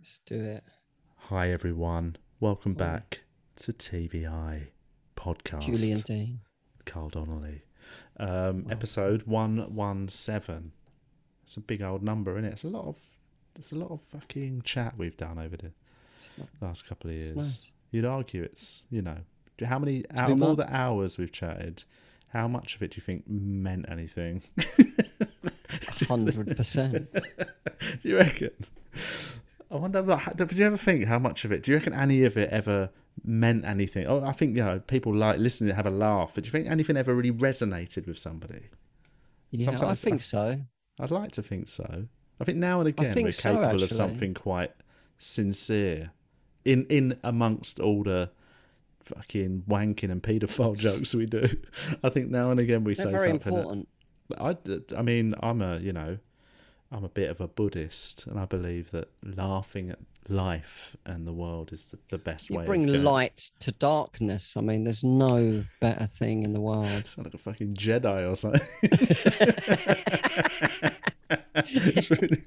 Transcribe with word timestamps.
Let's 0.00 0.20
do 0.24 0.42
it. 0.42 0.64
Hi 1.28 1.50
everyone, 1.50 2.16
welcome 2.40 2.72
back 2.72 3.24
to 3.56 3.70
TVI 3.74 4.68
podcast. 5.14 5.60
Julian 5.66 6.00
Deane. 6.00 6.40
Carl 6.86 7.10
Donnelly, 7.10 7.64
um, 8.18 8.66
episode 8.70 9.24
one 9.24 9.58
one 9.74 10.08
seven. 10.08 10.72
It's 11.44 11.58
a 11.58 11.60
big 11.60 11.82
old 11.82 12.02
number, 12.02 12.32
isn't 12.38 12.46
it? 12.46 12.52
It's 12.54 12.64
a 12.64 12.68
lot 12.68 12.86
of 12.86 12.96
it's 13.54 13.72
a 13.72 13.74
lot 13.74 13.90
of 13.90 14.00
fucking 14.00 14.62
chat 14.62 14.94
we've 14.96 15.18
done 15.18 15.38
over 15.38 15.58
the 15.58 15.70
last 16.62 16.86
couple 16.86 17.10
of 17.10 17.16
years. 17.16 17.36
nice. 17.36 17.70
You'd 17.90 18.06
argue 18.06 18.42
it's 18.42 18.84
you 18.90 19.02
know 19.02 19.18
how 19.62 19.78
many 19.78 20.06
out 20.16 20.30
of 20.30 20.42
all 20.42 20.56
the 20.56 20.74
hours 20.74 21.18
we've 21.18 21.30
chatted, 21.30 21.84
how 22.28 22.48
much 22.48 22.74
of 22.74 22.82
it 22.82 22.92
do 22.92 22.96
you 22.96 23.02
think 23.02 23.28
meant 23.28 23.84
anything? 23.86 24.40
Hundred 26.08 26.56
percent. 26.56 27.12
do 28.02 28.08
you 28.08 28.16
reckon? 28.16 28.52
I 29.70 29.76
wonder. 29.76 30.02
Did 30.36 30.52
you 30.58 30.66
ever 30.66 30.76
think 30.76 31.04
how 31.06 31.18
much 31.18 31.44
of 31.44 31.52
it? 31.52 31.62
Do 31.62 31.70
you 31.70 31.76
reckon 31.78 31.92
any 31.94 32.24
of 32.24 32.36
it 32.36 32.48
ever 32.50 32.90
meant 33.24 33.64
anything? 33.64 34.06
Oh, 34.06 34.24
I 34.24 34.32
think 34.32 34.56
you 34.56 34.64
know 34.64 34.80
people 34.80 35.14
like 35.14 35.38
listening 35.38 35.68
to 35.70 35.74
have 35.76 35.86
a 35.86 35.90
laugh. 35.90 36.32
But 36.34 36.44
do 36.44 36.48
you 36.48 36.52
think 36.52 36.68
anything 36.68 36.96
ever 36.96 37.14
really 37.14 37.30
resonated 37.32 38.06
with 38.06 38.18
somebody? 38.18 38.62
Yeah, 39.52 39.78
I 39.82 39.94
think 39.94 40.16
I- 40.16 40.18
so. 40.18 40.60
I'd 40.98 41.10
like 41.10 41.32
to 41.32 41.42
think 41.42 41.68
so. 41.68 42.06
I 42.40 42.44
think 42.44 42.58
now 42.58 42.80
and 42.80 42.88
again 42.88 43.14
we're 43.22 43.30
so, 43.32 43.54
capable 43.54 43.82
of 43.82 43.92
something 43.92 44.34
quite 44.34 44.72
sincere, 45.18 46.10
in 46.64 46.86
in 46.86 47.18
amongst 47.22 47.78
all 47.80 48.02
the 48.02 48.30
fucking 49.04 49.64
wanking 49.68 50.10
and 50.10 50.22
paedophile 50.22 50.76
jokes 50.86 51.14
we 51.14 51.26
do. 51.26 51.46
I 52.02 52.08
think 52.10 52.30
now 52.30 52.50
and 52.50 52.58
again 52.60 52.84
we 52.84 52.94
They're 52.94 53.06
say 53.06 53.10
very 53.12 53.30
something. 53.30 53.52
that- 53.54 53.58
important. 53.60 53.88
I, 54.38 54.56
I 54.96 55.02
mean, 55.02 55.34
I'm 55.42 55.60
a, 55.60 55.78
you 55.78 55.92
know, 55.92 56.18
I'm 56.92 57.04
a 57.04 57.08
bit 57.08 57.30
of 57.30 57.40
a 57.40 57.46
Buddhist, 57.46 58.26
and 58.26 58.38
I 58.38 58.46
believe 58.46 58.90
that 58.90 59.08
laughing 59.22 59.90
at 59.90 59.98
life 60.28 60.96
and 61.06 61.26
the 61.26 61.32
world 61.32 61.72
is 61.72 61.86
the, 61.86 61.98
the 62.10 62.18
best 62.18 62.50
You 62.50 62.58
way. 62.58 62.64
bring 62.64 62.86
light 62.86 63.50
to 63.60 63.72
darkness. 63.72 64.56
I 64.56 64.60
mean, 64.60 64.84
there's 64.84 65.04
no 65.04 65.62
better 65.80 66.06
thing 66.06 66.42
in 66.42 66.52
the 66.52 66.60
world. 66.60 66.88
Sound 67.06 67.26
like 67.26 67.34
a 67.34 67.38
fucking 67.38 67.74
Jedi 67.74 68.28
or 68.28 68.34
something. 68.34 68.60
it's, 71.54 72.10
really, 72.10 72.42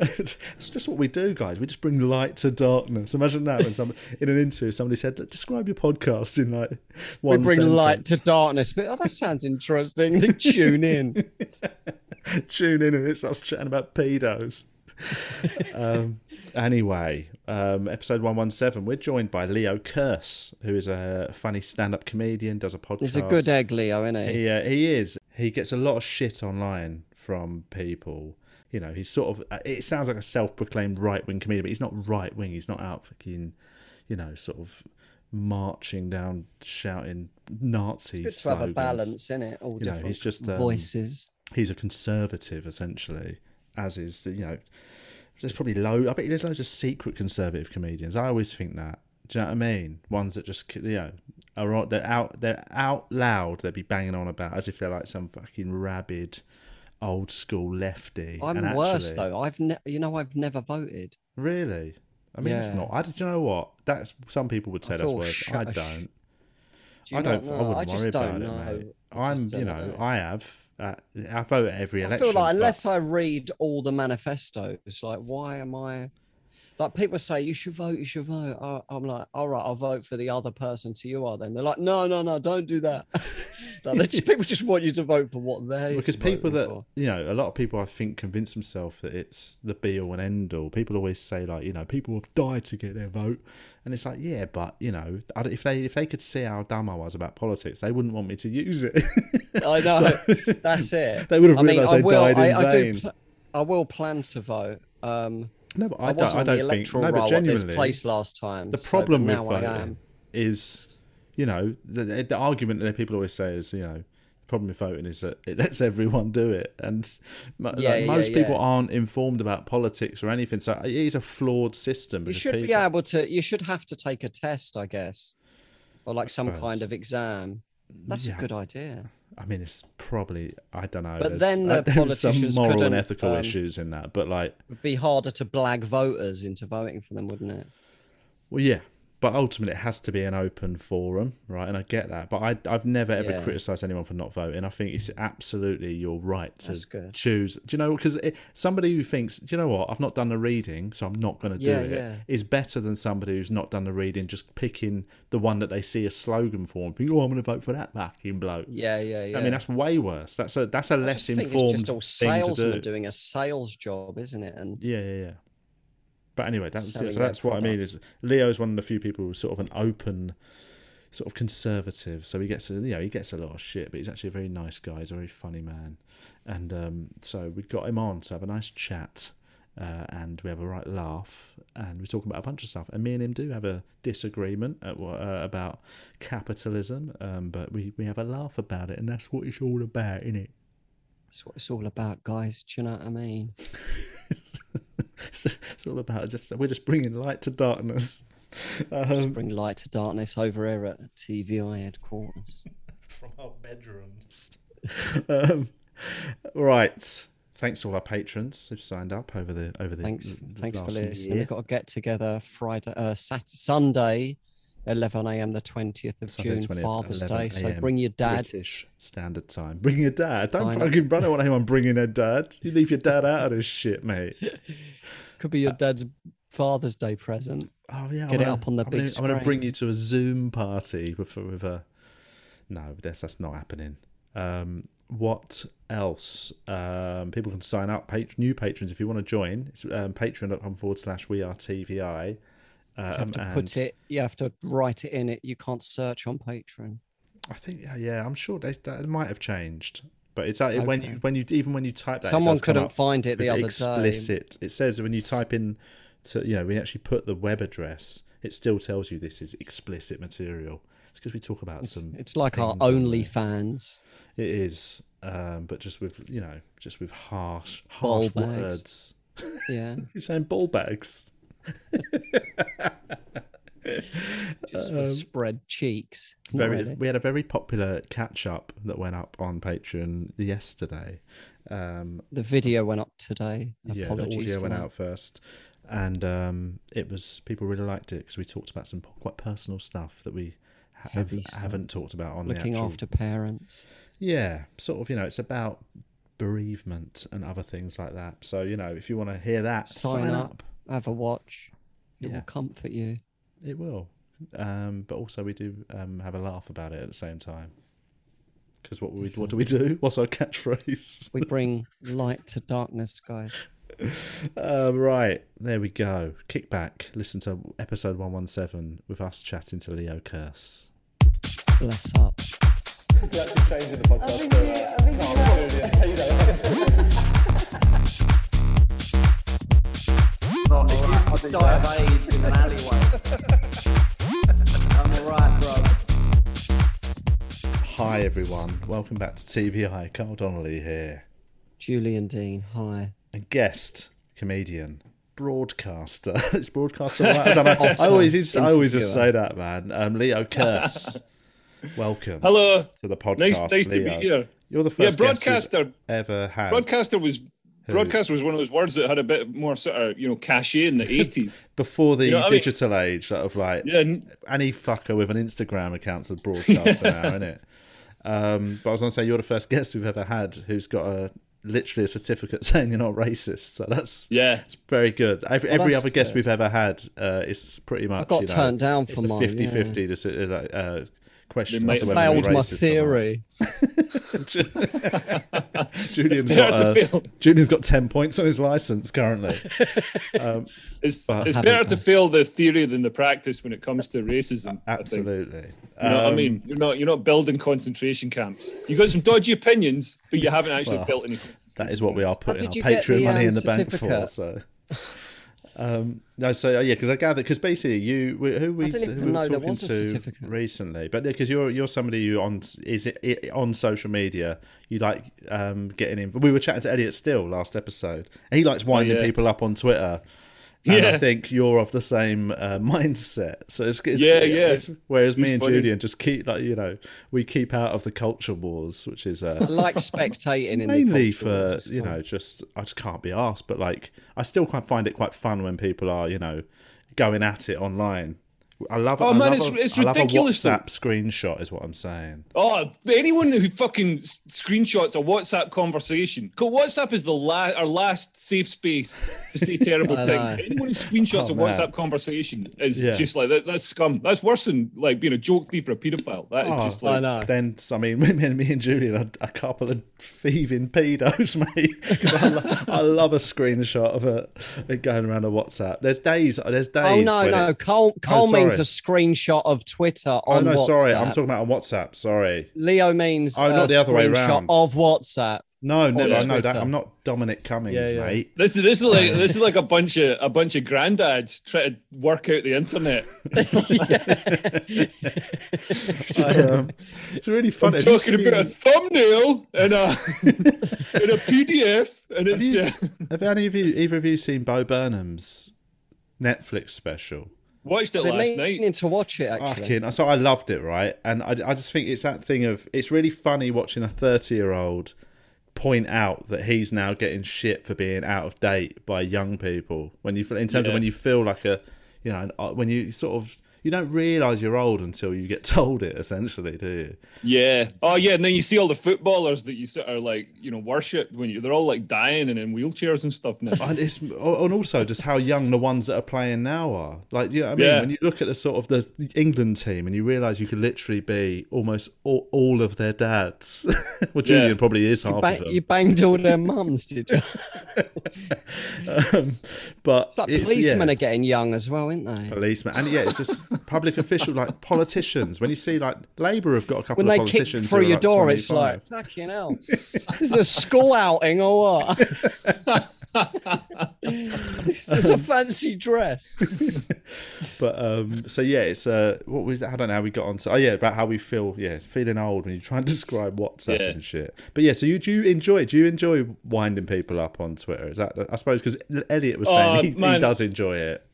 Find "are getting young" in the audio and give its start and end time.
541.12-541.74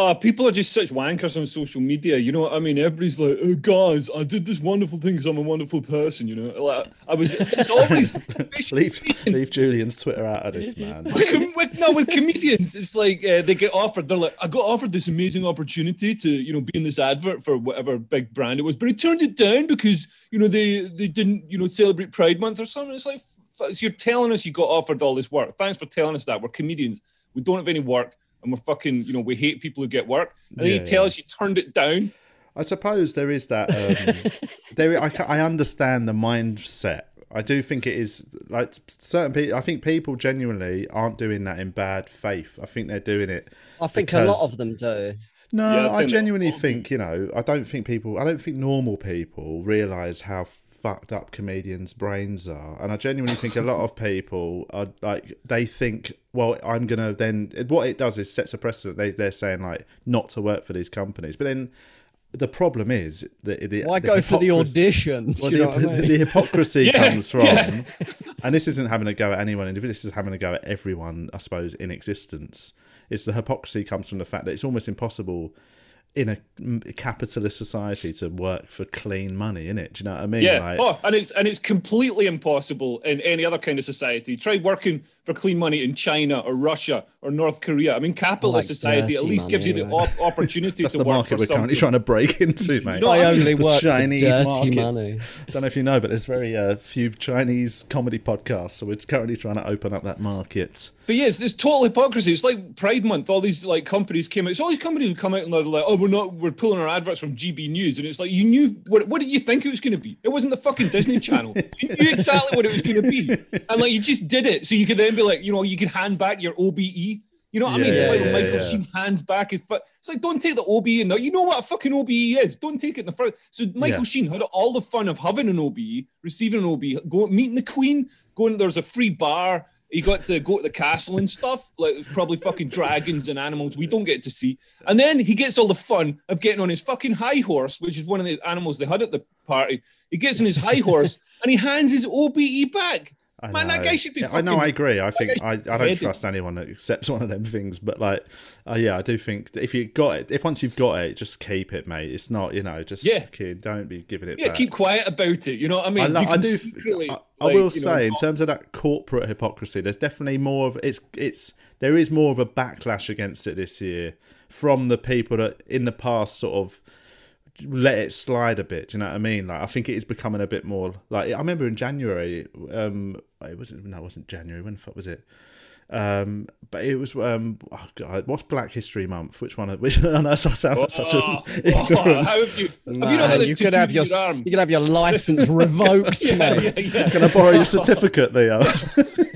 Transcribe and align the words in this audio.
Oh, 0.00 0.14
people 0.14 0.46
are 0.46 0.52
just 0.52 0.72
such 0.72 0.90
wankers 0.90 1.36
on 1.36 1.44
social 1.44 1.80
media. 1.80 2.18
You 2.18 2.30
know 2.30 2.42
what 2.42 2.52
I 2.52 2.60
mean? 2.60 2.78
Everybody's 2.78 3.18
like, 3.18 3.36
"Oh, 3.42 3.54
guys, 3.56 4.08
I 4.16 4.22
did 4.22 4.46
this 4.46 4.60
wonderful 4.60 4.98
thing 4.98 5.14
because 5.14 5.26
I'm 5.26 5.38
a 5.38 5.40
wonderful 5.40 5.82
person." 5.82 6.28
You 6.28 6.36
know, 6.36 6.62
like 6.62 6.86
I 7.08 7.16
was. 7.16 7.34
It's 7.34 7.68
always 7.68 8.16
Leave 8.72 9.02
leave 9.26 9.50
Julian's 9.50 9.96
Twitter 9.96 10.24
out 10.24 10.46
of 10.46 10.54
this, 10.54 10.76
man. 10.76 11.02
with, 11.02 11.56
with, 11.56 11.78
no, 11.80 11.90
with 11.90 12.06
comedians, 12.06 12.76
it's 12.76 12.94
like 12.94 13.24
uh, 13.24 13.42
they 13.42 13.56
get 13.56 13.74
offered. 13.74 14.06
They're 14.06 14.16
like, 14.16 14.36
I 14.40 14.46
got 14.46 14.60
offered 14.60 14.92
this 14.92 15.08
amazing 15.08 15.44
opportunity 15.44 16.14
to, 16.14 16.28
you 16.30 16.52
know, 16.52 16.60
be 16.60 16.70
in 16.74 16.84
this 16.84 17.00
advert 17.00 17.42
for 17.42 17.56
whatever 17.56 17.98
big 17.98 18.32
brand 18.32 18.60
it 18.60 18.62
was, 18.62 18.76
but 18.76 18.88
I 18.88 18.92
turned 18.92 19.22
it 19.22 19.36
down 19.36 19.66
because, 19.66 20.06
you 20.30 20.38
know, 20.38 20.46
they 20.46 20.82
they 20.82 21.08
didn't, 21.08 21.50
you 21.50 21.58
know, 21.58 21.66
celebrate 21.66 22.12
Pride 22.12 22.38
Month 22.38 22.60
or 22.60 22.66
something. 22.66 22.94
It's 22.94 23.06
like, 23.06 23.20
so 23.20 23.84
you're 23.84 23.90
telling 23.90 24.30
us 24.30 24.46
you 24.46 24.52
got 24.52 24.68
offered 24.68 25.02
all 25.02 25.16
this 25.16 25.32
work. 25.32 25.58
Thanks 25.58 25.76
for 25.76 25.86
telling 25.86 26.14
us 26.14 26.24
that. 26.26 26.40
We're 26.40 26.50
comedians. 26.50 27.02
We 27.34 27.42
don't 27.42 27.56
have 27.56 27.68
any 27.68 27.80
work, 27.80 28.16
and 28.42 28.52
we're 28.52 28.58
fucking, 28.58 29.04
you 29.04 29.12
know, 29.12 29.20
we 29.20 29.36
hate 29.36 29.60
people 29.60 29.82
who 29.82 29.88
get 29.88 30.06
work. 30.06 30.34
And 30.50 30.60
then 30.60 30.66
Yeah, 30.66 30.74
you 30.74 30.84
tell 30.84 31.04
yeah. 31.04 31.12
you 31.16 31.22
turned 31.24 31.58
it 31.58 31.72
down. 31.72 32.12
I 32.56 32.62
suppose 32.62 33.14
there 33.14 33.30
is 33.30 33.46
that. 33.48 33.70
Um, 33.70 34.48
there, 34.74 35.00
I, 35.00 35.12
I 35.26 35.40
understand 35.40 36.08
the 36.08 36.12
mindset. 36.12 37.02
I 37.32 37.42
do 37.42 37.62
think 37.62 37.86
it 37.86 37.94
is 37.94 38.26
like 38.48 38.74
certain 38.88 39.32
people. 39.32 39.56
I 39.56 39.60
think 39.60 39.82
people 39.82 40.16
genuinely 40.16 40.88
aren't 40.88 41.18
doing 41.18 41.44
that 41.44 41.58
in 41.58 41.70
bad 41.70 42.08
faith. 42.08 42.58
I 42.62 42.66
think 42.66 42.88
they're 42.88 43.00
doing 43.00 43.28
it. 43.28 43.52
I 43.80 43.86
think 43.86 44.12
a 44.12 44.24
lot 44.24 44.42
of 44.42 44.56
them 44.56 44.76
do. 44.76 45.14
No, 45.52 45.70
Yeah, 45.70 45.88
I 45.88 45.98
I 45.98 46.06
genuinely 46.06 46.50
think 46.50 46.90
you 46.90 46.98
know. 46.98 47.30
I 47.34 47.42
don't 47.42 47.64
think 47.64 47.86
people. 47.86 48.18
I 48.18 48.24
don't 48.24 48.40
think 48.40 48.56
normal 48.56 48.96
people 48.96 49.62
realize 49.62 50.22
how 50.22 50.46
fucked 50.82 51.12
up 51.12 51.30
comedians' 51.30 51.92
brains 51.92 52.48
are, 52.48 52.80
and 52.82 52.92
I 52.92 52.96
genuinely 52.96 53.34
think 53.34 53.56
a 53.56 53.62
lot 53.62 53.80
of 53.80 53.96
people 54.08 54.66
are 54.70 54.88
like 55.02 55.38
they 55.44 55.66
think. 55.66 56.12
Well, 56.32 56.58
I'm 56.62 56.86
gonna 56.86 57.12
then. 57.12 57.52
What 57.68 57.88
it 57.88 57.98
does 57.98 58.18
is 58.18 58.32
sets 58.32 58.54
a 58.54 58.58
precedent. 58.58 58.98
They 58.98 59.10
they're 59.10 59.32
saying 59.32 59.62
like 59.62 59.86
not 60.06 60.28
to 60.30 60.42
work 60.42 60.64
for 60.64 60.72
these 60.72 60.88
companies, 60.88 61.36
but 61.36 61.44
then 61.44 61.70
the 62.32 62.48
problem 62.48 62.90
is 62.90 63.26
that 63.44 63.70
the 63.70 63.84
Why 63.84 64.00
the 64.00 64.06
go 64.06 64.20
for 64.20 64.38
the 64.38 64.48
auditions? 64.48 65.40
well, 65.40 65.50
the, 65.50 65.70
I 65.70 65.78
mean? 65.78 66.08
the 66.08 66.18
hypocrisy 66.18 66.84
Yeah, 66.94 67.08
comes 67.08 67.30
from, 67.30 67.46
and 68.42 68.54
this 68.54 68.68
isn't 68.68 68.88
having 68.88 69.08
a 69.08 69.14
go 69.14 69.32
at 69.32 69.40
anyone 69.40 69.66
individually. 69.66 69.92
This 69.92 70.04
is 70.04 70.12
having 70.12 70.34
a 70.34 70.38
go 70.38 70.54
at 70.54 70.64
everyone, 70.64 71.30
I 71.32 71.38
suppose, 71.38 71.74
in 71.74 71.90
existence. 71.90 72.74
It's 73.08 73.24
the 73.24 73.32
hypocrisy 73.32 73.82
comes 73.84 74.08
from 74.08 74.18
the 74.18 74.26
fact 74.26 74.44
that 74.44 74.52
it's 74.52 74.64
almost 74.64 74.88
impossible 74.88 75.54
in 76.14 76.28
a 76.28 76.92
capitalist 76.94 77.56
society 77.56 78.12
to 78.14 78.28
work 78.28 78.66
for 78.68 78.84
clean 78.84 79.36
money, 79.36 79.66
innit? 79.66 79.92
Do 79.92 80.02
you 80.02 80.04
know 80.10 80.16
what 80.16 80.22
I 80.22 80.26
mean? 80.26 80.42
Yeah. 80.42 80.58
Like, 80.60 80.80
oh, 80.80 80.98
and 81.04 81.14
it's 81.14 81.30
and 81.30 81.46
it's 81.46 81.58
completely 81.60 82.26
impossible 82.26 82.98
in 83.00 83.20
any 83.20 83.44
other 83.44 83.58
kind 83.58 83.78
of 83.78 83.84
society. 83.84 84.36
Try 84.36 84.56
working 84.56 85.04
for 85.22 85.32
clean 85.34 85.58
money 85.58 85.84
in 85.84 85.94
China 85.94 86.38
or 86.40 86.54
Russia 86.56 87.04
or 87.22 87.30
North 87.30 87.60
Korea. 87.60 87.94
I 87.94 88.00
mean, 88.00 88.14
capitalist 88.14 88.68
like 88.70 88.76
society 88.76 89.14
at 89.14 89.20
dirty 89.20 89.28
least 89.30 89.48
gives 89.48 89.66
you 89.66 89.74
the 89.74 89.84
money, 89.84 90.10
op- 90.10 90.20
opportunity 90.20 90.82
that's 90.84 90.92
to 90.92 90.98
the 90.98 91.04
work 91.04 91.14
market 91.14 91.30
for 91.36 91.36
we're 91.40 91.46
currently 91.46 91.76
trying 91.76 91.92
to 91.92 92.00
break 92.00 92.40
into, 92.40 92.80
mate. 92.84 93.00
know- 93.00 93.10
I 93.10 93.18
I 93.18 93.30
mean, 93.32 93.40
only 93.40 93.54
the 93.54 93.62
work 93.64 93.80
Chinese 93.82 94.22
for 94.22 94.28
dirty 94.30 94.44
market. 94.44 94.74
money. 94.76 95.20
don't 95.48 95.60
know 95.62 95.66
if 95.68 95.76
you 95.76 95.82
know, 95.82 96.00
but 96.00 96.08
there's 96.10 96.24
very 96.24 96.56
uh, 96.56 96.76
few 96.76 97.10
Chinese 97.10 97.84
comedy 97.90 98.18
podcasts, 98.18 98.72
so 98.72 98.86
we're 98.86 98.96
currently 98.96 99.36
trying 99.36 99.56
to 99.56 99.66
open 99.66 99.92
up 99.92 100.02
that 100.04 100.18
market. 100.18 100.90
But 101.08 101.16
yes, 101.16 101.40
it's 101.40 101.54
total 101.54 101.84
hypocrisy. 101.84 102.32
It's 102.32 102.44
like 102.44 102.76
Pride 102.76 103.02
Month. 103.02 103.30
All 103.30 103.40
these 103.40 103.64
like 103.64 103.86
companies 103.86 104.28
came 104.28 104.46
out. 104.46 104.54
So 104.56 104.64
all 104.64 104.68
these 104.68 104.78
companies 104.78 105.08
would 105.08 105.16
come 105.16 105.32
out 105.32 105.40
and 105.42 105.50
they're 105.50 105.62
like, 105.62 105.84
"Oh, 105.86 105.96
we're 105.96 106.06
not. 106.06 106.34
We're 106.34 106.50
pulling 106.50 106.78
our 106.78 106.86
adverts 106.86 107.18
from 107.18 107.34
GB 107.34 107.70
News." 107.70 107.96
And 107.96 108.06
it's 108.06 108.20
like, 108.20 108.30
you 108.30 108.44
knew 108.44 108.76
what? 108.88 109.08
What 109.08 109.22
did 109.22 109.30
you 109.30 109.40
think 109.40 109.64
it 109.64 109.70
was 109.70 109.80
going 109.80 109.92
to 109.92 109.98
be? 109.98 110.18
It 110.22 110.28
wasn't 110.28 110.50
the 110.50 110.58
fucking 110.58 110.88
Disney 110.88 111.18
Channel. 111.28 111.54
You 111.78 111.88
knew 111.88 112.10
exactly 112.10 112.54
what 112.54 112.66
it 112.66 112.72
was 112.72 112.82
going 112.82 113.02
to 113.02 113.08
be, 113.08 113.30
and 113.70 113.80
like 113.80 113.90
you 113.90 114.00
just 114.00 114.28
did 114.28 114.44
it. 114.44 114.66
So 114.66 114.74
you 114.74 114.84
could 114.84 114.98
then 114.98 115.16
be 115.16 115.22
like, 115.22 115.42
you 115.42 115.50
know, 115.50 115.62
you 115.62 115.78
could 115.78 115.88
hand 115.88 116.18
back 116.18 116.42
your 116.42 116.52
OBE. 116.58 116.78
You 116.78 117.60
know 117.60 117.64
what 117.64 117.76
I 117.76 117.78
mean? 117.78 117.94
Yeah, 117.94 118.00
It's 118.00 118.08
like 118.10 118.20
yeah, 118.20 118.32
Michael 118.32 118.52
yeah. 118.52 118.58
Sheen 118.58 118.86
hands 118.94 119.22
back 119.22 119.52
his 119.52 119.62
foot. 119.62 119.80
It's 120.00 120.10
like, 120.10 120.20
don't 120.20 120.42
take 120.42 120.56
the 120.56 120.64
OBE 120.68 120.88
in 121.00 121.08
there. 121.08 121.18
You 121.18 121.30
know 121.30 121.44
what 121.44 121.58
a 121.58 121.62
fucking 121.62 121.94
OBE 121.94 122.10
is. 122.10 122.54
Don't 122.56 122.78
take 122.78 122.98
it 122.98 123.00
in 123.00 123.06
the 123.06 123.12
front. 123.12 123.34
So 123.50 123.64
Michael 123.74 124.00
Yeah. 124.00 124.04
Sheen 124.04 124.26
had 124.28 124.42
all 124.42 124.74
the 124.74 124.82
fun 124.82 125.08
of 125.08 125.18
having 125.18 125.48
an 125.48 125.58
OBE, 125.58 126.04
receiving 126.22 126.60
an 126.60 126.66
OBE, 126.66 127.08
going 127.08 127.34
meeting 127.34 127.54
the 127.54 127.62
Queen, 127.62 128.10
going. 128.34 128.58
There's 128.58 128.76
a 128.76 128.82
free 128.82 129.08
bar. 129.08 129.64
He 129.90 130.02
got 130.02 130.24
to 130.24 130.38
go 130.40 130.58
to 130.58 130.62
the 130.62 130.70
castle 130.70 131.18
and 131.18 131.28
stuff. 131.28 131.72
Like 131.78 131.94
there's 131.94 132.08
probably 132.08 132.36
fucking 132.36 132.68
dragons 132.68 133.28
and 133.28 133.38
animals 133.38 133.76
we 133.76 133.86
don't 133.86 134.04
get 134.04 134.22
to 134.24 134.30
see. 134.30 134.58
And 134.86 135.00
then 135.00 135.18
he 135.18 135.34
gets 135.34 135.58
all 135.58 135.68
the 135.68 135.74
fun 135.74 136.20
of 136.28 136.40
getting 136.40 136.60
on 136.60 136.68
his 136.68 136.82
fucking 136.82 137.14
high 137.14 137.40
horse, 137.40 137.80
which 137.80 137.98
is 137.98 138.04
one 138.04 138.20
of 138.20 138.26
the 138.26 138.38
animals 138.46 138.78
they 138.78 138.86
had 138.86 139.02
at 139.02 139.12
the 139.12 139.24
party. 139.46 139.82
He 140.10 140.18
gets 140.18 140.40
on 140.40 140.46
his 140.46 140.56
high 140.56 140.80
horse 140.80 141.18
and 141.42 141.50
he 141.50 141.56
hands 141.56 141.90
his 141.90 142.06
OBE 142.06 142.70
back. 142.72 143.14
I 143.40 143.52
Man, 143.52 143.68
that 143.68 143.78
know. 143.78 143.84
guy 143.84 143.94
should 143.96 144.14
be 144.14 144.22
Yeah, 144.22 144.30
I 144.32 144.40
know. 144.40 144.56
I 144.56 144.66
agree. 144.66 144.98
I 144.98 145.12
think 145.12 145.40
I, 145.42 145.52
I 145.52 145.56
don't 145.78 145.96
trust 145.96 146.24
anyone 146.24 146.56
that 146.56 146.68
accepts 146.68 147.08
one 147.08 147.22
of 147.22 147.28
them 147.28 147.44
things. 147.44 147.78
But 147.78 148.00
like, 148.00 148.24
uh, 148.68 148.74
yeah, 148.74 148.96
I 148.96 149.02
do 149.02 149.16
think 149.16 149.52
that 149.52 149.62
if 149.62 149.74
you 149.74 149.84
got 149.84 150.16
it, 150.18 150.30
if 150.32 150.42
once 150.42 150.60
you've 150.62 150.74
got 150.74 150.94
it, 151.02 151.14
just 151.16 151.38
keep 151.38 151.72
it, 151.72 151.86
mate. 151.86 152.10
It's 152.10 152.30
not, 152.30 152.54
you 152.54 152.64
know, 152.64 152.82
just 152.82 153.04
Yeah. 153.04 153.26
kid, 153.26 153.60
don't 153.60 153.88
be 153.88 154.02
giving 154.02 154.28
it 154.28 154.40
Yeah, 154.40 154.48
back. 154.48 154.56
keep 154.56 154.72
quiet 154.72 155.06
about 155.06 155.46
it. 155.46 155.60
You 155.60 155.68
know 155.68 155.78
what 155.78 155.86
I 155.86 155.90
mean? 155.90 156.04
I, 156.04 156.06
lo- 156.08 156.20
You 156.22 156.28
I 156.28 156.36
do. 156.38 156.48
secretly, 156.48 157.10
I, 157.10 157.14
I 157.40 157.44
like, 157.44 157.54
will 157.54 157.58
you 157.60 157.62
know, 157.62 157.68
say, 157.70 158.06
in 158.08 158.14
terms 158.14 158.40
of 158.40 158.48
that 158.48 158.72
corporate 158.72 159.28
hypocrisy, 159.28 159.80
there's 159.82 159.94
definitely 159.96 160.38
more 160.38 160.66
of 160.66 160.76
it's. 160.82 160.98
It's 161.16 161.54
there 161.78 161.96
is 161.96 162.10
more 162.10 162.32
of 162.32 162.40
a 162.40 162.46
backlash 162.46 163.08
against 163.08 163.46
it 163.46 163.54
this 163.54 163.80
year 163.80 164.14
from 164.48 164.88
the 164.88 164.98
people 164.98 165.36
that 165.36 165.62
in 165.68 165.84
the 165.84 165.92
past 165.92 166.40
sort 166.40 166.54
of 166.54 166.80
let 167.64 167.98
it 167.98 168.12
slide 168.12 168.58
a 168.58 168.64
bit. 168.64 168.88
Do 168.88 168.96
you 168.96 169.00
know 169.00 169.06
what 169.06 169.14
I 169.14 169.18
mean? 169.18 169.46
Like 169.48 169.60
I 169.62 169.66
think 169.66 169.88
it 169.88 169.94
is 169.94 170.04
becoming 170.04 170.40
a 170.40 170.46
bit 170.46 170.64
more 170.64 170.94
like 171.10 171.32
I 171.32 171.38
remember 171.38 171.66
in 171.66 171.76
January. 171.76 172.46
Um, 172.72 173.20
it 173.42 173.58
wasn't 173.58 173.84
no, 173.84 173.98
it 173.98 174.02
wasn't 174.02 174.28
January. 174.28 174.62
When 174.62 174.74
the 174.74 174.80
fuck 174.80 174.96
was 174.96 175.06
it? 175.06 175.24
Um, 175.90 176.48
but 176.70 176.84
it 176.84 176.96
was 176.96 177.14
um, 177.16 177.58
oh 177.72 177.86
god, 177.94 178.26
what's 178.26 178.42
Black 178.42 178.72
History 178.72 179.06
Month? 179.06 179.40
Which 179.40 179.56
one? 179.56 179.70
Which 179.78 180.04
I 180.04 180.20
know 180.20 180.30
I 180.30 180.34
sound 180.34 180.80
like 180.80 180.90
such 180.90 181.14
Oh, 181.14 181.42
a 181.46 181.72
oh, 181.74 182.22
how 182.22 182.40
have 182.44 182.58
you? 182.58 182.68
Have 182.68 182.76
you 182.86 182.98
not 182.98 183.08
got 183.08 183.28
Man, 183.30 183.38
this 183.38 183.48
you 183.48 183.56
could 183.56 183.72
have 183.72 183.90
your, 183.90 184.04
your 184.04 184.32
you 184.34 184.44
could 184.44 184.58
have 184.58 184.70
your 184.70 184.80
license 184.80 185.48
revoked, 185.48 186.22
yeah, 186.22 186.36
mate. 186.36 186.78
yeah, 186.78 187.02
yeah. 187.02 187.08
Can 187.10 187.24
I 187.24 187.32
borrow 187.32 187.52
your 187.52 187.64
certificate, 187.64 188.34
Leo? 188.34 188.60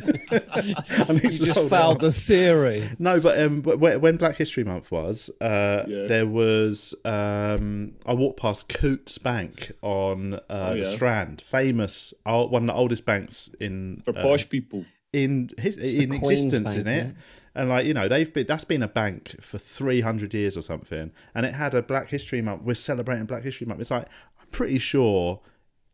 I 1.09 1.12
need 1.12 1.23
You 1.25 1.30
just 1.47 1.59
hold 1.59 1.71
failed 1.71 1.97
out. 1.97 2.00
the 2.00 2.12
theory. 2.12 2.90
No, 2.99 3.21
but 3.21 3.38
um, 3.40 3.62
when 3.62 4.00
when 4.00 4.16
Black 4.16 4.37
History 4.37 4.64
Month 4.64 4.90
was, 4.90 5.30
uh, 5.40 5.85
Yeah. 5.88 6.06
there 6.06 6.26
was 6.26 6.94
um, 7.04 7.94
I 8.06 8.14
walked 8.14 8.38
past 8.40 8.68
Coutts 8.68 9.18
Bank 9.18 9.73
on 9.82 10.35
uh, 10.35 10.38
Oh, 10.50 10.73
the 10.75 10.80
yeah. 10.80 10.85
Strand, 10.85 11.40
famous, 11.42 12.14
uh, 12.26 12.44
one 12.44 12.62
of 12.64 12.66
the 12.68 12.75
oldest 12.75 13.04
banks 13.04 13.50
in 13.61 14.02
For 14.04 14.16
uh, 14.16 14.23
posh 14.23 14.49
people. 14.49 14.85
in 15.12 15.50
his, 15.59 15.76
in 15.94 16.12
existence, 16.12 16.75
Bank, 16.75 16.80
in 16.80 16.87
it. 16.87 17.06
yeah. 17.06 17.12
And 17.54 17.68
like 17.68 17.85
you 17.85 17.92
know, 17.92 18.09
they've 18.09 18.32
been 18.32 18.47
that's 18.47 18.64
been 18.64 18.82
a 18.82 18.88
bank 18.88 19.37
for 19.42 19.59
three 19.59 20.00
hundred 20.00 20.32
years 20.32 20.56
or 20.56 20.62
something, 20.62 21.12
and 21.35 21.44
it 21.44 21.52
had 21.54 21.75
a 21.75 21.82
Black 21.82 22.09
History 22.09 22.40
Month. 22.40 22.62
We're 22.62 22.75
celebrating 22.75 23.26
Black 23.26 23.42
History 23.42 23.66
Month. 23.66 23.80
It's 23.80 23.90
like 23.90 24.06
I'm 24.40 24.47
pretty 24.52 24.78
sure 24.78 25.40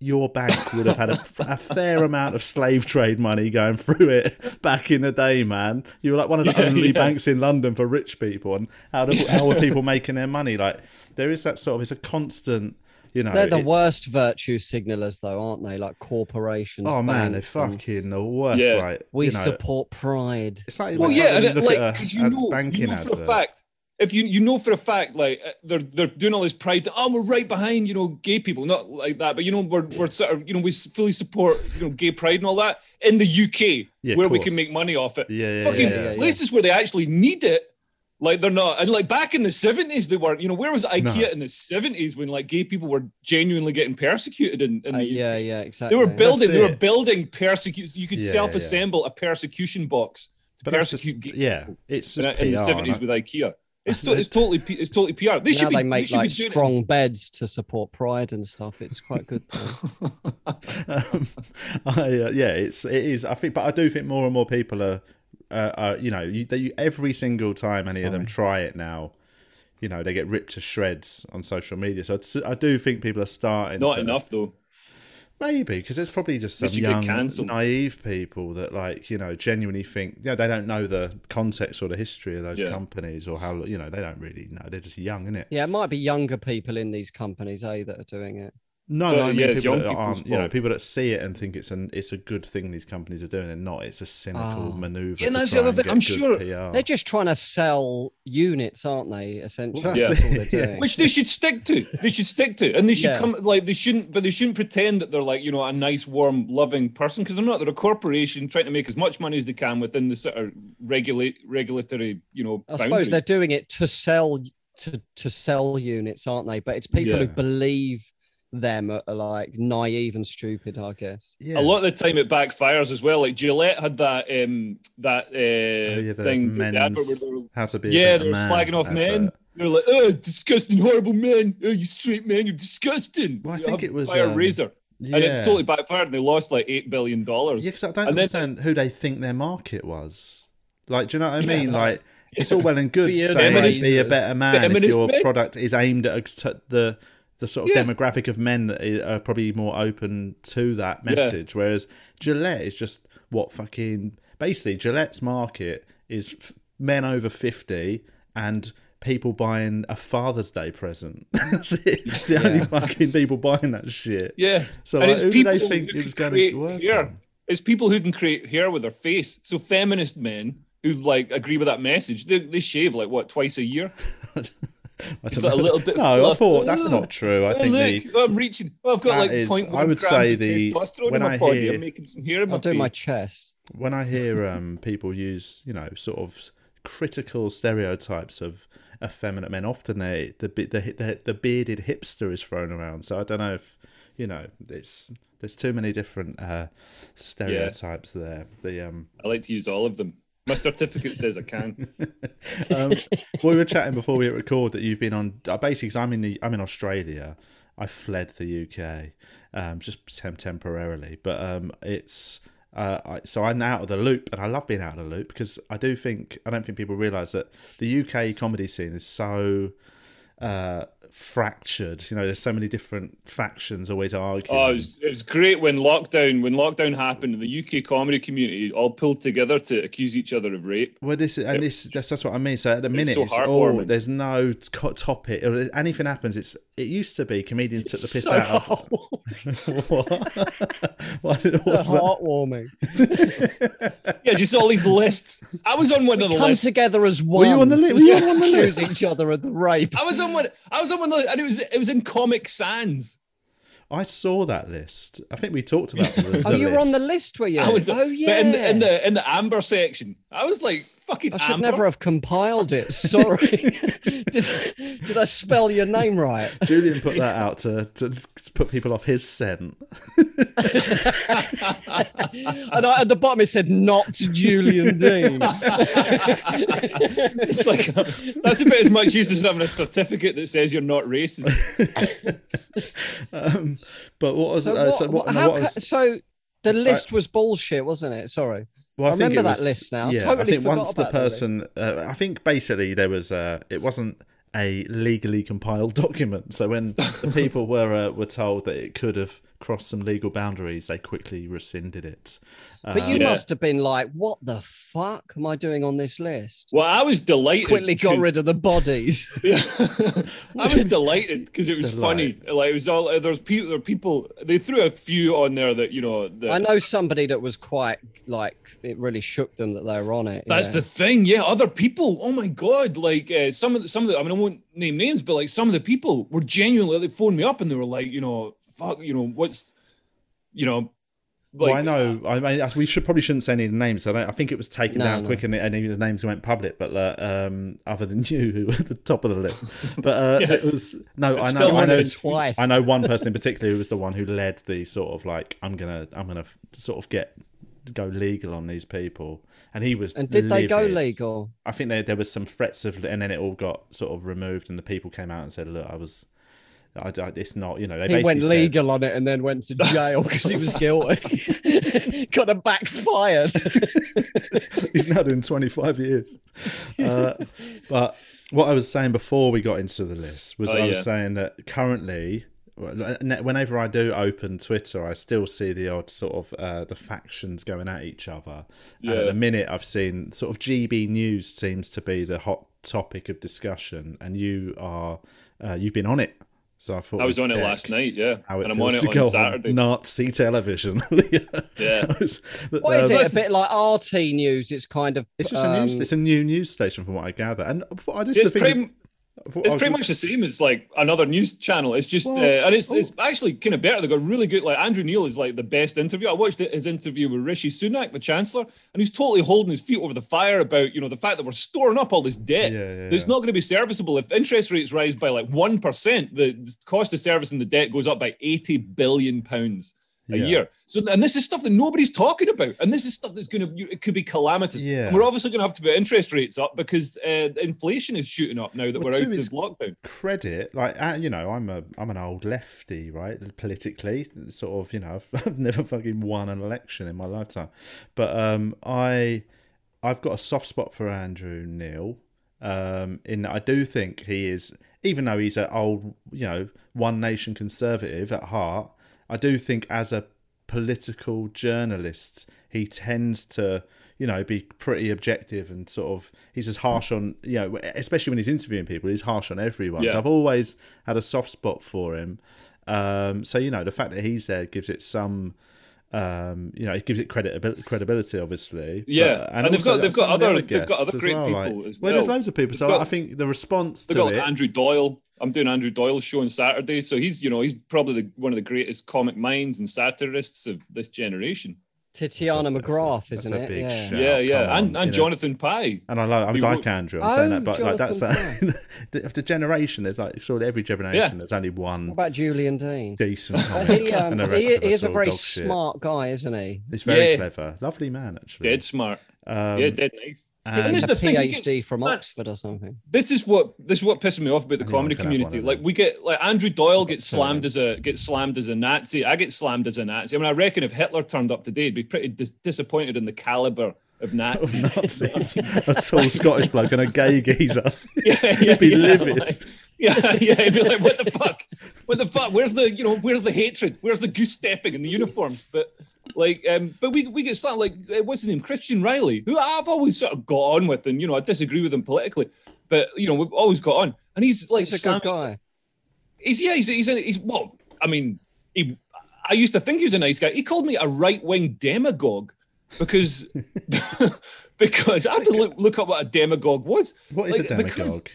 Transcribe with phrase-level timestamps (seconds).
[0.00, 4.08] your bank would have had a, a fair amount of slave trade money going through
[4.08, 5.82] it back in the day, man.
[6.02, 6.92] You were like one of the Yeah, only yeah.
[6.92, 10.56] banks in London for rich people, and how do, how were people making their money?
[10.56, 10.80] Like
[11.16, 12.76] there is that sort of it's a constant,
[13.12, 13.32] you know.
[13.32, 15.78] They're the worst virtue signalers, though, aren't they?
[15.78, 16.86] Like corporations.
[16.88, 18.60] Oh man, they're banks and fucking the worst.
[18.60, 18.74] Yeah.
[18.74, 20.62] Like We you know, support pride.
[20.68, 22.40] It's like Well, like yeah, when and you it, look like because you a know,
[22.44, 23.62] you banking know for a fact,
[23.98, 26.86] if you you know for a fact like uh, they're they're doing all this pride,
[26.96, 29.86] oh we're right behind you know gay people, not like that, but you know we're
[29.98, 32.80] we're sort of you know we fully support you know gay pride and all that
[33.00, 35.28] in the UK Yeah, where we can make money off it.
[35.30, 36.14] Yeah, yeah, Fucking yeah, yeah.
[36.14, 37.62] places where they actually need it.
[38.20, 40.36] Like they're not, and like back in the seventies, they were.
[40.36, 41.28] You know, where was IKEA No.
[41.28, 45.04] in the seventies when like gay people were genuinely getting persecuted in, in Uh, the
[45.04, 45.96] yeah, yeah, exactly.
[45.96, 46.50] They were building.
[46.50, 47.94] They were building persecute.
[47.94, 51.76] You could Yeah, self-assemble a persecution box to But that's just, persecute gay yeah, people
[51.86, 53.54] it's in, just in the seventies with IKEA.
[53.88, 55.38] It's, to, it's totally it's totally PR.
[55.38, 55.76] They now should be.
[55.76, 56.52] they they should like be doing it.
[56.52, 58.80] strong beds to support pride and stuff.
[58.80, 59.42] It's quite good.
[60.46, 61.26] um,
[61.86, 63.24] I, uh, yeah, it's it is.
[63.24, 65.00] I think, but I do think more and more people are,
[65.50, 69.12] uh, are you know, you, they, every single time any of them try it now,
[69.80, 72.04] you know, they get ripped to shreds on social media.
[72.04, 73.80] So it's, I do think people are starting.
[73.80, 74.52] Not to, enough though.
[75.40, 79.82] Maybe because there's probably just some you young, naive people that like you know genuinely
[79.84, 82.70] think, you know, they don't know the context or the history of those Yeah.
[82.70, 84.62] companies or how you know they don't really know.
[84.68, 85.48] They're just young, isn't it?
[85.50, 88.54] yeah, it might be younger people in these companies, eh, that are doing it.
[88.90, 90.70] No, So, no, I mean yeah, it's people young that people's aren't, you know, people
[90.70, 93.50] that see it and think it's an it's a good thing these companies are doing
[93.50, 93.84] and not.
[93.84, 94.76] It's a cynical Ah.
[94.76, 95.22] maneuver.
[95.22, 95.90] Yeah, that's the other thing.
[95.90, 96.72] I'm sure- PR.
[96.72, 99.32] They're just trying to sell units, aren't they?
[99.32, 100.66] Essentially, Well, that's that's all they're yeah.
[100.66, 100.80] doing.
[100.80, 101.86] Which they should stick to.
[102.00, 103.18] They should stick to, and they should Yeah.
[103.18, 106.06] come like they shouldn't, but they shouldn't pretend that they're like you know a nice,
[106.06, 107.58] warm, loving person because they're not.
[107.60, 110.36] They're a corporation trying to make as much money as they can within the sort
[110.36, 110.52] of
[110.82, 112.64] regulate regulatory, you know.
[112.70, 114.38] I suppose they're doing it to sell
[114.78, 116.60] to to sell units, aren't they?
[116.60, 118.10] But it's people who believe
[118.52, 121.34] them are, are like naive and stupid, I guess.
[121.38, 121.58] yeah.
[121.58, 123.20] A lot of the time it backfires as well.
[123.20, 126.56] Like Gillette had that um that uh Oh, yeah, thing.
[126.56, 127.88] the advert where men's they were- how to be.
[127.88, 129.30] a yeah, they're man slagging off men.
[129.54, 131.56] They're like, oh, disgusting, horrible men.
[131.64, 133.40] Oh, you straight men, you're disgusting.
[133.44, 135.16] Well, I You think it was, fire um, razor, Yeah.
[135.16, 136.06] and it totally backfired.
[136.06, 137.64] And they lost like eight billion dollars.
[137.64, 140.46] Yeah, because I don't And then- understand who they think their market was.
[140.88, 141.72] Like, do you know what I mean?
[141.72, 142.02] Like,
[142.36, 145.08] it's all well and good Be a saying feminist- be a better man if your
[145.08, 145.20] men.
[145.22, 146.98] product is aimed at a, t- the
[147.38, 147.84] the sort of Yeah.
[147.84, 151.14] demographic of men that are probably more open to that Yeah.
[151.14, 151.54] message.
[151.54, 151.86] Whereas
[152.20, 158.04] Gillette is just what fucking basically Gillette's market is f- men over fifty
[158.34, 161.26] and people buying a Father's Day present.
[161.32, 162.00] That's it.
[162.06, 164.34] It's the only fucking people buying that shit.
[164.36, 164.64] Yeah.
[164.84, 166.56] So, and like, it's who do people they think who it was can gonna create
[166.56, 167.12] work hair.
[167.46, 169.38] It's people who can create hair with their face.
[169.42, 173.56] So feminist men who like agree with that message, they, they shave like what twice
[173.58, 173.92] a year.
[175.24, 175.96] I Just a little bit.
[175.96, 177.44] No, I thought that's not true.
[177.44, 178.72] I Oh, think look, the I'm reaching.
[178.84, 181.22] Oh, I've got like is- point I one would grams say of the- testosterone when
[181.22, 181.60] in my I body.
[181.60, 183.52] hear- I'm making some hair in my I'll do my chest.
[183.72, 186.50] when I hear um, people use, you know, sort of
[186.84, 188.66] critical stereotypes of
[189.04, 193.04] effeminate men, often they the the the, the bearded hipster is thrown around.
[193.04, 193.78] So I don't know if
[194.16, 196.66] you know it's there's too many different uh,
[197.14, 198.46] stereotypes there.
[198.62, 200.14] The um, I like to use all of them.
[200.48, 201.92] My certificate says I can.
[202.74, 202.92] um,
[203.42, 205.40] we were chatting before we record that you've been on.
[205.46, 207.36] Uh, basically, I'm in the I'm in Australia.
[207.76, 209.12] I fled the UK,
[209.54, 212.40] um, just tem- temporarily, but um, it's.
[212.74, 215.16] Uh, I, so I'm out of the loop, and I love being out of the
[215.16, 218.94] loop because I do think I don't think people realise that the UK comedy scene
[218.94, 219.72] is so
[220.40, 222.10] uh, fractured.
[222.10, 224.58] You know, there's so many different factions always arguing.
[224.60, 228.18] Oh, it was, it was great when lockdown when lockdown happened and the UK comedy
[228.18, 230.98] community all pulled together to accuse each other of rape.
[231.00, 232.56] Well, this is, and this that's, that's what I mean.
[232.56, 235.42] So at the minute, so it's all there's no co- topic.
[235.42, 238.88] Or anything happens, it's it used to be comedians took the piss so out of.
[239.48, 239.88] heartwarming.
[239.90, 240.54] what?
[241.22, 242.02] What did- so what was that?
[242.02, 242.68] heartwarming.
[244.24, 245.42] Yeah, just all these lists.
[245.64, 246.64] I was on one of the Come lists.
[246.64, 247.48] together as Were one.
[247.48, 247.92] you on the list?
[247.94, 248.90] Were you on the accuse list?
[248.90, 249.98] each other of the rape.
[249.98, 250.46] I was on one.
[250.70, 253.18] I was on one, of the- and it was it was in Comic Sans.
[253.90, 255.22] I saw that list.
[255.30, 257.08] I think we talked about the, Oh, the you were on the list.
[257.08, 257.60] list, were you?
[257.60, 258.38] I was, oh, but yeah.
[258.40, 261.32] in the, in the in the amber section, I was like fucking.
[261.34, 261.70] I should amber.
[261.70, 262.92] never have compiled it.
[262.92, 263.46] Sorry.
[264.02, 264.44] did,
[264.76, 266.50] did I spell your name right?
[266.64, 268.10] Julian put that out to, to
[268.54, 269.76] put people off his scent.
[272.70, 275.38] And I, at the bottom it said not Julian Deane.
[277.40, 277.86] It's like
[278.42, 281.48] that's about as much use as having a certificate that says you're not racist.
[283.32, 283.76] Um,
[284.18, 286.18] but what was So, uh, what, so what, no, how what was- so
[286.62, 288.28] the So- list was bullshit, wasn't it?
[288.30, 288.66] Sorry.
[288.98, 290.08] Well, I think remember it that was- list now.
[290.08, 291.40] I Yeah, totally I think forgot once the about the list.
[291.40, 294.20] person, uh, I think basically there was, uh, it wasn't
[294.54, 296.52] a legally compiled document.
[296.52, 300.30] So when the people were uh, were told that it could have crossed some legal
[300.30, 302.38] boundaries, they quickly rescinded it.
[302.84, 303.30] But you Yeah.
[303.30, 306.70] must have been like, what the fuck am I doing on this list?
[306.72, 307.66] Well, I was delighted.
[307.66, 309.28] Quickly got 'cause- rid of the bodies.
[309.42, 309.60] Yeah.
[310.58, 312.38] I was delighted because it was funny.
[312.50, 313.68] Like it was all there's people.
[313.68, 314.30] There were people.
[314.44, 316.28] They threw a few on there that you know.
[316.28, 320.12] That, I know somebody that was quite like it really shook them that they were
[320.12, 320.44] on it.
[320.46, 320.74] That's yeah.
[320.74, 321.42] the thing, yeah.
[321.42, 324.32] Other people, oh my god, like uh, some of the, some of the, I mean,
[324.32, 326.98] I won't name names, but like some of the people were genuinely.
[326.98, 329.74] They phoned me up and they were like, you know, fuck, you know, what's,
[330.52, 330.90] you know,
[331.54, 332.20] like well, I know.
[332.28, 334.06] I mean, we should probably shouldn't say any names.
[334.06, 335.28] I, don't, I think it was taken No, down no.
[335.28, 336.78] quick, and any of the names went public.
[336.78, 339.64] But uh, um, other than you, who were at the top of the list,
[340.02, 340.52] but uh, Yeah.
[340.52, 341.38] it was no.
[341.38, 341.76] I know.
[341.78, 342.02] I know.
[342.02, 342.58] twice.
[342.58, 345.24] I know one person in particular who was the one who led the sort of
[345.24, 347.34] like I'm gonna I'm gonna sort of get
[347.94, 350.14] go legal on these people, and he was.
[350.16, 351.50] And did they go legal?
[351.64, 354.26] I think there there was some threats of, and then it all got sort of
[354.26, 356.26] removed, and the people came out and said, "Look, I was."
[356.96, 357.98] I, I- it's not, you know.
[357.98, 360.56] They He went basically said- legal on it and then went to jail because he
[360.56, 362.26] was guilty.
[362.32, 363.52] Got a backfired.
[364.92, 366.36] He's now doing 25 years.
[366.98, 367.34] Uh,
[367.88, 368.16] but
[368.50, 371.02] what I was saying before we got into the list was Oh, I was yeah.
[371.02, 372.46] saying that currently,
[372.76, 377.64] whenever I do open Twitter, I still see the odd sort of uh, the factions
[377.64, 378.64] going at each other.
[379.02, 379.22] And at Yeah.
[379.24, 383.40] the minute, I've seen sort of GB News seems to be the hot topic of
[383.40, 385.20] discussion, and you are
[385.62, 386.40] uh, you've been on it.
[386.80, 388.94] So I thought I was on it last night, yeah, How it and I'm on
[388.94, 389.72] it to on go Saturday.
[389.72, 391.02] Nazi television.
[391.76, 392.06] Yeah.
[392.08, 393.32] I was- What is um, it?
[393.32, 394.70] A bit like RT News.
[394.72, 395.26] It's kind of.
[395.38, 395.96] It's just a news.
[395.96, 397.62] um, It's a new news station, from what I gather.
[397.64, 398.97] And I just It's think pretty, it's, I
[399.56, 401.94] it's pretty much the same as like another news channel.
[401.94, 402.96] It's just, Well, uh, and it's oh.
[402.96, 404.00] it's actually kind of better.
[404.00, 404.62] They got really good.
[404.62, 406.28] Like Andrew Neil is like the best interview.
[406.28, 409.98] I watched his interview with Rishi Sunak, the Chancellor, and he's totally holding his feet
[409.98, 412.72] over the fire about you know the fact that we're storing up all this debt.
[412.72, 413.32] Yeah, yeah, That's yeah.
[413.32, 416.34] not going to be serviceable if interest rates rise by like one percent.
[416.34, 419.94] The cost of servicing the debt goes up by eighty billion pounds
[420.30, 420.44] a Yeah.
[420.46, 420.68] year.
[420.86, 423.76] So, and this is stuff that nobody's talking about, and this is stuff that's going
[423.76, 424.82] to it could be calamitous.
[424.82, 425.06] Yeah.
[425.08, 428.26] And we're obviously going to have to put interest rates up because uh, inflation is
[428.26, 429.96] shooting up now that Well, we're out of lockdown.
[430.02, 430.74] credit.
[430.74, 433.38] Like uh, you know, I'm a I'm an old lefty, right?
[433.58, 434.92] Politically, sort of.
[434.92, 437.68] You know, I've, I've never fucking won an election in my lifetime,
[438.14, 439.42] but um, I
[440.02, 442.16] I've got a soft spot for Andrew Neil.
[442.60, 447.20] Um, in I do think he is, even though he's an old, you know, one
[447.20, 448.90] nation conservative at heart.
[449.28, 450.24] I do think as a
[450.66, 453.82] political journalist, he tends to,
[454.18, 458.30] you know, be pretty objective and sort of he's as harsh on, you know, especially
[458.32, 460.02] when he's interviewing people, he's harsh on everyone.
[460.12, 462.38] So I've always had a soft spot for him.
[462.86, 465.54] Um, so you know, the fact that he's there gives it some.
[466.10, 469.00] Um, you know, it gives it credibility, credibility, obviously.
[469.00, 471.20] But- Yeah, and they've got- they've got some of the other- they've got other as
[471.20, 472.12] great well, people like- as well.
[472.14, 472.76] There's loads of people.
[472.78, 475.20] So They've got- I think the response to got it, Andrew Doyle.
[475.40, 478.52] I'm doing Andrew Doyle's show on Saturday, so he's you know he's probably the, one
[478.52, 481.76] of the greatest comic minds and satirists of this generation.
[482.14, 483.68] Titania That's a- McGrath, that's isn't a it?
[483.68, 484.08] big Yeah.
[484.10, 484.18] shout.
[484.18, 485.12] yeah, yeah, come on, and you and know.
[485.12, 486.00] Jonathan Pie.
[486.08, 487.20] And I love, I'm We like would- Andrew.
[487.20, 488.74] I'm saying Oh, that, but like that's Jonathan
[489.14, 490.02] uh, of the generation.
[490.04, 491.14] There's like surely every generation.
[491.34, 491.38] Yeah.
[491.38, 492.08] There's only one.
[492.08, 493.14] What about Julian Deane?
[493.14, 495.64] decent comic, he, um, and the rest he, he is a very dog shit.
[495.66, 496.82] smart guy, isn't he?
[496.90, 497.36] He's very Yeah.
[497.36, 498.68] clever, lovely man actually.
[498.70, 499.20] Dead smart.
[499.48, 500.52] Um, yeah, dead nice.
[500.66, 502.96] and- And this is a the thing, he PhD from man, Oxford or something.
[503.10, 505.32] This is what this is what pisses me off about the Anyone comedy can have
[505.40, 505.66] one community.
[505.66, 509.24] Like we get like Andrew Doyle gets slammed as a gets slammed as a Nazi.
[509.24, 510.36] I get slammed as a Nazi.
[510.36, 513.24] I mean, I reckon if Hitler turned up today, he'd be pretty dis- disappointed in
[513.24, 514.94] the caliber of Nazis.
[514.96, 517.90] Nazis, a tall Scottish bloke and a gay geezer.
[518.16, 519.38] yeah, yeah, He'd be yeah, livid.
[519.38, 519.62] like-
[519.98, 520.54] yeah, yeah.
[520.62, 521.62] He'd be like, "What the fuck?
[522.06, 522.52] What the fuck?
[522.52, 523.16] Where's the you know?
[523.16, 523.96] Where's the hatred?
[524.02, 525.94] Where's the goose stepping in the uniforms?" But
[526.36, 528.60] like, um, but we we get started like, uh, what's his name?
[528.60, 531.80] Christian Reilly, who I've always sort of got on with, and you know, I disagree
[531.80, 532.48] with him politically,
[532.88, 535.58] but you know, we've always got on, and he's like, He's a good guy.
[536.38, 537.76] He's yeah, he's he's a, he's well.
[538.02, 538.40] I mean,
[538.74, 538.96] he.
[539.50, 540.50] I used to think he was a nice guy.
[540.50, 542.52] He called me a right wing demagogue
[542.98, 543.46] because
[544.78, 547.14] because I had to look look up what a demagogue was.
[547.32, 548.26] What is Like, a demagogue?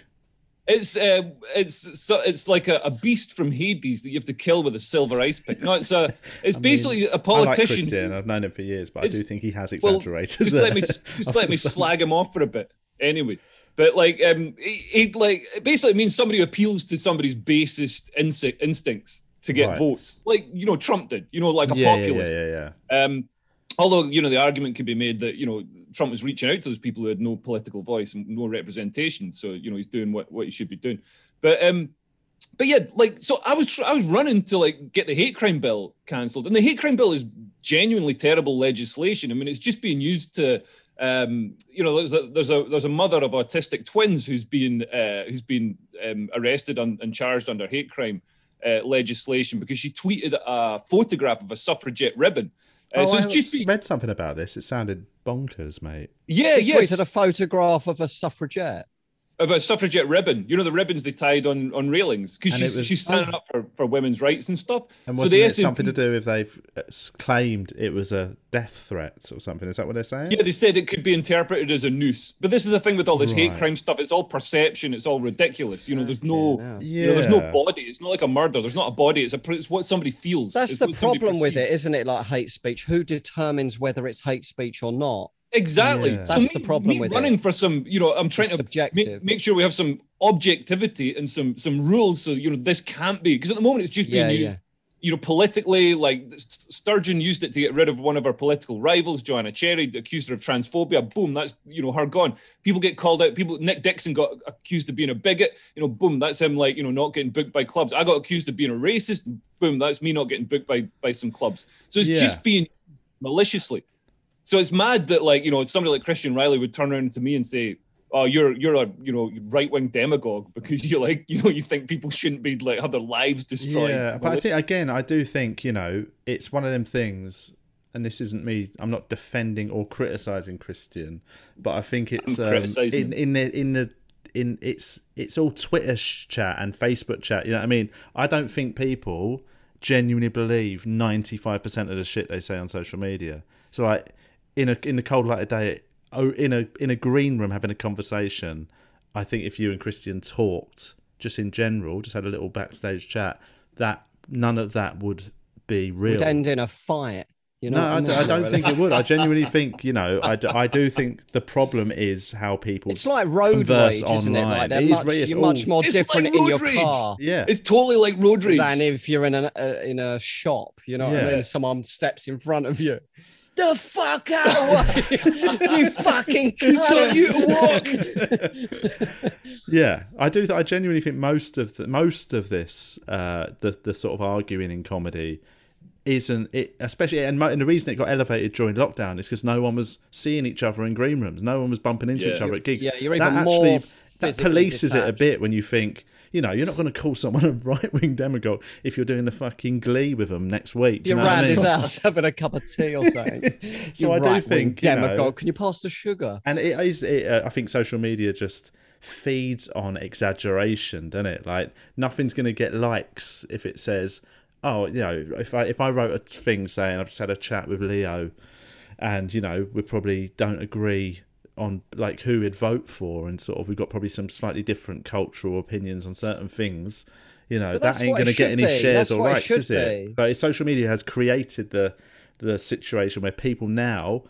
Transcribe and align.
It's 0.65 0.95
uh, 0.95 1.23
it's 1.55 2.01
so 2.01 2.21
it's 2.21 2.47
like 2.47 2.69
a, 2.69 2.77
a 2.85 2.91
beast 2.91 3.35
from 3.35 3.51
Hades 3.51 4.01
that 4.03 4.09
you 4.09 4.15
have 4.15 4.25
to 4.25 4.33
kill 4.33 4.63
with 4.63 4.75
a 4.75 4.79
silver 4.79 5.19
ice 5.19 5.39
pick. 5.39 5.61
No, 5.61 5.73
it's 5.73 5.91
a 5.91 6.13
it's 6.43 6.55
basically 6.57 7.03
a 7.05 7.09
I 7.09 7.11
like 7.13 7.23
politician. 7.23 7.75
Christian. 7.79 8.13
I've 8.13 8.25
known 8.25 8.45
him 8.45 8.51
for 8.51 8.61
years, 8.61 8.89
but 8.89 9.03
I 9.03 9.07
do 9.07 9.21
think 9.23 9.41
he 9.41 9.51
has 9.51 9.73
well, 9.81 9.95
exaggerated. 9.95 10.37
just 10.37 10.55
let 10.55 10.73
me 10.73 10.79
just 10.79 11.35
let 11.35 11.49
me 11.49 11.55
slag 11.57 12.01
him 12.01 12.13
off 12.13 12.31
for 12.33 12.41
a 12.41 12.47
bit. 12.47 12.71
Anyway, 13.01 13.39
but 13.75 13.95
like 13.95 14.21
um, 14.23 14.55
he, 14.57 14.75
he 14.75 15.11
like 15.11 15.43
it 15.53 15.65
basically 15.65 15.95
means 15.95 16.15
somebody 16.15 16.37
who 16.37 16.45
appeals 16.45 16.85
to 16.85 16.97
somebody's 16.97 17.35
basest 17.35 18.11
instinct 18.15 18.61
instincts 18.61 19.23
to 19.41 19.51
get 19.51 19.67
Right. 19.67 19.77
votes, 19.77 20.21
like 20.25 20.47
you 20.53 20.65
know 20.65 20.77
Trump 20.77 21.09
did. 21.09 21.27
You 21.31 21.41
know, 21.41 21.49
like 21.49 21.71
a 21.71 21.75
yeah, 21.75 21.95
yeah, 21.95 22.01
populist. 22.05 22.37
yeah, 22.37 22.45
yeah, 22.45 22.69
yeah. 22.89 23.03
Um, 23.03 23.29
although 23.77 24.03
you 24.05 24.21
know 24.21 24.29
the 24.29 24.37
argument 24.41 24.77
could 24.77 24.85
be 24.85 24.95
made 24.95 25.19
that 25.19 25.35
you 25.35 25.45
know 25.45 25.63
Trump 25.93 26.11
was 26.11 26.23
reaching 26.23 26.49
out 26.49 26.61
to 26.61 26.69
those 26.69 26.79
people 26.79 27.03
who 27.03 27.09
had 27.09 27.21
no 27.21 27.35
political 27.35 27.81
voice 27.81 28.13
and 28.13 28.27
no 28.27 28.47
representation, 28.47 29.31
so 29.31 29.51
you 29.51 29.69
know 29.69 29.77
he's 29.77 29.85
doing 29.85 30.11
what, 30.11 30.31
what 30.31 30.45
he 30.45 30.51
should 30.51 30.69
be 30.69 30.75
doing. 30.75 31.01
But 31.41 31.63
um, 31.63 31.89
but 32.57 32.67
yeah, 32.67 32.79
like 32.95 33.17
so 33.19 33.37
I 33.45 33.53
was 33.53 33.79
I 33.79 33.93
was 33.93 34.05
running 34.05 34.43
to 34.43 34.57
like 34.57 34.93
get 34.93 35.07
the 35.07 35.15
hate 35.15 35.35
crime 35.35 35.59
bill 35.59 35.95
cancelled, 36.05 36.47
and 36.47 36.55
the 36.55 36.61
hate 36.61 36.79
crime 36.79 36.95
bill 36.95 37.13
is 37.13 37.25
genuinely 37.61 38.13
terrible 38.13 38.57
legislation. 38.57 39.31
I 39.31 39.35
mean, 39.35 39.47
it's 39.47 39.59
just 39.59 39.81
being 39.81 40.01
used 40.01 40.35
to. 40.35 40.61
Um, 40.99 41.55
you 41.71 41.83
know, 41.83 41.95
there's 41.95 42.13
a 42.13 42.27
there's 42.27 42.51
a 42.51 42.63
there's 42.63 42.85
a 42.85 42.89
mother 42.89 43.23
of 43.23 43.31
autistic 43.31 43.85
twins 43.85 44.25
who's 44.25 44.45
been 44.45 44.83
uh, 44.93 45.23
who's 45.23 45.41
been 45.41 45.77
um, 46.05 46.29
arrested 46.35 46.77
on, 46.77 46.99
and 47.01 47.13
charged 47.13 47.49
under 47.49 47.67
hate 47.67 47.89
crime 47.89 48.21
uh, 48.65 48.79
legislation 48.83 49.59
because 49.59 49.79
she 49.79 49.91
tweeted 49.91 50.37
a 50.45 50.79
photograph 50.79 51.41
of 51.41 51.51
a 51.51 51.57
suffragette 51.57 52.15
ribbon. 52.17 52.51
Uh, 52.95 53.01
Oh, 53.01 53.05
so 53.05 53.17
I 53.17 53.21
it's 53.23 53.33
just 53.33 53.53
been, 53.53 53.65
read 53.67 53.83
something 53.83 54.09
about 54.09 54.35
this. 54.35 54.55
It 54.57 54.61
sounded 54.63 55.05
bonkers, 55.25 55.81
mate. 55.81 56.11
yeah, 56.27 56.57
He 56.57 56.67
yes, 56.67 56.91
tweeted 56.91 56.99
a 56.99 57.05
photograph 57.05 57.87
of 57.87 57.99
a 58.01 58.07
suffragette. 58.07 58.87
Of 59.43 59.51
a 59.51 59.59
suffragette 59.59 60.07
ribbon. 60.07 60.45
You 60.47 60.57
know 60.57 60.63
the 60.63 60.71
ribbons 60.71 61.03
they 61.03 61.11
tied 61.11 61.45
on 61.45 61.73
on 61.73 61.89
railings 61.89 62.37
because 62.37 62.57
she's 62.57 62.77
was- 62.77 62.85
she's 62.87 63.01
standing 63.01 63.33
up 63.33 63.45
for, 63.51 63.65
for 63.75 63.85
women's 63.85 64.21
rights 64.21 64.49
and 64.49 64.57
stuff. 64.57 64.83
And 65.07 65.17
so 65.17 65.23
wasn't 65.23 65.31
the 65.31 65.43
it 65.43 65.51
SNP 65.51 65.61
something 65.61 65.85
to 65.85 65.93
do 65.93 66.11
with 66.11 66.25
they've 66.25 66.61
uh, 66.77 66.81
claimed 67.17 67.73
it 67.77 67.93
was 67.93 68.11
a 68.11 68.35
death 68.51 68.75
threat 68.75 69.31
or 69.31 69.39
something? 69.39 69.67
Is 69.67 69.77
that 69.77 69.85
what 69.85 69.95
they're 69.95 70.03
saying? 70.03 70.31
Yeah, 70.31 70.43
they 70.43 70.51
said 70.51 70.77
it 70.77 70.87
could 70.87 71.03
be 71.03 71.13
interpreted 71.13 71.71
as 71.71 71.83
a 71.83 71.89
noose. 71.89 72.33
But 72.39 72.51
this 72.51 72.65
is 72.65 72.71
the 72.71 72.79
thing 72.79 72.97
with 72.97 73.07
all 73.07 73.17
this 73.17 73.31
hate 73.31 73.57
crime 73.57 73.75
stuff. 73.75 73.99
It's 73.99 74.11
all 74.11 74.23
perception. 74.23 74.93
It's 74.93 75.05
all 75.05 75.19
ridiculous. 75.19 75.89
You 75.89 75.95
know, 75.95 76.03
there's 76.03 76.23
no, 76.23 76.57
hell. 76.57 76.83
you 76.83 77.07
know, 77.07 77.13
there's 77.13 77.27
no 77.27 77.51
body. 77.51 77.83
It's 77.83 78.01
not 78.01 78.09
like 78.09 78.21
a 78.21 78.27
murder. 78.27 78.61
There's 78.61 78.75
not 78.75 78.87
a 78.87 78.91
body. 78.91 79.23
It's 79.23 79.33
a, 79.33 79.41
it's 79.51 79.69
what 79.69 79.85
somebody 79.85 80.11
feels. 80.11 80.53
That's 80.53 80.73
It's 80.73 80.79
the 80.79 80.93
problem 80.93 81.39
with 81.39 81.57
it, 81.57 81.71
isn't 81.71 81.93
it? 81.93 82.07
Like 82.07 82.25
hate 82.27 82.49
speech. 82.51 82.85
Who 82.85 83.03
determines 83.03 83.79
whether 83.79 84.07
it's 84.07 84.21
hate 84.21 84.45
speech 84.45 84.83
or 84.83 84.91
not? 84.91 85.31
Exactly. 85.53 86.11
Yeah. 86.11 86.23
So 86.23 86.33
That's 86.39 86.53
me, 86.53 86.59
the 86.59 86.65
problem 86.65 86.89
me 86.89 86.99
with 86.99 87.11
it. 87.11 87.15
running 87.15 87.37
for 87.37 87.51
some, 87.51 87.83
you 87.87 87.99
know, 87.99 88.13
I'm 88.13 88.29
trying 88.29 88.45
It's 88.47 88.57
to 88.57 88.63
subjective. 88.63 89.07
make, 89.07 89.23
make 89.23 89.39
sure 89.41 89.53
we 89.55 89.63
have 89.63 89.73
some 89.73 90.01
objectivity 90.21 91.15
and 91.15 91.29
some 91.29 91.55
some 91.57 91.87
rules. 91.87 92.21
So 92.21 92.31
you 92.31 92.49
know, 92.49 92.55
this 92.55 92.81
can't 92.81 93.21
be 93.21 93.35
because 93.35 93.51
at 93.51 93.57
the 93.57 93.61
moment 93.63 93.85
it's 93.85 93.93
just 93.93 94.09
being 94.09 94.25
Yeah, 94.25 94.31
used. 94.31 94.53
yeah. 94.55 94.59
You 95.01 95.11
know, 95.11 95.17
politically, 95.17 95.95
like 95.95 96.31
Sturgeon 96.37 97.19
used 97.19 97.43
it 97.43 97.51
to 97.53 97.59
get 97.59 97.73
rid 97.73 97.89
of 97.89 97.99
one 97.99 98.15
of 98.15 98.25
our 98.25 98.31
political 98.31 98.79
rivals, 98.79 99.21
Joanna 99.21 99.51
Cherry, 99.51 99.83
accused 99.95 100.29
her 100.29 100.33
of 100.35 100.39
transphobia. 100.39 101.13
Boom, 101.13 101.33
that's 101.33 101.55
you 101.65 101.81
know 101.81 101.91
her 101.91 102.05
gone. 102.05 102.35
People 102.63 102.79
get 102.79 102.95
called 102.95 103.21
out. 103.21 103.35
People, 103.35 103.57
Nick 103.59 103.81
Dixon 103.83 104.13
got 104.13 104.29
accused 104.47 104.89
of 104.89 104.95
being 104.95 105.09
a 105.09 105.15
bigot. 105.15 105.57
You 105.75 105.81
know, 105.81 105.89
boom, 105.89 106.19
that's 106.19 106.41
him. 106.41 106.55
Like 106.55 106.77
you 106.77 106.83
know, 106.83 106.91
not 106.91 107.13
getting 107.13 107.31
booked 107.31 107.51
by 107.51 107.65
clubs. 107.65 107.91
I 107.91 108.05
got 108.05 108.15
accused 108.15 108.47
of 108.47 108.55
being 108.55 108.71
a 108.71 108.75
racist. 108.75 109.27
Boom, 109.59 109.77
that's 109.77 110.01
me 110.01 110.13
not 110.13 110.29
getting 110.29 110.45
booked 110.45 110.67
by 110.67 110.87
by 111.01 111.11
some 111.11 111.31
clubs. 111.31 111.67
So 111.89 111.99
it's 111.99 112.07
Yeah. 112.09 112.15
just 112.15 112.41
being 112.41 112.65
maliciously. 113.19 113.83
So 114.43 114.57
it's 114.57 114.71
mad 114.71 115.07
that 115.07 115.23
like 115.23 115.45
you 115.45 115.51
know 115.51 115.63
somebody 115.63 115.91
like 115.91 116.03
Christian 116.03 116.35
Reilly 116.35 116.57
would 116.57 116.73
turn 116.73 116.91
around 116.91 117.13
to 117.13 117.21
me 117.21 117.35
and 117.35 117.45
say, 117.45 117.77
"Oh, 118.11 118.25
you're 118.25 118.51
you're 118.51 118.75
a 118.75 118.91
you 119.01 119.13
know 119.13 119.31
right 119.49 119.71
wing 119.71 119.87
demagogue 119.87 120.53
because 120.53 120.89
you 120.89 120.99
like 120.99 121.25
you 121.27 121.41
know 121.41 121.49
you 121.49 121.61
think 121.61 121.87
people 121.87 122.09
shouldn't 122.09 122.41
be 122.41 122.57
like 122.57 122.79
have 122.79 122.91
their 122.91 123.01
lives 123.01 123.45
destroyed." 123.45 123.91
Yeah, 123.91 124.17
but 124.21 124.33
I 124.33 124.39
think 124.39 124.55
again, 124.55 124.89
I 124.89 125.01
do 125.01 125.23
think 125.23 125.63
you 125.63 125.71
know 125.71 126.05
it's 126.25 126.51
one 126.51 126.65
of 126.65 126.71
them 126.71 126.83
things, 126.83 127.53
and 127.93 128.05
this 128.05 128.19
isn't 128.19 128.43
me. 128.43 128.69
I'm 128.79 128.91
not 128.91 129.07
defending 129.07 129.71
or 129.71 129.87
criticizing 129.87 130.57
Christian, 130.57 131.21
but 131.57 131.75
I 131.75 131.81
think 131.81 132.11
it's 132.11 132.37
um, 132.37 132.53
in 132.53 133.13
in 133.13 133.33
the 133.33 133.57
in 133.57 133.73
the 133.73 133.91
in 134.33 134.57
it's 134.61 134.99
it's 135.15 135.37
all 135.37 135.51
Twitter 135.51 135.95
sh- 135.95 136.27
chat 136.27 136.57
and 136.59 136.77
Facebook 136.77 137.21
chat. 137.21 137.45
You 137.45 137.53
know 137.53 137.59
what 137.59 137.63
I 137.63 137.67
mean? 137.67 137.89
I 138.15 138.27
don't 138.27 138.49
think 138.49 138.75
people 138.75 139.41
genuinely 139.79 140.29
believe 140.29 140.85
95% 140.85 141.91
of 141.91 141.97
the 141.97 142.05
shit 142.05 142.29
they 142.29 142.39
say 142.39 142.57
on 142.57 142.69
social 142.69 142.97
media. 142.97 143.43
So 143.69 143.83
like 143.83 144.15
in 144.55 144.69
a 144.69 144.77
in 144.83 144.95
the 144.95 145.03
cold 145.03 145.25
light 145.25 145.41
of 145.41 145.47
day, 145.47 145.81
oh, 146.11 146.31
in 146.31 146.53
a 146.53 146.67
in 146.79 146.89
a 146.89 146.95
green 146.95 147.37
room 147.37 147.51
having 147.51 147.71
a 147.71 147.75
conversation, 147.75 148.69
I 149.15 149.23
think 149.23 149.43
if 149.43 149.59
you 149.59 149.71
and 149.71 149.79
Christian 149.79 150.21
talked 150.21 150.95
just 151.19 151.39
in 151.39 151.51
general, 151.51 152.01
just 152.01 152.13
had 152.13 152.25
a 152.25 152.29
little 152.29 152.49
backstage 152.49 153.07
chat, 153.07 153.39
that 153.75 154.05
none 154.27 154.57
of 154.57 154.73
that 154.73 154.99
would 154.99 155.31
be 155.67 155.91
real. 155.91 156.13
Would 156.13 156.21
end 156.21 156.47
in 156.47 156.59
a 156.59 156.67
fight. 156.67 157.25
You 157.61 157.69
know, 157.69 157.77
no, 157.77 157.87
I, 157.87 157.95
what 157.95 158.05
d- 158.05 158.11
I 158.11 158.19
mean? 158.19 158.27
don't 158.27 158.49
think 158.49 158.67
it 158.67 158.77
would. 158.77 158.91
I 158.91 159.01
genuinely 159.03 159.45
think, 159.45 159.85
you 159.85 159.93
know, 159.93 160.19
I, 160.21 160.35
d- 160.35 160.49
I 160.49 160.67
do 160.67 160.89
think 160.89 161.31
the 161.31 161.39
problem 161.39 161.93
is 161.93 162.33
how 162.33 162.57
people. 162.57 162.91
It's 162.91 163.05
like 163.05 163.25
road 163.29 163.67
converse 163.67 164.01
rage, 164.01 164.11
isn't 164.11 164.35
it? 164.35 164.39
online. 164.41 164.57
Like 164.57 164.69
they're 164.69 164.81
It 164.81 164.83
is 164.83 164.91
much, 164.91 165.05
re- 165.05 165.21
it's 165.21 165.31
you're 165.31 165.39
much 165.39 165.65
more 165.65 165.81
different 165.81 166.25
like 166.25 166.33
in 166.35 166.45
your 166.45 166.57
rage. 166.57 166.75
car 166.75 167.15
yeah. 167.21 167.45
it's 167.47 167.61
totally 167.61 167.95
like 167.95 168.17
road 168.17 168.43
rage. 168.43 168.57
than 168.57 168.81
if 168.81 169.07
you're 169.07 169.23
in 169.23 169.33
a 169.33 169.49
uh, 169.57 169.79
in 169.81 169.99
a 169.99 170.19
shop. 170.19 170.81
You 170.85 170.97
know 170.97 171.09
what 171.09 171.23
I 171.23 171.31
mean? 171.31 171.41
Someone 171.43 171.85
steps 171.85 172.27
in 172.27 172.37
front 172.37 172.65
of 172.65 172.81
you. 172.81 172.99
The 173.55 173.75
fuck 173.75 174.31
out 174.31 174.47
of 174.89 175.11
you 175.77 175.89
fucking 175.91 176.53
It's 176.61 176.91
on 176.91 176.97
cunt. 176.97 177.13
you 177.13 177.27
to 177.33 179.21
walk. 179.21 179.33
Yeah, 179.67 180.03
I 180.19 180.29
do. 180.29 180.47
I 180.53 180.63
genuinely 180.63 181.01
think 181.01 181.15
most 181.17 181.57
of 181.57 181.77
the 181.77 181.87
most 181.87 182.33
of 182.33 182.49
this, 182.49 182.99
uh, 183.07 183.47
the 183.61 183.77
the 183.83 183.93
sort 183.93 184.13
of 184.15 184.21
arguing 184.21 184.71
in 184.71 184.83
comedy, 184.83 185.39
isn't 186.05 186.49
it? 186.53 186.75
Especially 186.79 187.19
and, 187.23 187.39
mo- 187.39 187.49
and 187.49 187.61
the 187.61 187.65
reason 187.65 187.91
it 187.93 187.95
got 187.95 188.09
elevated 188.09 188.53
during 188.53 188.75
lockdown 188.75 189.19
is 189.19 189.27
because 189.27 189.43
no 189.43 189.61
one 189.61 189.75
was 189.75 189.99
seeing 190.11 190.45
each 190.45 190.63
other 190.63 190.83
in 190.85 190.93
green 190.93 191.21
rooms. 191.21 191.41
No 191.41 191.61
one 191.61 191.69
was 191.69 191.79
bumping 191.79 192.09
into 192.09 192.27
Yeah. 192.27 192.35
each 192.35 192.41
other 192.41 192.55
at 192.55 192.63
gigs. 192.63 192.83
Yeah, 192.83 192.91
you're 192.99 193.17
that 193.17 193.31
even 193.31 193.43
more 193.45 193.79
that 193.79 193.83
physically 193.83 194.65
polices 194.69 194.95
it 194.95 195.07
a 195.07 195.13
bit 195.13 195.39
when 195.41 195.51
you 195.53 195.61
think. 195.63 196.05
You 196.33 196.41
know, 196.41 196.51
you're 196.51 196.65
not 196.65 196.75
going 196.75 196.91
to 196.91 197.01
call 197.01 197.15
someone 197.15 197.45
a 197.45 197.51
right 197.63 197.93
wing 197.93 198.15
demagogue 198.15 198.61
if 198.83 198.97
you're 198.97 199.05
doing 199.05 199.23
the 199.23 199.31
fucking 199.31 199.79
glee 199.79 200.13
with 200.13 200.27
them 200.29 200.49
next 200.49 200.75
week. 200.75 201.07
You 201.07 201.15
You're 201.15 201.23
I 201.23 201.27
around 201.27 201.43
his 201.45 201.59
mean? 201.59 201.67
house 201.67 201.97
having 202.03 202.25
a 202.25 202.31
cup 202.31 202.53
of 202.55 202.65
tea 202.65 202.95
or 202.95 203.05
something. 203.05 203.53
So 203.93 204.07
You're 204.07 204.25
I 204.25 204.35
do 204.39 204.41
think, 204.41 204.83
you 204.83 204.89
know- 204.89 204.95
demagogue. 205.01 205.37
Can 205.37 205.47
you 205.47 205.53
pass 205.53 205.79
the 205.79 205.89
sugar? 205.89 206.41
And 206.45 206.59
it 206.59 206.77
is, 206.79 207.03
it, 207.03 207.27
uh, 207.27 207.43
I 207.45 207.49
think 207.49 207.69
social 207.69 207.99
media 207.99 208.33
just 208.33 208.71
feeds 208.99 209.67
on 209.69 209.95
exaggeration, 209.97 211.09
doesn't 211.09 211.25
it? 211.27 211.45
Like 211.45 211.73
nothing's 211.95 212.33
going 212.33 212.45
to 212.45 212.53
get 212.53 212.73
likes 212.73 213.45
if 213.49 213.65
it 213.65 213.79
says, 213.79 214.21
"Oh, 214.63 214.87
you 214.87 215.01
know, 215.01 215.25
if 215.37 215.53
I 215.53 215.63
if 215.63 215.79
I 215.79 215.89
wrote 215.89 216.11
a 216.11 216.19
thing 216.19 216.67
saying 216.67 216.99
I've 216.99 217.07
just 217.07 217.19
had 217.19 217.29
a 217.29 217.35
chat 217.35 217.67
with 217.67 217.81
Leo, 217.81 218.31
and 218.97 219.33
you 219.33 219.41
know 219.41 219.67
we 219.73 219.81
probably 219.81 220.29
don't 220.37 220.61
agree 220.61 221.21
on 221.57 221.81
like 221.95 222.21
who 222.21 222.41
we'd 222.41 222.55
vote 222.55 222.87
for, 222.87 223.27
and 223.27 223.39
sort 223.39 223.59
of 223.59 223.67
we've 223.67 223.77
got 223.77 223.89
probably 223.89 224.09
some 224.09 224.29
slightly 224.29 224.63
different 224.63 225.05
cultural 225.05 225.59
opinions 225.59 226.05
on 226.05 226.13
certain 226.13 226.47
things." 226.47 227.05
You 227.49 227.59
know 227.59 227.77
that 227.77 228.01
ain't 228.01 228.15
going 228.15 228.27
to 228.27 228.33
get 228.33 228.51
any 228.51 228.65
be. 228.65 228.79
shares 228.79 229.09
That's 229.09 229.11
or 229.11 229.25
rights, 229.27 229.43
should 229.43 229.59
is 229.59 229.71
it? 229.71 230.07
be. 230.07 230.13
But 230.13 230.35
social 230.37 230.65
media 230.65 230.87
has 230.87 231.03
created 231.03 231.69
the 231.71 231.95
the 232.39 232.57
situation 232.57 233.21
where 233.21 233.31
people 233.31 233.67
now 233.67 234.23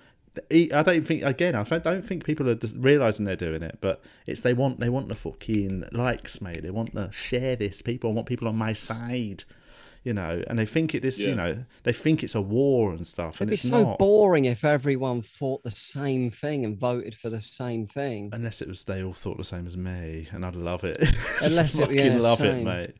I 0.51 0.81
don't 0.83 1.05
think 1.05 1.23
again. 1.23 1.55
I 1.55 1.63
don't 1.63 2.01
think 2.03 2.25
people 2.25 2.49
are 2.49 2.57
realizing 2.75 3.25
they're 3.25 3.35
doing 3.35 3.61
it, 3.61 3.77
but 3.81 4.01
it's 4.25 4.41
they 4.41 4.53
want 4.53 4.79
they 4.79 4.89
want 4.89 5.09
the 5.09 5.13
fucking 5.13 5.85
likes, 5.91 6.41
mate. 6.41 6.63
They 6.63 6.71
want 6.71 6.93
to 6.93 7.11
share 7.11 7.55
this. 7.55 7.83
People 7.83 8.13
want 8.13 8.27
people 8.27 8.47
on 8.47 8.55
my 8.55 8.73
side, 8.73 9.43
you 10.03 10.13
know, 10.13 10.43
and 10.47 10.59
they 10.59 10.65
think 10.65 10.93
it 10.95 11.01
this, 11.01 11.19
Yeah. 11.19 11.29
you 11.29 11.35
know, 11.35 11.65
they 11.83 11.93
think 11.93 12.23
it's 12.23 12.35
a 12.35 12.41
war 12.41 12.91
and 12.93 13.05
stuff, 13.07 13.39
and 13.39 13.49
It'd 13.49 13.49
be 13.49 13.53
it's 13.53 13.69
so 13.69 13.83
not. 13.83 13.99
boring 13.99 14.45
if 14.45 14.63
everyone 14.65 15.21
thought 15.21 15.63
the 15.63 15.71
same 15.71 16.29
thing 16.31 16.65
and 16.65 16.77
voted 16.77 17.15
for 17.15 17.29
the 17.29 17.39
same 17.41 17.87
thing. 17.87 18.29
Unless 18.33 18.61
it 18.61 18.67
was 18.67 18.83
they 18.83 19.03
all 19.03 19.13
thought 19.13 19.37
the 19.37 19.43
same 19.43 19.65
as 19.67 19.77
me, 19.77 20.27
and 20.31 20.45
I'd 20.45 20.55
love 20.55 20.83
it. 20.83 20.97
Unless 20.99 21.41
Unless 21.41 21.75
it- 21.75 21.81
fucking 21.81 21.97
yeah, 21.97 22.17
love 22.17 22.41
it, 22.41 22.63
mate. 22.63 22.95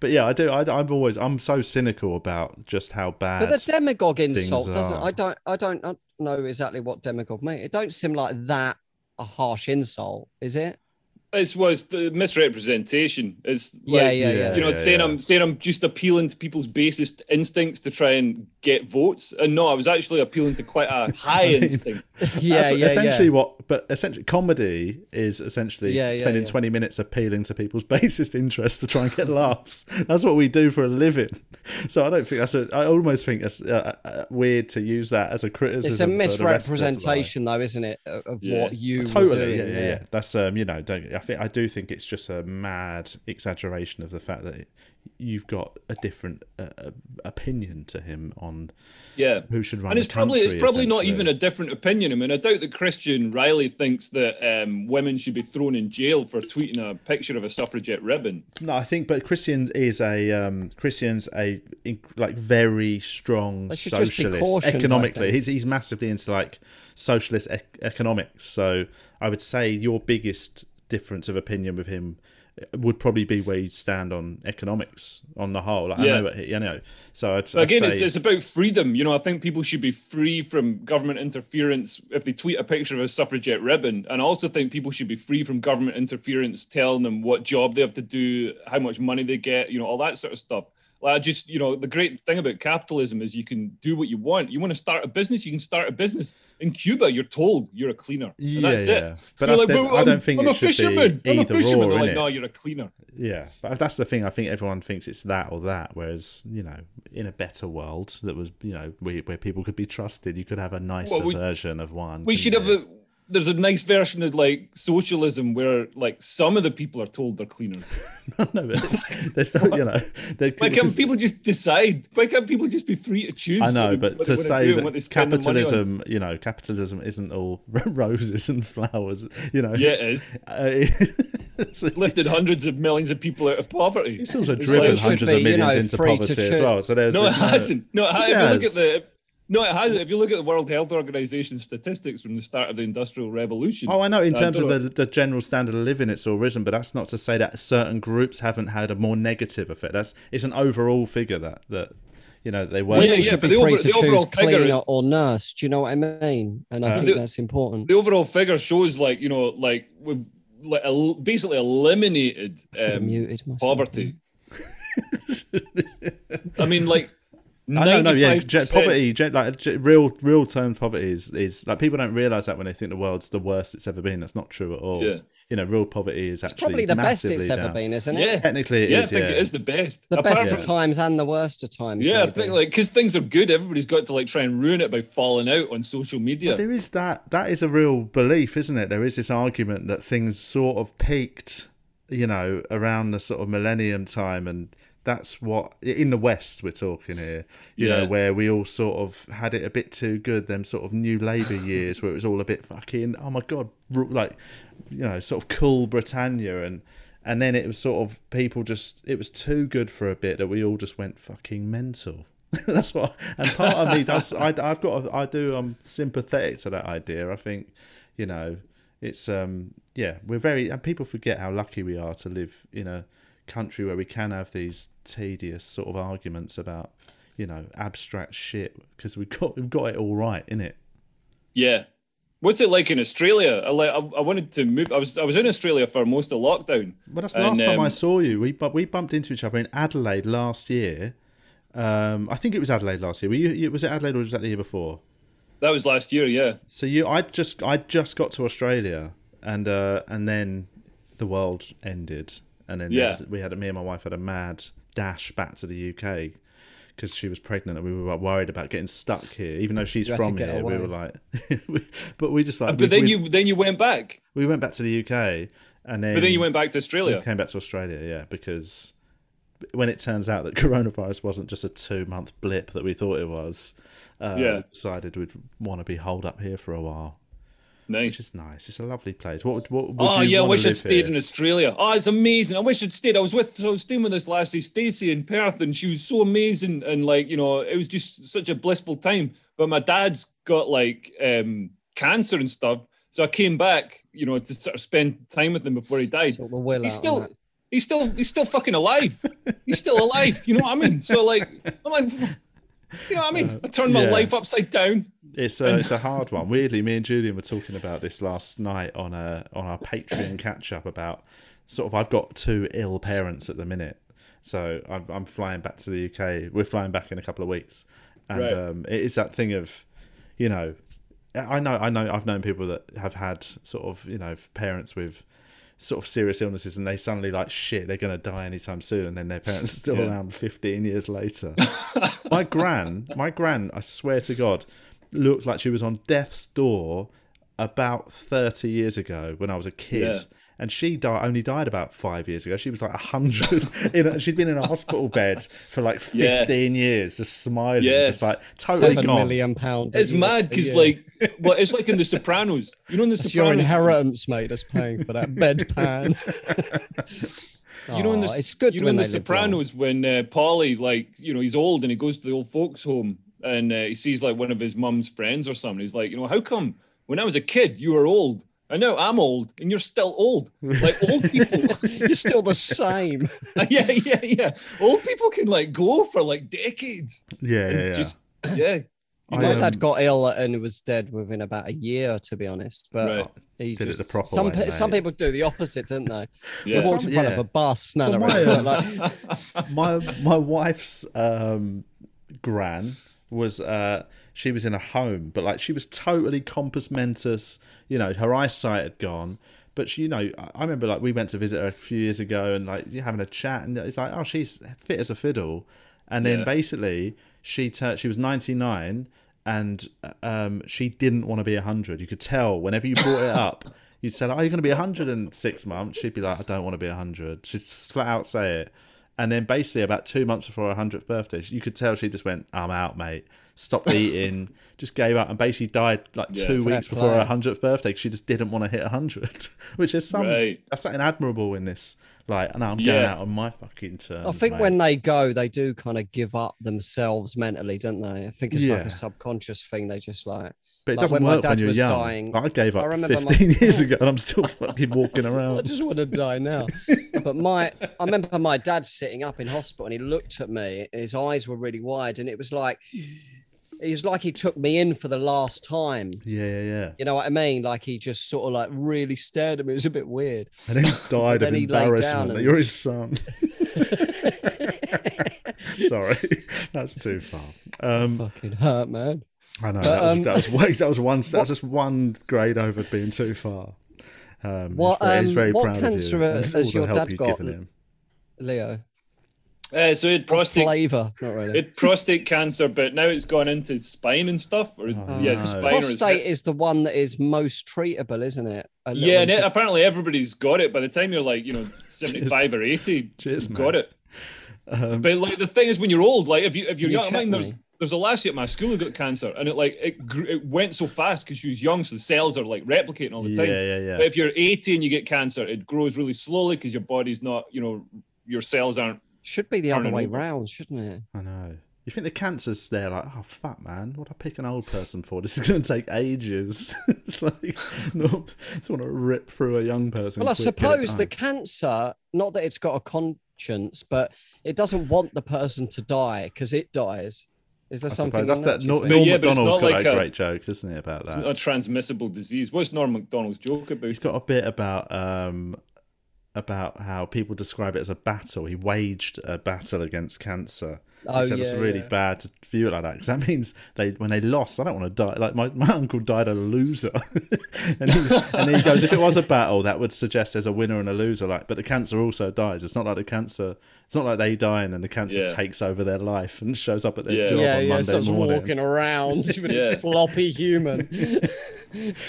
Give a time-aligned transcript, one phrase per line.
[0.00, 0.50] But yeah, I do.
[0.50, 3.48] I, I'm always I'm so cynical about just how bad.
[3.48, 4.96] But the demagogue insult doesn't.
[4.98, 5.04] are.
[5.04, 5.38] I don't.
[5.46, 7.62] I don't know exactly what demagogue means.
[7.62, 8.76] It don't seem like that
[9.18, 10.78] a harsh insult, is it?
[11.32, 13.38] This was the misrepresentation.
[13.44, 14.54] It's like, Yeah, yeah, yeah.
[14.54, 15.06] You know, Yeah, saying yeah.
[15.06, 19.54] I'm saying I'm just appealing to people's basest instincts to try and get votes, and
[19.54, 22.04] no, I was actually appealing to quite a high instinct.
[22.40, 23.32] Yeah, That's yeah, essentially yeah.
[23.32, 26.50] what but essentially comedy is essentially Yeah, spending yeah.
[26.50, 30.48] 20 minutes appealing to people's basest interests to try and get laughs that's what we
[30.48, 31.30] do for a living
[31.88, 35.10] so i don't think that's a i almost think it's uh, uh, weird to use
[35.10, 36.80] that as a criticism It's a for the rest of life.
[36.80, 40.80] misrepresentation, though, isn't it, of, what you totally yeah, yeah yeah that's um you know
[40.82, 44.66] don't i think i do think it's just a mad exaggeration of the fact that
[45.18, 46.90] you've got a different uh, uh,
[47.24, 48.70] opinion to him on
[49.16, 49.42] Yeah.
[49.50, 52.12] who should run and it's the probably it's probably not even a different opinion.
[52.12, 55.90] I mean, I doubt that Christian Reilly thinks that um, women should be thrown in
[55.90, 58.42] jail for tweeting a picture of a suffragette ribbon.
[58.60, 61.60] No, I think, but Christian is a um, Christian's a
[62.16, 65.30] like very strong They should just be socialist economically.
[65.32, 66.58] He's he's massively into like
[66.94, 68.44] socialist ec- economics.
[68.44, 68.86] So
[69.20, 72.18] I would say your biggest difference of opinion with him
[72.76, 75.88] would probably be where you stand on economics on the whole.
[75.88, 76.16] Like, Yeah.
[76.16, 76.80] I know, you know.
[77.14, 78.94] So I'd, I'd again, it's, it's about freedom.
[78.94, 82.64] You know, I think people should be free from government interference if they tweet a
[82.64, 84.06] picture of a suffragette ribbon.
[84.10, 87.74] And I also think people should be free from government interference telling them what job
[87.74, 90.38] they have to do, how much money they get, you know, all that sort of
[90.38, 90.70] stuff.
[91.02, 94.08] Like I just, you know, the great thing about capitalism is you can do what
[94.08, 94.50] you want.
[94.52, 96.34] You want to start a business, you can start a business.
[96.60, 98.26] In Cuba, you're told you're a cleaner.
[98.38, 98.94] And Yeah, that's yeah.
[99.14, 99.18] it.
[99.38, 101.20] But like, think- "Well, I don't I'm- think I'm it a fisherman.
[101.26, 101.86] I'm a fisherman.
[101.86, 102.14] or, They're like, innit?
[102.14, 102.92] no, you're a cleaner.
[103.16, 104.24] Yeah, but that's the thing.
[104.24, 105.90] I think everyone thinks it's that or that.
[105.94, 106.78] Whereas, you know,
[107.10, 110.44] in a better world that was, you know, where, where people could be trusted, you
[110.44, 112.22] could have a nicer Well, we- version of one.
[112.22, 113.01] We should couldn't have a.
[113.32, 117.38] There's a nice version of like socialism where like some of the people are told
[117.38, 117.90] they're cleaners.
[118.38, 118.78] no, but
[119.34, 120.00] there's no, you know,
[120.38, 122.08] there Why can't people just decide?
[122.14, 123.62] Why can't people just be free to choose?
[123.62, 125.38] I know, they- but what to they say do and what they that spend their
[125.40, 125.64] money on?
[125.64, 129.24] capitalism, you know, capitalism isn't all roses and flowers.
[129.52, 131.06] You know, Yeah, it it's- uh,
[131.58, 134.16] it's, lifted hundreds of millions of people out of poverty.
[134.20, 136.82] it's also It's driven like- hundreds be, of you millions know, into poverty as well.
[136.82, 137.86] So there's No, it there's no- hasn't.
[137.94, 138.28] No, it has.
[138.28, 139.04] Yes, if you look at the
[139.48, 139.96] no, it has.
[139.96, 143.30] If you look at the World Health Organization statistics from the start of the Industrial
[143.30, 143.88] Revolution.
[143.90, 144.22] Oh, I know.
[144.22, 147.08] In terms of the, the general standard of living, it's all risen, but that's not
[147.08, 149.92] to say that certain groups haven't had a more negative effect.
[149.92, 151.90] That's it's an overall figure that that
[152.44, 152.90] you know they were.
[152.96, 154.74] Well, Women yeah, should but be the free over- to the overall choose figure cleaner
[154.76, 155.52] is- or nurse.
[155.54, 156.64] Do you know what I mean?
[156.70, 157.88] And I Uh, think The- that's important.
[157.88, 160.24] the overall figure shows like you know like we've
[160.64, 164.14] like el- basically eliminated um, muted poverty.
[166.58, 167.10] I mean, like.
[167.70, 168.10] I don't know.
[168.10, 171.96] Yeah, 95% gen- poverty, gen- like ge- real, real term poverty is is like people
[171.96, 174.20] don't realize that when they think the world's the worst it's ever been.
[174.20, 175.02] That's not true at all.
[175.04, 175.18] Yeah.
[175.48, 178.20] You know, real poverty is actually Probably the best it's massively ever been, isn't it?
[178.26, 178.36] Yeah.
[178.36, 179.30] Technically, it yeah, is, I think yeah.
[179.32, 180.08] it is the best.
[180.08, 182.06] The Apart best from- of times and the worst of times.
[182.06, 184.80] Yeah, I think like because things are good, everybody's got to like try and ruin
[184.80, 186.56] it by falling out on social media.
[186.56, 187.30] There is that.
[187.30, 188.88] That is a real belief, isn't it?
[188.88, 191.68] There is this argument that things sort of peaked,
[192.08, 196.70] you know, around the sort of millennium time, and that's what in the West we're
[196.70, 197.44] talking here.
[197.76, 200.46] You know, where we all sort of had it a bit too good.
[200.46, 203.16] Them sort of new Labour years, where it was all a bit fucking.
[203.20, 204.36] Oh my god, like,
[204.90, 206.82] you know, sort of cool Britannia and.
[207.24, 210.38] And then it was sort of people just it was too good for a bit
[210.38, 212.26] that we all just went fucking mental.
[212.66, 214.32] That's what, and part of me does.
[214.32, 215.54] I, I've got, a, I do.
[215.54, 217.32] I'm sympathetic to that idea.
[217.32, 217.72] I think,
[218.16, 218.56] you know,
[219.00, 222.86] it's um, yeah, we're very, and people forget how lucky we are to live in
[222.86, 223.04] a
[223.46, 226.90] country where we can have these tedious sort of arguments about,
[227.36, 230.76] you know, abstract shit because we've got, we've got it all right, in it.
[231.54, 231.84] Yeah.
[232.40, 233.62] What's it like in Australia?
[233.64, 234.90] I, like, I, wanted to move.
[234.90, 236.94] I was I was in Australia for most of lockdown.
[237.12, 238.40] Well, that's the And, last time I um, saw you.
[238.40, 241.14] We but we bumped into each other in Adelaide last year.
[241.72, 243.30] Um, I think it was Adelaide last year.
[243.30, 243.70] Were you, you?
[243.70, 244.98] Was it Adelaide or was that the year before?
[245.60, 246.26] That was last year.
[246.26, 246.54] Yeah.
[246.66, 250.66] So you, I just, I just got to Australia, and uh, and then
[251.18, 252.40] the world ended,
[252.72, 253.18] and then Yeah.
[253.28, 256.32] we had me and my wife had a mad dash back to the UK
[256.96, 260.08] because she was pregnant, and we were worried about getting stuck here, even though she's
[260.08, 260.62] You had to from get here.
[260.64, 261.14] We were like,
[262.18, 264.20] but we just like, But we, then we, you then you went back.
[264.34, 265.48] we went back to the UK,
[265.84, 267.22] and then But then you went back to we Australia.
[267.22, 268.92] came back to Australia, yeah, because
[269.72, 273.18] when it turns out that coronavirus wasn't just a two month blip that we thought
[273.20, 273.72] it was,
[274.20, 274.56] uh, Yeah.
[274.56, 277.18] we decided we'd want to be holed up here for a while.
[277.88, 278.20] Which Nice.
[278.20, 278.68] is nice.
[278.68, 279.44] It's a lovely place.
[279.44, 281.06] What would what would Oh you yeah, I wanna wish I'd stayed here?
[281.06, 281.74] in Australia.
[281.78, 282.56] Oh, it's amazing.
[282.56, 283.16] I wish I'd stayed.
[283.16, 286.02] I was with I was staying with this lassie, Stacey in Perth, and she was
[286.06, 286.82] so amazing.
[286.84, 289.32] And like, you know, it was just such a blissful time.
[289.56, 292.80] But my dad's got like um cancer and stuff.
[293.10, 296.06] So I came back, you know, to sort of spend time with him before he
[296.06, 296.34] died.
[296.34, 297.28] Sort the will He's still
[297.70, 299.20] he's still he's still fucking alive.
[299.66, 300.42] He's still alive.
[300.46, 301.02] You know what I mean?
[301.02, 301.48] So like
[301.84, 302.10] I'm like
[303.10, 303.60] you know what I mean?
[303.64, 304.10] I turned my yeah.
[304.10, 305.11] life upside down.
[305.34, 306.48] It's a, it's a hard one.
[306.48, 310.38] Weirdly, me and Julian were talking about this last night on a on our Patreon
[310.38, 311.22] catch up about
[311.66, 313.96] sort of I've got two ill parents at the minute,
[314.42, 316.52] so I'm I'm flying back to the UK.
[316.52, 317.84] We're flying back in a couple of weeks,
[318.28, 318.52] and Right.
[318.52, 319.84] um, it is that thing of,
[320.36, 320.74] you know,
[321.34, 324.94] I know I know I've known people that have had sort of you know parents
[324.94, 325.24] with
[325.78, 329.04] sort of serious illnesses and they suddenly like shit they're going to die anytime soon
[329.04, 330.10] and then their parents are still Yeah.
[330.10, 331.56] around 15 years later
[332.30, 334.64] my gran my gran i swear to god
[335.12, 337.08] looked like she was on death's door
[337.58, 340.22] about 30 years ago when i was a kid Yeah.
[340.58, 344.18] and she died only died about five years ago she was like 100 in a,
[344.18, 348.20] she'd been in a hospital bed for like 15 years just smiling Yes.
[348.20, 349.94] just like totally Seven gone million pound.
[349.94, 351.04] It's mad because like
[351.38, 352.74] well, it's like in the Sopranos.
[352.88, 353.60] You know in the It's your Sopranos.
[353.64, 356.16] inheritance, mate, that's paying for that bedpan.
[357.96, 359.26] You know, in the, it's good You know, when in the they live.
[359.26, 362.46] Sopranos, when uh, Paulie, like, you know, he's old and he goes to the old
[362.48, 365.80] folks' home and uh, he sees like one of his mum's friends or something.
[365.80, 366.76] He's like, you know, how come
[367.06, 370.14] when I was a kid you were old I know I'm old, and you're still
[370.16, 370.50] old.
[370.62, 371.58] Like old people.
[371.90, 373.28] You're still the same.
[373.68, 374.50] yeah, yeah, yeah.
[374.80, 377.22] Old people can like go for like decades.
[377.42, 377.92] Yeah, and yeah, yeah.
[377.92, 378.16] Just
[378.54, 378.78] yeah.
[379.30, 382.46] I, My um, dad got ill and was dead within about a year, to be
[382.46, 382.88] honest.
[382.90, 383.30] But Right.
[383.58, 386.26] he Did it the proper some way, pe- some people do the opposite, don't they?
[386.64, 386.80] Yeah.
[386.80, 387.34] They walked Some- in front yeah.
[387.34, 387.94] of a bus.
[387.94, 388.98] No, Well, no, my, right.
[388.98, 389.10] uh,
[389.54, 391.84] like, my my wife's um,
[392.40, 392.96] gran
[393.32, 394.04] was uh,
[394.34, 397.58] she was in a home, but like she was totally compos mentis.
[397.88, 399.38] You know, her eyesight had gone.
[399.74, 402.20] But she, you know, I remember like we went to visit her a few years
[402.20, 405.14] ago, and like you're having a chat, and it's like, oh, she's fit as a
[405.14, 405.66] fiddle.
[406.08, 406.44] And then Yeah.
[406.44, 407.98] basically, she turned.
[407.98, 409.06] She was 99,
[409.46, 409.88] and
[410.22, 412.00] um, she didn't want to be 100.
[412.02, 413.64] You could tell whenever you brought it up.
[414.02, 416.42] You'd say, "Oh, you're going to be 100 in six months." She'd be like, "I
[416.42, 418.72] don't want to be 100." She'd flat out say it.
[419.22, 422.24] And then basically about two months before her 100th birthday, you could tell she just
[422.24, 423.24] went, I'm out, mate.
[423.54, 424.48] Stopped eating,
[424.78, 426.46] just gave up, and basically died like Yeah.
[426.48, 427.36] two Fair weeks before her play.
[427.36, 429.46] 100th birthday 'cause she just didn't want to hit 100,
[429.76, 430.60] which is some, Right.
[430.70, 431.96] that's something admirable in this.
[432.26, 434.26] Like, no, I'm going out on my fucking turn.
[434.26, 434.60] I think mate.
[434.60, 438.26] when they go, they do kind of give up themselves mentally, don't they?
[438.26, 439.86] I think it's like a subconscious thing.
[439.86, 440.52] They just like
[440.84, 441.88] but it like doesn't work when you're young.
[441.88, 444.90] dying, I gave up I up remember my- 15 years ago and I'm still fucking
[444.90, 445.58] walking around.
[445.58, 446.66] I just want to die now.
[447.22, 450.88] But my, I remember my dad sitting up in hospital and he looked at me.
[450.92, 454.56] And his eyes were really wide, and it was like, it was like he took
[454.56, 456.12] me in for the last time.
[456.24, 456.92] Yeah, yeah, yeah.
[456.98, 457.62] You know what I mean?
[457.62, 459.72] Like he just sort of like really stared at me.
[459.72, 460.50] It was a bit weird.
[460.68, 463.18] And then he died Then of embarrassment down and- you're his son.
[465.88, 466.16] Sorry,
[466.72, 467.40] that's too far.
[467.80, 469.22] Um, Fucking hurt, man.
[469.62, 471.64] I know But, that, was, um, that was way, that was one that was just
[471.64, 473.74] one grade over being too far.
[474.44, 476.26] Um, What, he's very, he's um, very what proud cancer, of you.
[476.26, 477.38] uh, and has your help dad got?
[477.38, 477.68] given him.
[478.40, 478.78] Leo.
[479.72, 481.58] Uh, so he had prostate Flavor, not really.
[481.58, 484.78] it prostate cancer, but now it's gone into spine and stuff.
[484.78, 485.44] Or Oh, yeah, no.
[485.46, 486.28] spine Prostate hips.
[486.30, 488.68] is the one that is most treatable, isn't it?
[488.84, 490.74] A little Yeah, and it, apparently everybody's got it.
[490.74, 493.90] By the time you're like, you know, 75 or 80, Cheers, you've got it.
[494.68, 496.98] Um, But like the thing is, when you're old, like if you if you're You
[497.00, 497.58] young, I mean, there's me.
[497.82, 500.46] There's a lassie at my school who got cancer, and it like it gr- it
[500.46, 503.34] went so fast because she was young, so the cells are like replicating all the
[503.34, 503.46] time.
[503.46, 503.96] yeah, yeah.
[503.96, 507.22] But if you're 80 and you get cancer, it grows really slowly because your body's
[507.22, 507.84] not, you know,
[508.24, 509.02] your cells aren't.
[509.22, 510.16] Should be the other way over.
[510.16, 511.02] round, shouldn't it?
[511.12, 511.56] I know.
[511.84, 512.88] You think the cancer's there?
[512.88, 515.20] Like, oh fuck, man, what I pick an old person for?
[515.20, 516.76] This is going to take ages.
[516.86, 517.58] it's like,
[517.94, 520.20] no, just want to rip through a young person.
[520.20, 524.12] Well, I quick, suppose the cancer, not that it's got a conscience, but
[524.44, 527.26] it doesn't want the person to die because it dies.
[527.72, 528.24] Is there I something?
[528.24, 528.60] that's that, that.
[528.60, 528.90] do you Nor- think?
[528.92, 531.06] Norm yeah, but it's Macdonald's not got like a a- great joke, isn't it, about
[531.06, 531.22] It's that?
[531.24, 532.52] not a transmissible disease.
[532.52, 533.86] What's Norm Macdonald's joke about?
[533.86, 535.56] He's got a bit about um
[536.34, 538.44] about how people describe it as a battle.
[538.46, 540.80] He waged a battle against cancer.
[541.02, 541.88] He Oh, said it's really yeah.
[541.88, 544.60] bad to view it like that because that means they when they lost.
[544.60, 545.14] I don't want to die.
[545.18, 546.92] Like my, my uncle died a loser,
[547.80, 550.52] and, he, and he goes, if it was a battle, that would suggest there's a
[550.52, 551.26] winner and a loser.
[551.26, 552.62] Like, but the cancer also dies.
[552.62, 553.56] It's not like the cancer.
[553.86, 555.24] It's not like they die and then the cancer Yeah.
[555.32, 557.28] takes over their life and shows up at their Yeah.
[557.28, 558.36] job yeah, on yeah, Monday starts morning.
[558.38, 559.60] walking around with Yeah.
[559.72, 560.88] a floppy human.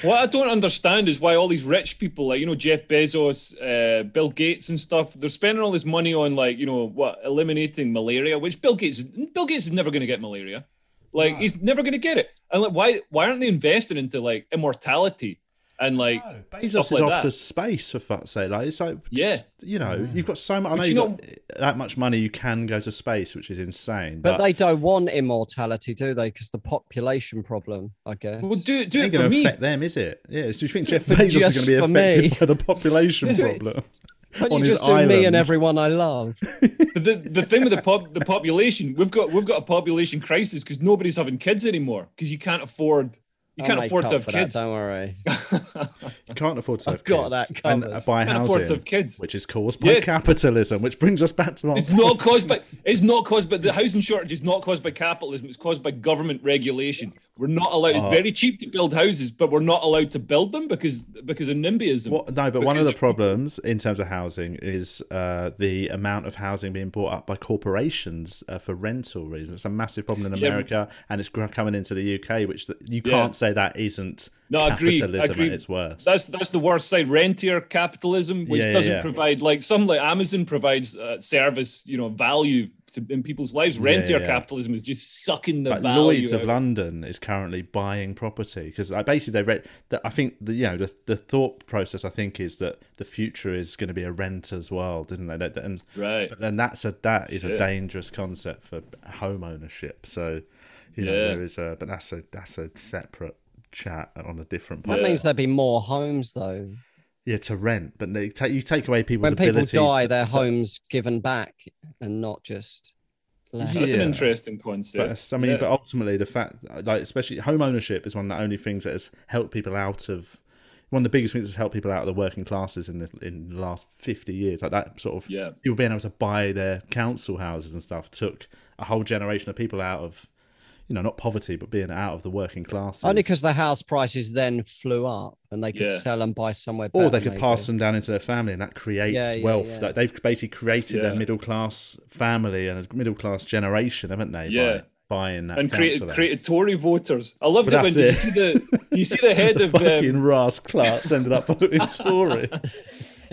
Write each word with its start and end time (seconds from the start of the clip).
What 0.01 0.20
I 0.20 0.26
don't 0.26 0.49
understand 0.49 1.07
is 1.07 1.20
why 1.20 1.36
all 1.36 1.47
these 1.47 1.64
rich 1.64 1.99
people, 1.99 2.28
like 2.28 2.39
you 2.39 2.45
know 2.45 2.55
Jeff 2.55 2.88
Bezos, 2.88 3.53
uh, 3.61 4.03
Bill 4.03 4.30
Gates, 4.30 4.70
and 4.70 4.80
stuff, 4.80 5.14
they're 5.14 5.30
spending 5.30 5.64
all 5.64 5.72
this 5.72 5.86
money 5.86 6.14
on 6.14 6.36
like 6.36 6.57
you 6.57 6.66
know 6.66 6.88
what 6.88 7.20
eliminating 7.24 7.93
malaria, 7.93 8.38
which 8.38 8.61
Bill 8.61 8.76
Gates, 8.76 9.03
Bill 9.03 9.45
Gates 9.45 9.66
is 9.66 9.72
never 9.72 9.91
going 9.91 10.01
to 10.01 10.07
get 10.07 10.22
malaria, 10.22 10.66
like 11.14 11.38
he's 11.38 11.61
never 11.61 11.82
going 11.82 11.93
to 11.93 11.99
get 11.99 12.18
it. 12.18 12.32
And 12.51 12.61
like, 12.61 12.72
why 12.72 13.01
why 13.09 13.28
aren't 13.28 13.39
they 13.39 13.47
investing 13.47 13.97
into 13.97 14.22
like 14.22 14.47
immortality 14.51 15.39
and 15.80 15.97
like 15.97 16.21
Bezos 16.51 16.69
stuff 16.69 16.86
is 16.86 16.91
like 16.91 17.01
off 17.03 17.09
that? 17.09 17.21
to 17.24 17.32
space 17.32 17.91
for 17.91 17.99
fuck's 17.99 18.32
sake. 18.32 18.49
Like 18.51 18.67
it's 18.67 18.80
like 18.80 18.97
Yeah. 19.09 19.41
you 19.61 19.80
know, 19.80 20.07
you've 20.13 20.26
got 20.26 20.38
so 20.38 20.61
much. 20.61 20.71
I 20.71 20.76
know 20.76 20.78
But 20.78 20.88
you've 20.88 20.95
you 20.97 21.36
got 21.49 21.59
that 21.59 21.78
much 21.78 21.97
money. 21.97 22.17
You 22.19 22.30
can 22.30 22.65
go 22.67 22.80
to 22.80 22.91
space, 22.91 23.36
which 23.36 23.49
is 23.49 23.59
insane. 23.59 24.21
But 24.21 24.38
But, 24.38 24.43
they 24.43 24.53
don't 24.53 24.82
want 24.82 25.09
immortality, 25.09 25.93
do 25.93 26.13
they? 26.13 26.28
Because 26.30 26.49
the 26.49 26.59
population 26.59 27.43
problem, 27.43 27.91
I 28.05 28.15
guess. 28.15 28.41
Well, 28.41 28.59
do 28.59 28.86
do 28.86 29.01
it 29.01 29.13
it 29.13 29.17
for 29.21 29.30
me. 29.30 29.41
affect 29.45 29.61
them, 29.61 29.84
is 29.84 29.97
it? 29.97 30.21
Yeah. 30.30 30.51
So 30.51 30.63
you 30.63 30.67
think 30.69 30.88
Jeff 30.88 31.03
For 31.05 31.15
Bezos 31.15 31.26
is 31.26 31.36
going 31.38 31.51
to 31.53 31.65
be 31.65 31.76
affected 32.01 32.32
me. 32.32 32.38
by 32.39 32.45
the 32.45 32.55
population 32.55 33.36
problem? 33.36 33.84
Can't 34.34 34.51
on 34.51 34.59
you 34.59 34.65
his 34.65 34.80
just 34.80 34.86
do 34.86 35.05
me 35.05 35.26
and 35.26 35.36
everyone 35.36 35.78
I 35.78 35.88
love? 35.88 36.39
The 36.93 37.15
the 37.15 37.41
thing 37.41 37.63
with 37.63 37.74
the 37.74 37.82
pop 37.82 38.13
the 38.13 38.21
population, 38.21 38.93
we've 38.95 39.09
got 39.11 39.32
we've 39.32 39.45
got 39.45 39.57
a 39.59 39.63
population 39.63 40.19
crisis 40.19 40.63
because 40.63 40.80
nobody's 40.82 41.15
having 41.17 41.38
kids 41.39 41.65
anymore 41.65 42.07
because 42.15 42.32
you 42.32 42.38
can't 42.38 42.61
afford 42.63 43.17
you 43.56 43.64
can't 43.64 43.84
afford 43.84 44.04
to 44.10 44.16
have 44.16 44.24
for 44.26 44.32
that, 44.32 44.39
kids. 44.39 44.56
don't 44.56 44.72
worry. 44.72 45.16
You 46.28 46.36
can't 46.36 46.58
afford 46.58 46.80
to 46.82 46.91
have 46.91 46.99
I've 46.99 47.04
got 47.06 47.30
kids. 47.32 47.49
that 47.64 47.66
and 47.72 47.84
covered. 47.84 47.95
uh, 47.95 47.99
buy 48.01 48.26
Can't 48.26 48.43
afford 48.43 48.66
to 48.68 48.74
have 48.74 48.86
kids. 48.86 49.20
which 49.20 49.36
is 49.36 49.45
caused 49.45 49.80
by 49.80 49.91
Yeah. 49.93 49.99
capitalism. 49.99 50.82
Which 50.82 50.97
brings 50.99 51.22
us 51.22 51.32
back 51.32 51.56
to 51.58 51.70
our 51.70 51.78
It's 51.78 51.89
not 51.89 52.18
caused 52.18 52.47
by 52.47 52.62
it's 52.84 53.01
not 53.01 53.26
caused 53.26 53.49
by 53.49 53.58
the 53.58 53.72
housing 53.74 54.01
shortage 54.01 54.32
is 54.32 54.41
not 54.41 54.62
caused 54.64 54.82
by 54.82 54.91
capitalism. 54.91 55.47
It's 55.47 55.58
caused 55.58 55.84
by 55.84 55.91
government 55.91 56.41
regulation. 56.43 57.14
We're 57.39 57.47
not 57.47 57.71
allowed. 57.71 57.93
Oh. 57.93 57.95
It's 57.95 58.03
very 58.09 58.31
cheap 58.31 58.59
to 58.59 58.67
build 58.67 58.93
houses, 58.93 59.31
but 59.31 59.49
we're 59.49 59.59
not 59.61 59.81
allowed 59.81 60.11
to 60.11 60.19
build 60.19 60.51
them 60.51 60.67
because 60.67 60.99
because 61.03 61.47
of 61.47 61.57
NIMBYism. 61.57 62.09
Well, 62.11 62.25
no, 62.31 62.51
but 62.51 62.63
one 62.63 62.77
of 62.77 62.86
the 62.86 62.93
problems 62.93 63.57
in 63.59 63.79
terms 63.79 63.99
of 63.99 64.07
housing 64.07 64.53
is 64.61 65.01
uh, 65.09 65.49
the 65.57 65.88
amount 65.88 66.27
of 66.27 66.36
housing 66.36 66.73
being 66.73 66.89
bought 66.89 67.11
up 67.11 67.25
by 67.25 67.36
corporations 67.36 68.43
uh, 68.47 68.59
for 68.59 68.75
rental 68.75 69.27
reasons. 69.27 69.57
It's 69.57 69.65
a 69.65 69.69
massive 69.69 70.05
problem 70.05 70.31
in 70.31 70.39
Yeah, 70.39 70.49
America, 70.49 70.88
and 71.09 71.19
it's 71.19 71.29
coming 71.29 71.73
into 71.73 71.95
the 71.95 72.15
UK, 72.21 72.47
which 72.47 72.67
th- 72.67 72.77
you 72.88 73.01
Yeah. 73.03 73.11
can't 73.11 73.36
say 73.36 73.51
that 73.51 73.77
isn't 73.77 74.29
No, 74.51 74.59
I 74.59 74.75
agree, 74.75 74.97
I 74.97 74.99
capitalism 74.99 75.31
agree. 75.31 75.47
at 75.47 75.53
its 75.53 75.67
worst. 75.67 76.05
That's 76.05 76.25
that's 76.25 76.49
the 76.49 76.59
worst 76.59 76.88
side. 76.88 77.07
Rentier 77.07 77.61
capitalism, 77.61 78.45
which 78.45 78.61
Yeah, 78.61 78.67
yeah, 78.67 78.73
doesn't 78.73 78.91
yeah. 78.93 79.01
provide 79.01 79.41
like 79.41 79.63
some 79.63 79.88
like 79.88 79.99
Amazon 79.99 80.45
provides 80.45 80.95
uh, 80.95 81.19
service, 81.19 81.84
you 81.88 81.97
know, 81.97 82.09
value 82.09 82.67
to, 82.93 83.05
in 83.09 83.23
people's 83.23 83.53
lives. 83.53 83.79
Rentier 83.79 84.19
yeah. 84.19 84.25
capitalism 84.25 84.73
is 84.73 84.81
just 84.81 85.23
sucking 85.25 85.63
the 85.63 85.71
like 85.71 85.81
value. 85.81 86.01
Lloyd's 86.01 86.33
of. 86.33 86.43
London 86.43 87.03
is 87.03 87.19
currently 87.19 87.61
buying 87.61 88.13
property 88.13 88.65
because 88.65 88.91
I 88.91 89.03
basically 89.03 89.41
they 89.41 89.43
read 89.43 89.65
that 89.89 90.01
I 90.03 90.09
think 90.09 90.35
the 90.41 90.53
you 90.53 90.67
know 90.67 90.77
the, 90.77 90.93
the 91.05 91.15
thought 91.15 91.65
process 91.65 92.05
I 92.05 92.09
think 92.09 92.39
is 92.39 92.57
that 92.57 92.81
the 92.97 93.05
future 93.05 93.53
is 93.53 93.75
going 93.75 93.89
to 93.89 93.93
be 93.93 94.03
a 94.03 94.11
renter's 94.11 94.71
world, 94.71 95.11
isn't 95.11 95.29
it? 95.29 95.37
That- 95.39 95.57
And 95.63 95.83
Right. 95.95 96.29
but 96.29 96.39
then 96.39 96.55
that's 96.55 96.85
a 96.85 96.91
that 97.01 97.31
is 97.31 97.43
a 97.43 97.57
dangerous 97.57 98.09
concept 98.11 98.65
for 98.65 98.81
home 99.05 99.43
ownership. 99.43 100.05
So 100.05 100.41
you 100.95 101.05
know 101.05 101.11
Yeah. 101.13 101.27
there 101.29 101.43
is 101.43 101.57
a 101.57 101.75
but 101.79 101.87
that's 101.87 102.11
a 102.11 102.23
that's 102.31 102.57
a 102.57 102.69
separate 102.75 103.35
chat 103.71 104.11
on 104.15 104.39
a 104.39 104.45
different 104.45 104.83
point. 104.83 104.99
That 105.01 105.07
means 105.07 105.23
there'd 105.23 105.35
be 105.35 105.47
more 105.47 105.81
homes 105.81 106.33
though. 106.33 106.69
Yeah, 107.26 107.38
to 107.38 107.55
rent, 107.55 107.93
but 107.97 108.13
they 108.13 108.30
take 108.30 108.51
you 108.53 108.61
take 108.61 108.88
away 108.88 109.01
people's 109.03 109.32
When 109.32 109.36
people 109.38 109.49
ability 109.51 109.78
die, 109.78 110.01
to- 110.03 110.07
their 110.09 110.26
to- 110.26 110.32
homes 110.32 110.82
given 110.89 111.21
back 111.21 111.55
and 112.01 112.19
not 112.19 112.43
just 112.43 112.93
left. 113.53 113.76
That's 113.76 113.93
an 113.93 114.01
interesting 114.01 114.57
But 114.57 114.63
concept. 114.63 115.03
it's- 115.03 115.32
I 115.32 115.38
mean, 115.38 115.51
Yeah. 115.51 115.57
but 115.57 115.69
ultimately, 115.71 116.17
the 116.17 116.26
fact, 116.26 116.55
like, 116.86 117.01
especially 117.01 117.38
home 117.38 117.61
ownership, 117.61 118.05
is 118.05 118.13
one 118.15 118.30
of 118.30 118.38
the 118.38 118.43
only 118.43 118.57
things 118.57 118.84
that 118.84 118.91
has 118.93 119.09
helped 119.28 119.51
people 119.51 119.76
out 119.76 120.09
of 120.09 120.39
one 120.89 120.99
of 120.99 121.03
the 121.05 121.09
biggest 121.17 121.34
things 121.34 121.47
that's 121.47 121.55
helped 121.55 121.74
people 121.74 121.91
out 121.91 122.01
of 122.01 122.05
the 122.07 122.13
working 122.13 122.43
classes 122.45 122.88
in 122.89 122.99
the 122.99 123.09
in 123.21 123.49
the 123.49 123.55
last 123.59 123.88
fifty 123.95 124.34
years. 124.36 124.61
Like 124.61 124.71
that 124.71 124.99
sort 124.99 125.24
of 125.24 125.30
Yeah. 125.30 125.51
people 125.63 125.76
being 125.76 125.91
able 125.91 126.01
to 126.01 126.09
buy 126.09 126.51
their 126.51 126.82
council 126.91 127.38
houses 127.38 127.74
and 127.74 127.82
stuff 127.82 128.11
took 128.11 128.47
a 128.78 128.86
whole 128.86 129.03
generation 129.03 129.49
of 129.49 129.55
people 129.55 129.82
out 129.82 130.01
of, 130.01 130.30
you 130.93 130.95
know, 130.95 131.01
not 131.01 131.17
poverty, 131.17 131.55
but 131.55 131.71
being 131.71 131.89
out 131.89 132.13
of 132.13 132.21
the 132.21 132.29
working 132.29 132.63
classes. 132.63 133.03
Only 133.03 133.23
because 133.23 133.41
the 133.41 133.53
house 133.53 133.81
prices 133.81 134.31
then 134.33 134.61
flew 134.61 135.07
up 135.07 135.39
and 135.49 135.63
they 135.63 135.71
could 135.71 135.87
Yeah. 135.87 135.97
sell 135.97 136.21
and 136.21 136.35
buy 136.35 136.51
somewhere 136.51 136.87
better. 136.89 137.05
or 137.05 137.09
they 137.09 137.19
could 137.19 137.31
maybe. 137.31 137.41
pass 137.41 137.65
them 137.65 137.79
down 137.79 137.95
into 137.95 138.11
their 138.11 138.19
family, 138.19 138.53
and 138.53 138.61
that 138.61 138.75
creates 138.75 139.15
Yeah, 139.15 139.33
yeah, 139.33 139.43
wealth. 139.43 139.65
yeah. 139.67 139.79
Like 139.79 139.95
they've 139.95 140.21
basically 140.21 140.49
created 140.49 141.01
their 141.01 141.13
Yeah. 141.13 141.17
middle 141.17 141.39
class 141.39 141.97
family 142.07 142.67
and 142.67 142.87
a 142.91 142.95
middle 142.95 143.15
class 143.15 143.43
generation, 143.43 144.11
haven't 144.11 144.33
they? 144.33 144.49
Yeah. 144.49 144.81
by 145.09 145.15
buying 145.17 145.47
that 145.47 145.57
and 145.59 145.71
created 145.71 145.99
council 145.99 146.15
created 146.15 146.37
house. 146.37 146.45
Tory 146.45 146.73
voters. 146.75 147.35
I 147.41 147.47
loved 147.47 147.71
But 147.71 147.73
it 147.73 147.83
when 147.83 147.93
that's 147.93 148.23
did 148.23 148.35
you 148.35 148.43
it. 148.43 148.61
see 148.61 148.79
the 148.89 148.97
you 148.97 149.03
see 149.05 149.27
the 149.27 149.33
head 149.33 149.61
of 149.65 149.71
Fucking 149.71 150.15
um, 150.15 150.21
Ross 150.23 150.59
Clarks 150.59 151.11
ended 151.11 151.31
up 151.33 151.47
voting 151.47 151.79
Tory. 151.97 152.47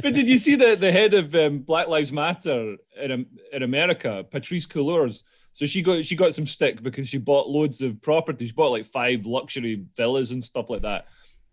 but 0.02 0.14
did 0.14 0.28
you 0.30 0.38
see 0.38 0.56
the 0.56 0.76
the 0.76 0.92
head 0.92 1.12
of 1.14 1.34
um, 1.34 1.58
Black 1.58 1.88
Lives 1.88 2.10
Matter 2.12 2.76
in 3.00 3.26
in 3.52 3.62
America, 3.62 4.24
Patrisse 4.30 4.66
Cullors? 4.66 5.22
So 5.60 5.66
she 5.66 5.82
got 5.82 6.06
she 6.06 6.16
got 6.16 6.32
some 6.32 6.46
stick 6.46 6.82
because 6.82 7.06
she 7.06 7.18
bought 7.18 7.50
loads 7.50 7.82
of 7.82 8.00
property. 8.00 8.46
She 8.46 8.52
bought 8.54 8.70
like 8.70 8.86
five 8.86 9.26
luxury 9.26 9.84
villas 9.94 10.30
and 10.30 10.42
stuff 10.42 10.70
like 10.70 10.80
that, 10.80 11.04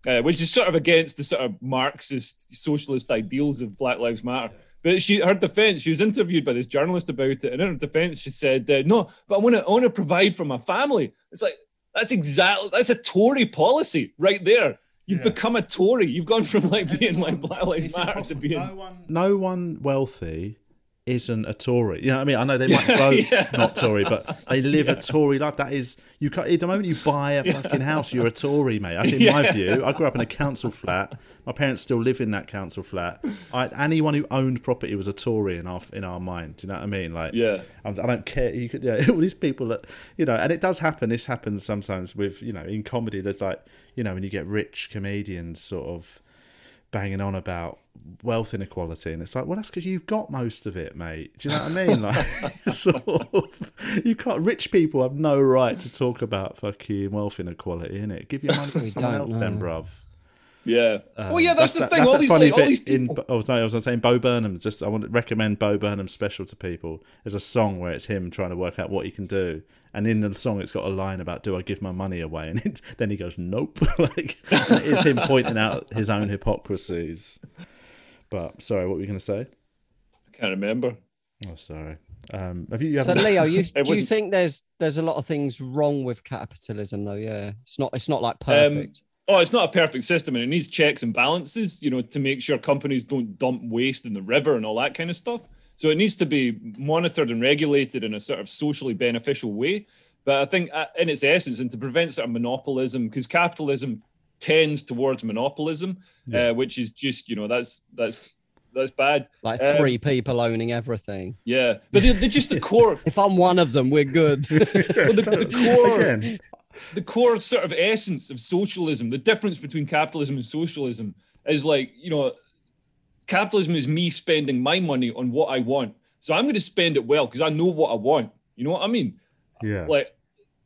uh, 0.08 0.22
which 0.22 0.40
is 0.40 0.50
sort 0.50 0.70
of 0.70 0.76
against 0.76 1.18
the 1.18 1.24
sort 1.26 1.42
of 1.42 1.62
Marxist 1.62 2.56
socialist 2.56 3.12
ideals 3.12 3.62
of 3.62 3.78
Black 3.78 4.00
Lives 4.00 4.24
Matter. 4.24 4.54
But 4.82 5.02
she, 5.02 5.20
her 5.20 5.34
defense, 5.34 5.82
she 5.82 5.90
was 5.90 6.00
interviewed 6.00 6.46
by 6.46 6.54
this 6.54 6.68
journalist 6.68 7.10
about 7.10 7.32
it, 7.32 7.44
and 7.44 7.62
in 7.62 7.68
her 7.68 7.74
defense, 7.76 8.22
she 8.22 8.30
said, 8.30 8.70
uh, 8.72 8.82
"No, 8.86 9.10
but 9.28 9.36
I 9.36 9.38
want 9.40 9.58
to, 9.58 9.66
I 9.66 9.70
want 9.70 9.84
to 9.84 9.90
provide 9.90 10.34
for 10.34 10.46
my 10.46 10.58
family." 10.58 11.12
It's 11.34 11.42
like 11.42 11.58
that's 11.94 12.14
exactly 12.14 12.70
that's 12.72 12.90
a 12.90 12.96
Tory 12.96 13.46
policy 13.46 14.14
right 14.18 14.42
there. 14.46 14.80
You've 15.06 15.20
Yeah. 15.26 15.32
become 15.32 15.58
a 15.58 15.62
Tory. 15.62 16.08
You've 16.08 16.26
gone 16.26 16.46
from 16.46 16.70
like 16.70 16.98
being 16.98 17.20
like 17.20 17.42
Black 17.42 17.66
Lives 17.66 17.98
Matter 17.98 18.22
to 18.22 18.36
being 18.36 18.62
one, 18.78 18.94
no 19.10 19.36
one 19.36 19.80
wealthy 19.82 20.60
isn't 21.08 21.46
a 21.46 21.54
Tory. 21.54 22.02
You 22.02 22.08
know 22.08 22.16
what 22.18 22.22
I 22.22 22.26
mean? 22.26 22.36
I 22.38 22.44
know 22.44 22.58
they 22.58 22.68
might 22.68 22.86
vote 22.98 23.24
Yeah. 23.32 23.50
not 23.58 23.76
Tory, 23.76 24.04
but 24.04 24.44
they 24.50 24.62
live 24.62 24.90
a 24.90 24.96
Tory 24.96 25.40
life. 25.40 25.58
That 25.58 25.72
is, 25.74 25.98
you 26.20 26.30
can't, 26.30 26.48
the 26.60 26.68
moment 26.68 26.86
you 26.86 26.96
buy 27.06 27.34
a 27.34 27.44
fucking 27.52 27.82
house, 27.82 28.14
you're 28.14 28.28
a 28.28 28.32
Tory, 28.32 28.80
mate. 28.80 28.96
That's 28.96 29.14
in 29.14 29.32
my 29.32 29.52
view. 29.52 29.84
I 29.86 29.92
grew 29.94 30.06
up 30.06 30.16
in 30.16 30.22
a 30.22 30.26
council 30.26 30.72
flat. 30.72 31.18
My 31.46 31.54
parents 31.54 31.82
still 31.82 32.02
live 32.02 32.20
in 32.20 32.32
that 32.32 32.48
council 32.48 32.84
flat. 32.84 33.24
I, 33.54 33.68
anyone 33.68 34.14
who 34.14 34.28
owned 34.30 34.64
property 34.64 34.96
was 34.96 35.08
a 35.08 35.14
Tory 35.14 35.58
in 35.58 35.66
our 35.66 35.82
in 35.94 36.04
our 36.04 36.20
mind. 36.20 36.58
Do 36.58 36.68
you 36.68 36.74
know 36.74 36.80
what 36.80 36.84
I 36.84 36.88
mean? 36.88 37.14
Like, 37.14 37.34
Yeah. 37.34 37.62
I, 37.86 37.90
I 37.90 37.94
don't 37.94 38.26
care. 38.26 38.54
You 38.54 38.68
could, 38.68 38.84
yeah, 38.84 39.06
all 39.10 39.18
these 39.18 39.34
people 39.34 39.68
that 39.70 39.86
you 40.18 40.26
know, 40.26 40.36
and 40.36 40.52
it 40.52 40.60
does 40.60 40.80
happen. 40.80 41.10
This 41.10 41.26
happens 41.28 41.64
sometimes 41.64 42.16
with 42.16 42.42
you 42.42 42.52
know 42.52 42.64
in 42.64 42.84
comedy. 42.84 43.22
There's 43.22 43.40
like 43.42 43.64
you 43.96 44.04
know 44.04 44.14
when 44.14 44.24
you 44.24 44.30
get 44.30 44.46
rich 44.46 44.90
comedians 44.92 45.62
sort 45.62 45.88
of 45.88 46.22
banging 46.92 47.22
on 47.22 47.36
about 47.36 47.80
wealth 48.24 48.54
inequality, 48.54 49.14
and 49.14 49.22
it's 49.22 49.36
like, 49.36 49.46
well, 49.46 49.56
that's 49.56 49.70
because 49.70 49.86
you've 49.86 50.06
got 50.06 50.32
most 50.32 50.66
of 50.66 50.78
it, 50.78 50.96
mate. 50.96 51.38
Do 51.38 51.50
you 51.50 51.56
know 51.56 51.64
what 51.64 51.72
I 51.78 51.88
mean? 51.88 52.02
Like, 52.02 52.26
sort 52.74 53.08
of, 53.08 53.72
you 54.04 54.16
can't. 54.16 54.42
Rich 54.42 54.72
people 54.72 55.02
have 55.04 55.14
no 55.14 55.40
right 55.40 55.80
to 55.80 55.94
talk 55.94 56.22
about 56.22 56.58
fucking 56.58 57.12
wealth 57.12 57.40
inequality, 57.40 58.00
in 58.00 58.12
it 58.12 58.30
Give 58.30 58.44
your 58.44 58.56
money 58.56 58.72
to 58.72 58.80
We 58.84 58.90
someone 58.90 59.12
don't 59.12 59.30
else, 59.30 59.38
then, 59.38 59.60
bruv. 59.60 59.86
Yeah. 60.68 61.00
Um, 61.16 61.32
oh 61.32 61.38
yeah, 61.38 61.54
that's, 61.54 61.74
the 61.74 61.88
thing. 61.88 62.00
that's 62.00 62.12
all 62.12 62.18
these, 62.18 62.28
funny 62.28 62.46
like, 62.46 62.54
all 62.54 62.60
bit 62.60 62.68
these 62.68 62.84
in. 62.84 63.08
people. 63.08 63.24
Oh, 63.30 63.40
sorry, 63.40 63.62
I 63.62 63.64
was 63.64 63.84
saying 63.84 64.00
Bo 64.00 64.20
Burnham. 64.20 64.60
Just 64.60 64.84
I 64.84 64.90
want 64.90 65.06
to 65.06 65.10
recommend 65.10 65.60
Bo 65.60 65.78
Burnham's 65.78 66.12
special 66.12 66.46
to 66.46 66.56
people. 66.56 67.02
There's 67.24 67.34
a 67.34 67.40
song 67.40 67.80
where 67.80 67.94
it's 67.94 68.06
him 68.06 68.30
trying 68.30 68.50
to 68.50 68.58
work 68.58 68.78
out 68.78 68.90
what 68.90 69.06
he 69.06 69.12
can 69.12 69.28
do, 69.28 69.62
and 69.98 70.06
in 70.06 70.20
the 70.20 70.34
song 70.36 70.62
it's 70.62 70.72
got 70.72 70.86
a 70.86 70.90
line 70.90 71.20
about 71.20 71.42
"Do 71.42 71.58
I 71.58 71.64
give 71.64 71.82
my 71.82 71.92
money 71.92 72.20
away?" 72.22 72.50
And 72.50 72.64
it, 72.66 72.82
then 72.98 73.10
he 73.10 73.18
goes, 73.18 73.38
"Nope." 73.38 73.80
like 74.00 74.38
that 74.50 74.82
is 74.84 75.04
him 75.04 75.18
pointing 75.24 75.58
out 75.58 75.92
his 75.92 76.10
own 76.10 76.30
hypocrisies. 76.30 77.40
But 78.30 78.62
sorry, 78.62 78.88
what 78.88 78.96
were 78.96 79.02
you 79.02 79.08
going 79.08 79.18
to 79.20 79.26
say? 79.26 79.48
I 80.28 80.38
can't 80.38 80.52
remember. 80.52 80.98
Oh, 81.48 81.56
sorry. 81.56 81.98
Um, 82.32 82.68
have 82.72 82.82
you? 82.82 82.90
you 82.90 83.02
So 83.02 83.14
Leo, 83.14 83.44
you 83.44 83.64
do 83.64 83.72
you 83.76 83.84
wasn't- 83.86 84.08
think 84.08 84.32
there's 84.32 84.64
there's 84.80 84.98
a 85.00 85.02
lot 85.02 85.16
of 85.16 85.26
things 85.26 85.60
wrong 85.60 86.04
with 86.04 86.24
capitalism 86.24 87.04
though? 87.04 87.16
Yeah, 87.16 87.54
it's 87.64 87.80
not 87.80 87.90
it's 87.96 88.10
not 88.10 88.22
like 88.22 88.40
perfect. 88.40 89.02
Oh, 89.30 89.40
it's 89.40 89.52
not 89.52 89.66
a 89.66 89.72
perfect 89.72 90.04
system, 90.06 90.36
and 90.36 90.44
it 90.44 90.48
needs 90.48 90.68
checks 90.68 91.04
and 91.04 91.14
balances. 91.14 91.82
You 91.82 91.90
know, 91.90 92.02
to 92.02 92.20
make 92.20 92.42
sure 92.42 92.58
companies 92.60 93.04
don't 93.04 93.38
dump 93.38 93.64
waste 93.66 94.06
in 94.06 94.14
the 94.14 94.22
river 94.22 94.56
and 94.56 94.66
all 94.66 94.76
that 94.78 94.94
kind 94.94 95.10
of 95.10 95.16
stuff. 95.16 95.48
So 95.78 95.90
it 95.90 95.98
needs 95.98 96.16
to 96.18 96.26
be 96.26 96.60
monitored 96.78 97.32
and 97.32 97.42
regulated 97.42 98.04
in 98.04 98.14
a 98.14 98.20
sort 98.20 98.40
of 98.40 98.50
socially 98.50 98.94
beneficial 98.94 99.54
way. 99.54 99.88
But 100.26 100.42
I 100.42 100.46
think, 100.46 100.70
uh, 100.74 100.88
in 101.00 101.08
its 101.08 101.24
essence, 101.24 101.60
and 101.60 101.72
to 101.72 101.78
prevent 101.78 102.14
sort 102.14 102.26
of 102.26 102.34
monopolism, 102.34 103.08
because 103.08 103.28
capitalism 103.28 104.04
tends 104.40 104.84
towards 104.84 105.24
monopolism, 105.24 106.00
uh, 106.34 106.52
which 106.54 106.78
is 106.78 106.92
just 106.92 107.30
you 107.30 107.36
know 107.38 107.48
that's 107.48 107.82
that's 107.94 108.34
that's 108.74 108.92
bad. 108.92 109.30
like 109.42 109.62
um, 109.62 109.78
three 109.78 109.98
people 109.98 110.42
owning 110.42 110.74
everything. 110.74 111.38
Yeah, 111.46 111.76
but 111.92 112.04
they're, 112.04 112.14
they're 112.14 112.28
just 112.28 112.50
the 112.50 112.60
core. 112.60 113.00
If 113.06 113.18
I'm 113.18 113.38
one 113.38 113.58
of 113.58 113.72
them, 113.72 113.90
we're 113.90 114.04
good. 114.04 114.46
well, 114.52 114.60
the, 114.60 115.48
the 115.48 115.78
core 115.78 116.02
Again, 116.02 116.40
the 116.94 117.02
core 117.02 117.40
sort 117.40 117.64
of 117.64 117.74
essence 117.76 118.30
of 118.30 118.40
socialism, 118.40 119.10
the 119.10 119.18
difference 119.18 119.60
between 119.60 119.86
capitalism 119.86 120.36
and 120.36 120.46
socialism 120.46 121.16
is 121.46 121.64
like, 121.64 121.92
you 121.96 122.10
know, 122.10 122.34
capitalism 123.28 123.76
is 123.76 123.88
me 123.88 124.10
spending 124.10 124.62
my 124.62 124.80
money 124.80 125.12
on 125.12 125.32
what 125.32 125.48
I 125.48 125.60
want. 125.60 125.96
So 126.20 126.34
I'm 126.34 126.44
going 126.46 126.56
to 126.56 126.60
spend 126.62 126.98
it 126.98 127.06
well 127.06 127.26
because 127.28 127.42
I 127.42 127.50
know 127.50 127.66
what 127.66 127.92
I 127.92 127.96
want. 127.96 128.32
You 128.56 128.64
know 128.64 128.72
what 128.72 128.82
I 128.84 128.88
mean? 128.88 129.20
yeah. 129.62 129.86
Like 129.88 130.16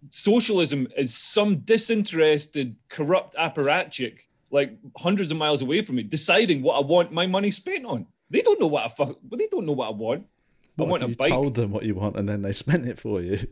socialism 0.09 0.88
is 0.97 1.14
some 1.14 1.55
disinterested, 1.55 2.76
corrupt 2.89 3.36
apparatchik, 3.36 4.22
like 4.49 4.78
hundreds 4.97 5.32
of 5.32 5.38
miles 5.38 5.62
away 5.62 5.82
from 5.82 5.95
me, 5.97 6.03
deciding 6.03 6.62
what 6.62 6.76
I 6.78 6.82
want 6.82 7.12
my 7.12 7.28
money 7.28 7.51
spent 7.51 7.86
on. 7.86 8.07
They 8.30 8.41
don't 8.41 8.59
know 8.59 8.68
what 8.68 8.86
I 8.86 8.88
fuck, 8.88 9.18
but 9.24 9.39
they 9.39 9.47
don't 9.47 9.66
know 9.66 9.74
what 9.74 9.88
I 9.88 9.91
want. 9.91 10.26
I 10.80 10.84
What 10.84 10.89
want 10.89 11.03
if 11.03 11.07
a 11.07 11.09
you 11.12 11.16
bike. 11.18 11.30
told 11.30 11.55
them 11.55 11.72
what 11.72 11.84
you 11.84 11.95
want 11.95 12.16
and 12.16 12.28
then 12.28 12.41
they 12.41 12.53
spent 12.64 12.88
it 12.88 12.99
for 12.99 13.22
you? 13.22 13.45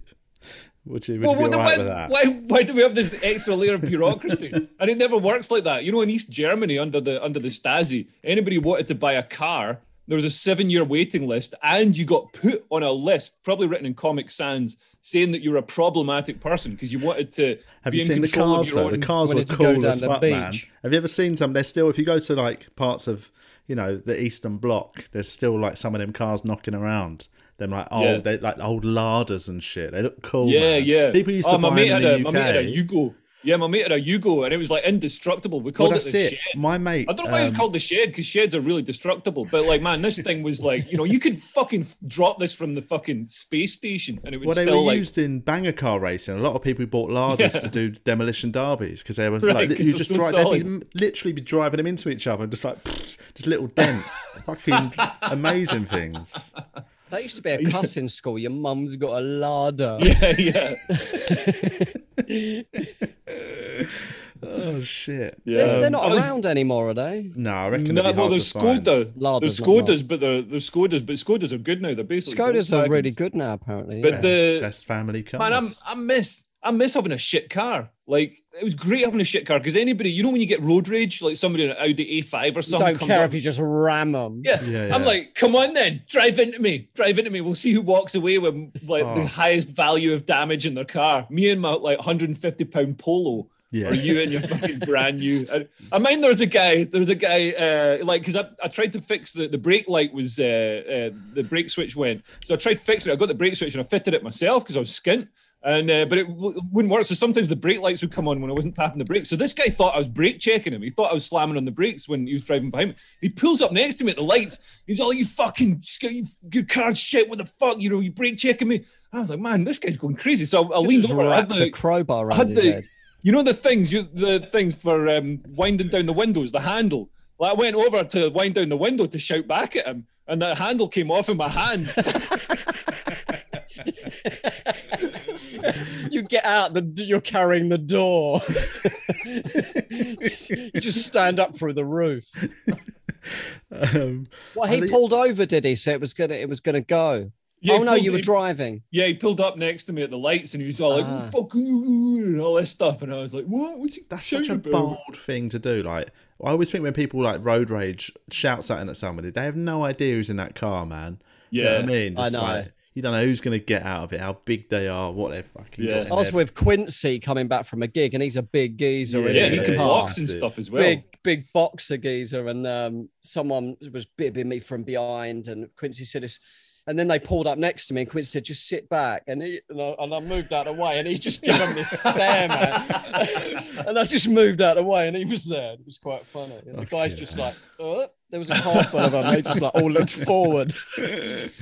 Would 0.85 1.07
you, 1.07 1.19
would 1.19 1.27
Well, 1.27 1.33
you 1.35 1.41
what 1.41 1.51
be 1.51 1.57
the- 1.57 1.57
alright 1.59 2.09
why, 2.09 2.23
with 2.23 2.35
why, 2.35 2.41
why 2.47 2.63
do 2.63 2.73
we 2.73 2.81
have 2.81 2.95
this 2.95 3.17
extra 3.23 3.55
layer 3.55 3.75
of 3.75 3.81
bureaucracy? 3.81 4.51
and 4.79 4.89
it 4.89 4.97
never 4.97 5.17
works 5.17 5.51
like 5.51 5.63
that. 5.65 5.83
You 5.83 5.91
know, 5.91 6.01
in 6.01 6.09
East 6.09 6.31
Germany 6.31 6.77
under 6.77 6.99
the 7.01 7.23
under 7.23 7.39
the 7.39 7.49
Stasi, 7.49 8.07
anybody 8.23 8.57
wanted 8.57 8.87
to 8.87 8.95
buy 8.95 9.13
a 9.13 9.23
car, 9.23 9.79
there 10.07 10.15
was 10.15 10.25
a 10.25 10.31
seven-year 10.31 10.83
waiting 10.83 11.27
list, 11.27 11.53
and 11.61 11.95
you 11.95 12.05
got 12.05 12.33
put 12.33 12.65
on 12.71 12.81
a 12.81 12.91
list, 12.91 13.43
probably 13.43 13.67
written 13.67 13.85
in 13.85 13.93
Comic 13.93 14.31
Sans, 14.31 14.77
saying 15.01 15.31
that 15.33 15.43
you're 15.43 15.57
a 15.57 15.61
problematic 15.63 16.39
person 16.39 16.71
because 16.71 16.91
you 16.91 16.97
wanted 16.99 17.31
to 17.33 17.59
Have 17.83 17.91
be 17.91 17.97
you 17.97 18.03
in 18.03 18.07
seen 18.13 18.21
the 18.21 18.27
cars 18.27 18.71
though? 18.73 18.89
The 18.89 18.97
cars 18.97 19.29
were 19.29 19.35
wanted 19.35 19.47
to 19.49 19.55
go 19.57 19.73
cool 19.73 19.81
down 19.81 19.91
as 19.91 19.99
fuck, 20.01 20.21
man. 20.23 20.53
Have 20.81 20.91
you 20.93 20.97
ever 20.97 21.07
seen 21.07 21.37
some? 21.37 21.53
They're 21.53 21.63
still, 21.63 21.89
if 21.89 21.97
you 21.99 22.05
go 22.05 22.17
to 22.19 22.35
like 22.35 22.75
parts 22.75 23.07
of, 23.07 23.31
you 23.67 23.75
know, 23.75 23.97
the 23.97 24.19
Eastern 24.19 24.57
Bloc, 24.57 25.11
there's 25.11 25.29
still 25.29 25.59
like 25.59 25.77
some 25.77 25.93
of 25.93 26.01
them 26.01 26.13
cars 26.13 26.43
knocking 26.43 26.73
around. 26.73 27.27
Them 27.59 27.71
like 27.71 27.87
old, 27.91 28.05
Yeah. 28.05 28.17
they 28.17 28.37
like 28.37 28.59
old 28.59 28.83
Ladas 28.83 29.47
and 29.49 29.63
shit. 29.63 29.91
They 29.91 30.01
look 30.01 30.21
cool. 30.23 30.49
Yeah, 30.49 30.59
man. 30.79 30.83
yeah. 30.85 31.11
People 31.11 31.33
used 31.33 31.47
oh, 31.47 31.53
to 31.53 31.57
my 31.59 31.69
buy 31.69 31.75
mate 31.75 31.89
them 31.89 32.01
had 32.01 32.11
in 32.11 32.21
a 32.21 32.23
the 32.23 32.23
my 32.23 32.31
mate 32.31 32.45
had 32.45 32.55
a 32.55 32.65
Yugo. 32.65 33.15
Yeah, 33.41 33.55
my 33.55 33.67
mate 33.67 33.83
had 33.83 33.93
a 33.93 34.01
Yugo, 34.01 34.43
and 34.43 34.53
it 34.53 34.57
was 34.57 34.69
like 34.69 34.83
indestructible. 34.83 35.61
We 35.61 35.71
well, 35.71 35.89
called 35.89 35.93
it 35.93 36.03
the 36.03 36.17
it. 36.17 36.29
shed. 36.31 36.39
My 36.57 36.77
mate. 36.77 37.07
I 37.09 37.13
don't 37.13 37.25
know 37.25 37.31
why 37.31 37.43
um, 37.43 37.47
it's 37.47 37.57
called 37.57 37.71
the 37.71 37.79
shed 37.79 38.09
because 38.09 38.25
sheds 38.25 38.53
are 38.53 38.59
really 38.59 38.81
destructible. 38.81 39.45
But 39.49 39.65
like, 39.65 39.81
man, 39.81 40.01
this 40.01 40.19
thing 40.19 40.43
was 40.43 40.61
like, 40.61 40.91
you 40.91 40.97
know, 40.97 41.05
you 41.05 41.19
could 41.21 41.37
fucking 41.37 41.85
drop 42.05 42.39
this 42.39 42.53
from 42.53 42.75
the 42.75 42.81
fucking 42.81 43.25
space 43.27 43.71
station 43.73 44.19
and 44.25 44.35
it 44.35 44.39
would 44.39 44.47
Well, 44.47 44.55
they 44.55 44.65
still 44.65 44.79
were 44.79 44.87
like. 44.91 44.97
used 44.97 45.17
in 45.17 45.39
banger 45.39 45.71
car 45.71 46.01
racing. 46.01 46.37
A 46.37 46.41
lot 46.41 46.53
of 46.53 46.61
people 46.61 46.85
bought 46.85 47.11
Ladas 47.11 47.53
Yeah. 47.53 47.59
to 47.61 47.69
do 47.69 47.91
demolition 47.91 48.51
derbies 48.51 49.03
because 49.03 49.15
they 49.15 49.29
were 49.29 49.39
Right, 49.39 49.69
like 49.69 49.79
you 49.79 49.93
just 49.93 50.09
so 50.09 50.17
drive, 50.17 50.61
be, 50.61 50.85
literally 50.95 51.31
be 51.31 51.41
driving 51.41 51.77
them 51.77 51.87
into 51.87 52.09
each 52.09 52.27
other, 52.27 52.45
just 52.45 52.65
like 52.65 52.83
just 53.35 53.47
little 53.47 53.67
dent. 53.67 54.01
Fucking 54.45 54.91
amazing 55.21 55.85
things. 55.85 56.27
That 57.09 57.23
used 57.23 57.35
to 57.37 57.41
be 57.41 57.51
a 57.51 57.63
cuss 57.71 57.97
in 57.97 58.07
school. 58.07 58.37
Your 58.37 58.51
mum's 58.51 58.95
got 58.95 59.17
a 59.17 59.21
Lada. 59.21 59.97
yeah, 60.37 60.75
yeah, 62.27 62.63
Oh 64.41 64.79
shit. 64.81 65.41
yeah. 65.43 65.57
They're, 65.57 65.67
they're 65.79 65.85
um, 65.87 65.91
not 65.91 66.09
was- 66.09 66.23
around 66.25 66.45
anymore, 66.45 66.89
are 66.89 66.93
they? 66.93 67.29
No, 67.35 67.51
I 67.51 67.67
reckon. 67.67 67.95
No, 67.95 68.01
it'd 68.01 68.15
well, 68.15 68.27
hard 68.27 68.31
there's 68.33 68.53
to 68.53 68.59
find. 68.59 68.81
Skoda. 68.83 69.11
Lada's 69.17 69.57
There's 69.57 69.67
Skodas, 69.67 70.07
but 70.07 70.19
they're, 70.21 70.41
there's 70.41 70.69
Skodas, 70.69 71.05
but 71.05 71.15
Skodas 71.15 71.51
are 71.51 71.57
good 71.57 71.81
now. 71.81 71.93
They're 71.93 72.05
basically 72.05 72.41
Skodas 72.43 72.71
are 72.71 72.89
really 72.89 73.11
good 73.11 73.35
now, 73.35 73.53
apparently. 73.53 74.01
But 74.01 74.13
yeah. 74.13 74.21
the 74.21 74.59
Best 74.61 74.85
family 74.85 75.23
cars. 75.23 75.39
man, 75.39 75.53
I'm 75.53 75.69
I 75.85 75.95
miss 75.95 76.45
I 76.61 76.71
miss 76.71 76.93
having 76.93 77.11
a 77.11 77.17
shit 77.17 77.49
car. 77.49 77.89
Like 78.07 78.41
it 78.59 78.63
was 78.63 78.73
great 78.75 79.05
having 79.05 79.21
a 79.21 79.23
shit 79.23 79.45
car 79.45 79.59
because 79.59 79.75
anybody, 79.75 80.11
you 80.11 80.23
know, 80.23 80.31
when 80.31 80.41
you 80.41 80.47
get 80.47 80.59
road 80.61 80.87
rage, 80.89 81.21
like 81.21 81.35
somebody 81.35 81.65
in 81.65 81.69
an 81.69 81.77
Audi 81.79 82.21
A5 82.21 82.57
or 82.57 82.61
something, 82.61 82.87
don't 82.87 82.97
comes 82.97 83.07
care 83.09 83.23
up, 83.23 83.29
if 83.29 83.33
you 83.35 83.39
just 83.39 83.59
ram 83.61 84.11
them. 84.13 84.41
Yeah. 84.43 84.61
Yeah, 84.63 84.95
I'm 84.95 85.03
like, 85.05 85.35
come 85.35 85.55
on 85.55 85.73
then, 85.73 86.01
drive 86.07 86.39
into 86.39 86.59
me, 86.59 86.89
drive 86.95 87.19
into 87.19 87.29
me. 87.31 87.39
We'll 87.41 87.53
see 87.55 87.71
who 87.71 87.81
walks 87.81 88.15
away 88.15 88.37
with 88.39 88.55
like 88.87 89.03
Oh. 89.05 89.13
the 89.21 89.27
highest 89.27 89.69
value 89.75 90.13
of 90.13 90.25
damage 90.25 90.65
in 90.65 90.73
their 90.73 90.85
car. 90.85 91.27
Me 91.29 91.49
and 91.49 91.61
my 91.61 91.69
like 91.73 91.99
150 91.99 92.65
pound 92.65 92.97
polo 92.97 93.47
Yeah. 93.71 93.89
Or 93.89 93.93
you 93.93 94.19
and 94.23 94.31
your 94.31 94.41
fucking 94.41 94.79
brand 94.85 95.19
new. 95.19 95.45
I, 95.53 95.67
I 95.91 95.99
mind 95.99 96.23
there 96.23 96.31
was 96.31 96.41
a 96.41 96.47
guy. 96.47 96.85
There 96.85 96.99
was 96.99 97.09
a 97.09 97.15
guy 97.15 97.51
uh, 97.51 98.03
like 98.03 98.23
because 98.23 98.35
I, 98.35 98.49
I 98.63 98.67
tried 98.69 98.93
to 98.93 99.01
fix 99.01 99.33
the 99.33 99.47
the 99.47 99.59
brake 99.59 99.87
light 99.87 100.11
was 100.11 100.39
uh, 100.39 101.11
uh, 101.13 101.15
the 101.35 101.43
brake 101.43 101.69
switch 101.69 101.95
went. 101.95 102.25
So 102.43 102.55
I 102.55 102.57
tried 102.57 102.79
fixing 102.79 103.11
it. 103.11 103.13
I 103.13 103.17
got 103.19 103.27
the 103.27 103.35
brake 103.35 103.55
switch 103.55 103.75
and 103.75 103.83
I 103.85 103.87
fitted 103.87 104.15
it 104.15 104.23
myself 104.23 104.63
because 104.63 104.75
I 104.75 104.79
was 104.79 104.89
skint. 104.89 105.27
And 105.61 105.91
uh, 105.91 106.05
but 106.05 106.17
it 106.17 106.27
w- 106.27 106.57
wouldn't 106.71 106.89
work. 106.91 107.03
So 107.03 107.15
sometimes 107.15 107.49
the 107.49 107.55
brake 107.57 107.81
lights 107.81 108.01
would 108.01 108.11
come 108.11 108.29
on 108.29 108.39
when 108.39 108.49
I 108.49 108.53
wasn't 108.53 108.75
tapping 108.75 108.97
the 108.97 109.03
brakes. 109.03 109.29
So 109.29 109.35
this 109.35 109.53
guy 109.53 109.65
thought 109.65 109.93
I 109.93 109.97
was 109.97 110.07
brake 110.07 110.39
checking 110.39 110.71
him. 110.71 110.81
He 110.81 110.89
thought 110.89 111.11
I 111.11 111.13
was 111.13 111.25
slamming 111.25 111.57
on 111.57 111.65
the 111.65 111.71
brakes 111.71 112.07
when 112.07 112.25
he 112.27 112.31
was 112.33 112.45
driving 112.45 112.69
behind 112.71 112.91
me. 112.91 112.95
He 113.19 113.27
pulls 113.27 113.61
up 113.61 113.73
next 113.73 113.95
to 113.97 114.05
me 114.05 114.11
at 114.11 114.15
the 114.15 114.23
lights. 114.23 114.81
He's 114.87 115.01
all, 115.01 115.11
"You 115.11 115.25
fucking 115.25 115.81
you 116.03 116.23
good 116.49 116.69
car 116.69 116.95
shit! 116.95 117.27
What 117.27 117.39
the 117.39 117.45
fuck? 117.45 117.77
You 117.81 117.89
know, 117.89 117.99
you 117.99 118.11
brake 118.11 118.37
checking 118.37 118.69
me?" 118.69 118.85
I 119.11 119.19
was 119.19 119.29
like, 119.31 119.39
"Man, 119.39 119.65
this 119.65 119.79
guy's 119.79 119.97
going 119.97 120.15
crazy." 120.15 120.45
So 120.45 120.71
I, 120.71 120.77
I 120.77 120.79
leaned 120.79 121.11
over. 121.11 121.27
I 121.27 121.35
had 121.35 121.49
the- 121.49 121.63
a 121.65 121.69
crowbar 121.71 122.31
I 122.31 122.35
had 122.35 122.47
his 122.49 122.61
the- 122.61 122.71
head. 122.71 122.83
you 123.21 123.33
know 123.33 123.43
the 123.43 123.53
things, 123.53 123.91
you 123.91 124.03
the 124.03 124.39
things 124.39 124.81
for 124.81 125.09
um, 125.09 125.41
winding 125.45 125.89
down 125.89 126.05
the 126.05 126.13
windows, 126.13 126.53
the 126.53 126.61
handle. 126.61 127.09
Well, 127.37 127.51
I 127.51 127.53
went 127.53 127.75
over 127.75 128.05
to 128.05 128.29
wind 128.29 128.55
down 128.55 128.69
the 128.69 128.77
window 128.77 129.07
to 129.07 129.19
shout 129.19 129.45
back 129.45 129.75
at 129.75 129.87
him, 129.87 130.07
and 130.25 130.41
the 130.41 130.55
handle 130.55 130.87
came 130.87 131.11
off 131.11 131.27
in 131.27 131.35
my 131.35 131.49
hand. 131.49 131.93
You 136.11 136.21
get 136.23 136.45
out, 136.45 136.73
the 136.73 136.81
you're 137.05 137.21
carrying 137.21 137.69
the 137.69 137.77
door. 137.77 138.41
you 139.89 140.71
just 140.81 141.05
stand 141.05 141.39
up 141.39 141.55
through 141.55 141.73
the 141.73 141.85
roof. 141.85 142.25
Um, 143.71 144.27
Well, 144.55 144.69
he 144.69 144.79
think- 144.81 144.91
pulled 144.91 145.13
over, 145.13 145.45
did 145.45 145.65
he? 145.65 145.75
So 145.75 145.91
it 145.91 145.99
was 146.01 146.13
gonna, 146.13 146.35
it 146.35 146.49
was 146.49 146.59
gonna 146.59 146.81
go. 146.81 147.31
Yeah, 147.61 147.73
oh 147.75 147.83
no, 147.83 147.91
pulled- 147.93 148.03
you 148.03 148.11
were 148.11 148.17
he- 148.19 148.23
driving. 148.23 148.83
Yeah, 148.91 149.07
he 149.07 149.13
pulled 149.13 149.41
up 149.41 149.57
next 149.57 149.83
to 149.85 149.93
me 149.93 150.01
at 150.01 150.11
the 150.11 150.17
lights, 150.17 150.53
and 150.53 150.61
he 150.61 150.67
was 150.67 150.79
all 150.79 150.95
like, 150.95 151.05
Ah. 151.05 151.29
"Fuck 151.33 151.53
you," 151.55 152.23
and 152.27 152.39
all 152.41 152.55
this 152.55 152.71
stuff, 152.71 153.01
and 153.01 153.13
I 153.13 153.17
was 153.17 153.33
like, 153.33 153.45
"What? 153.45 153.77
What's 153.79 153.95
he 153.95 154.03
that's 154.07 154.25
such 154.27 154.47
a 154.49 154.53
about?" 154.53 154.71
bold 154.71 155.17
thing 155.17 155.49
to 155.49 155.59
do. 155.59 155.83
Like, 155.83 156.09
I 156.43 156.51
always 156.51 156.71
think 156.71 156.83
when 156.83 156.93
people 156.93 157.21
like 157.21 157.43
road 157.43 157.69
rage 157.69 158.13
shout 158.31 158.63
something 158.63 158.87
at 158.87 158.95
somebody, 158.95 159.29
they 159.29 159.43
have 159.43 159.57
no 159.57 159.83
idea 159.83 160.15
who's 160.15 160.29
in 160.29 160.37
that 160.37 160.55
car, 160.55 160.85
man. 160.85 161.19
You 161.51 161.63
know 161.63 161.69
Yeah, 161.69 161.75
what 161.77 161.83
I 161.83 161.87
mean? 161.87 162.17
I 162.17 162.21
Just 162.21 162.33
know. 162.33 162.41
like, 162.41 162.71
you 162.93 163.01
don't 163.01 163.11
know 163.11 163.23
who's 163.23 163.39
going 163.41 163.57
to 163.57 163.63
get 163.63 163.85
out 163.85 164.03
of 164.03 164.13
it, 164.13 164.19
how 164.19 164.33
big 164.45 164.69
they 164.69 164.87
are, 164.87 165.11
what 165.11 165.31
they're 165.31 165.43
fucking. 165.43 165.85
Yeah. 165.85 166.03
got 166.03 166.11
I 166.11 166.15
was 166.15 166.31
their- 166.31 166.37
with 166.37 166.55
Quincy 166.55 167.19
coming 167.19 167.47
back 167.47 167.65
from 167.65 167.81
a 167.83 167.87
gig, 167.87 168.13
and 168.13 168.23
he's 168.23 168.35
a 168.35 168.41
big 168.43 168.77
geezer. 168.77 169.21
Yeah, 169.21 169.45
yeah, 169.45 169.49
he 169.49 169.59
can 169.63 169.77
box 169.77 170.17
and 170.17 170.29
stuff 170.29 170.57
as 170.59 170.69
well. 170.71 170.81
big 170.83 171.03
big 171.21 171.45
boxer 171.53 171.97
geezer 171.97 172.47
and 172.47 172.65
um 172.65 173.09
someone 173.21 173.75
was 173.91 174.05
bibbing 174.05 174.45
me 174.45 174.57
from 174.59 174.83
behind 174.83 175.49
and 175.49 175.67
quincy 175.75 176.05
said 176.05 176.23
this 176.23 176.39
and 176.89 176.97
then 176.97 177.07
they 177.07 177.19
pulled 177.19 177.45
up 177.45 177.59
next 177.59 177.85
to 177.87 177.93
me 177.93 178.01
and 178.01 178.09
quincy 178.09 178.31
said 178.31 178.43
just 178.43 178.67
sit 178.67 178.89
back. 178.89 179.21
And, 179.27 179.43
he, 179.43 179.61
and, 179.69 179.79
I, 179.79 179.95
and 179.99 180.11
I 180.11 180.19
moved 180.21 180.51
out 180.51 180.65
of 180.65 180.75
the 180.75 180.81
way 180.81 180.97
and 180.97 181.07
he 181.07 181.19
just 181.19 181.43
gave 181.43 181.53
him 181.53 181.75
this 181.75 181.99
stare 181.99 182.47
man. 182.47 183.65
And 183.87 183.97
i 183.97 184.03
just 184.05 184.27
moved 184.27 184.59
out 184.59 184.75
of 184.77 184.83
the 184.83 184.89
way 184.89 185.07
and 185.07 185.15
he 185.15 185.23
was 185.23 185.45
there. 185.45 185.73
It 185.73 185.85
was 185.85 185.99
quite 185.99 186.25
funny. 186.25 186.57
And 186.65 186.79
the 186.79 186.85
guy's 186.87 187.13
just 187.13 187.37
like 187.37 187.53
uh, 187.79 188.07
there 188.31 188.39
was 188.39 188.49
a 188.49 188.55
car 188.55 188.83
full 188.83 189.01
of 189.01 189.11
them. 189.11 189.31
They 189.31 189.43
just 189.43 189.61
like 189.61 189.75
all 189.75 189.91
looked 189.91 190.11
forward. 190.11 190.73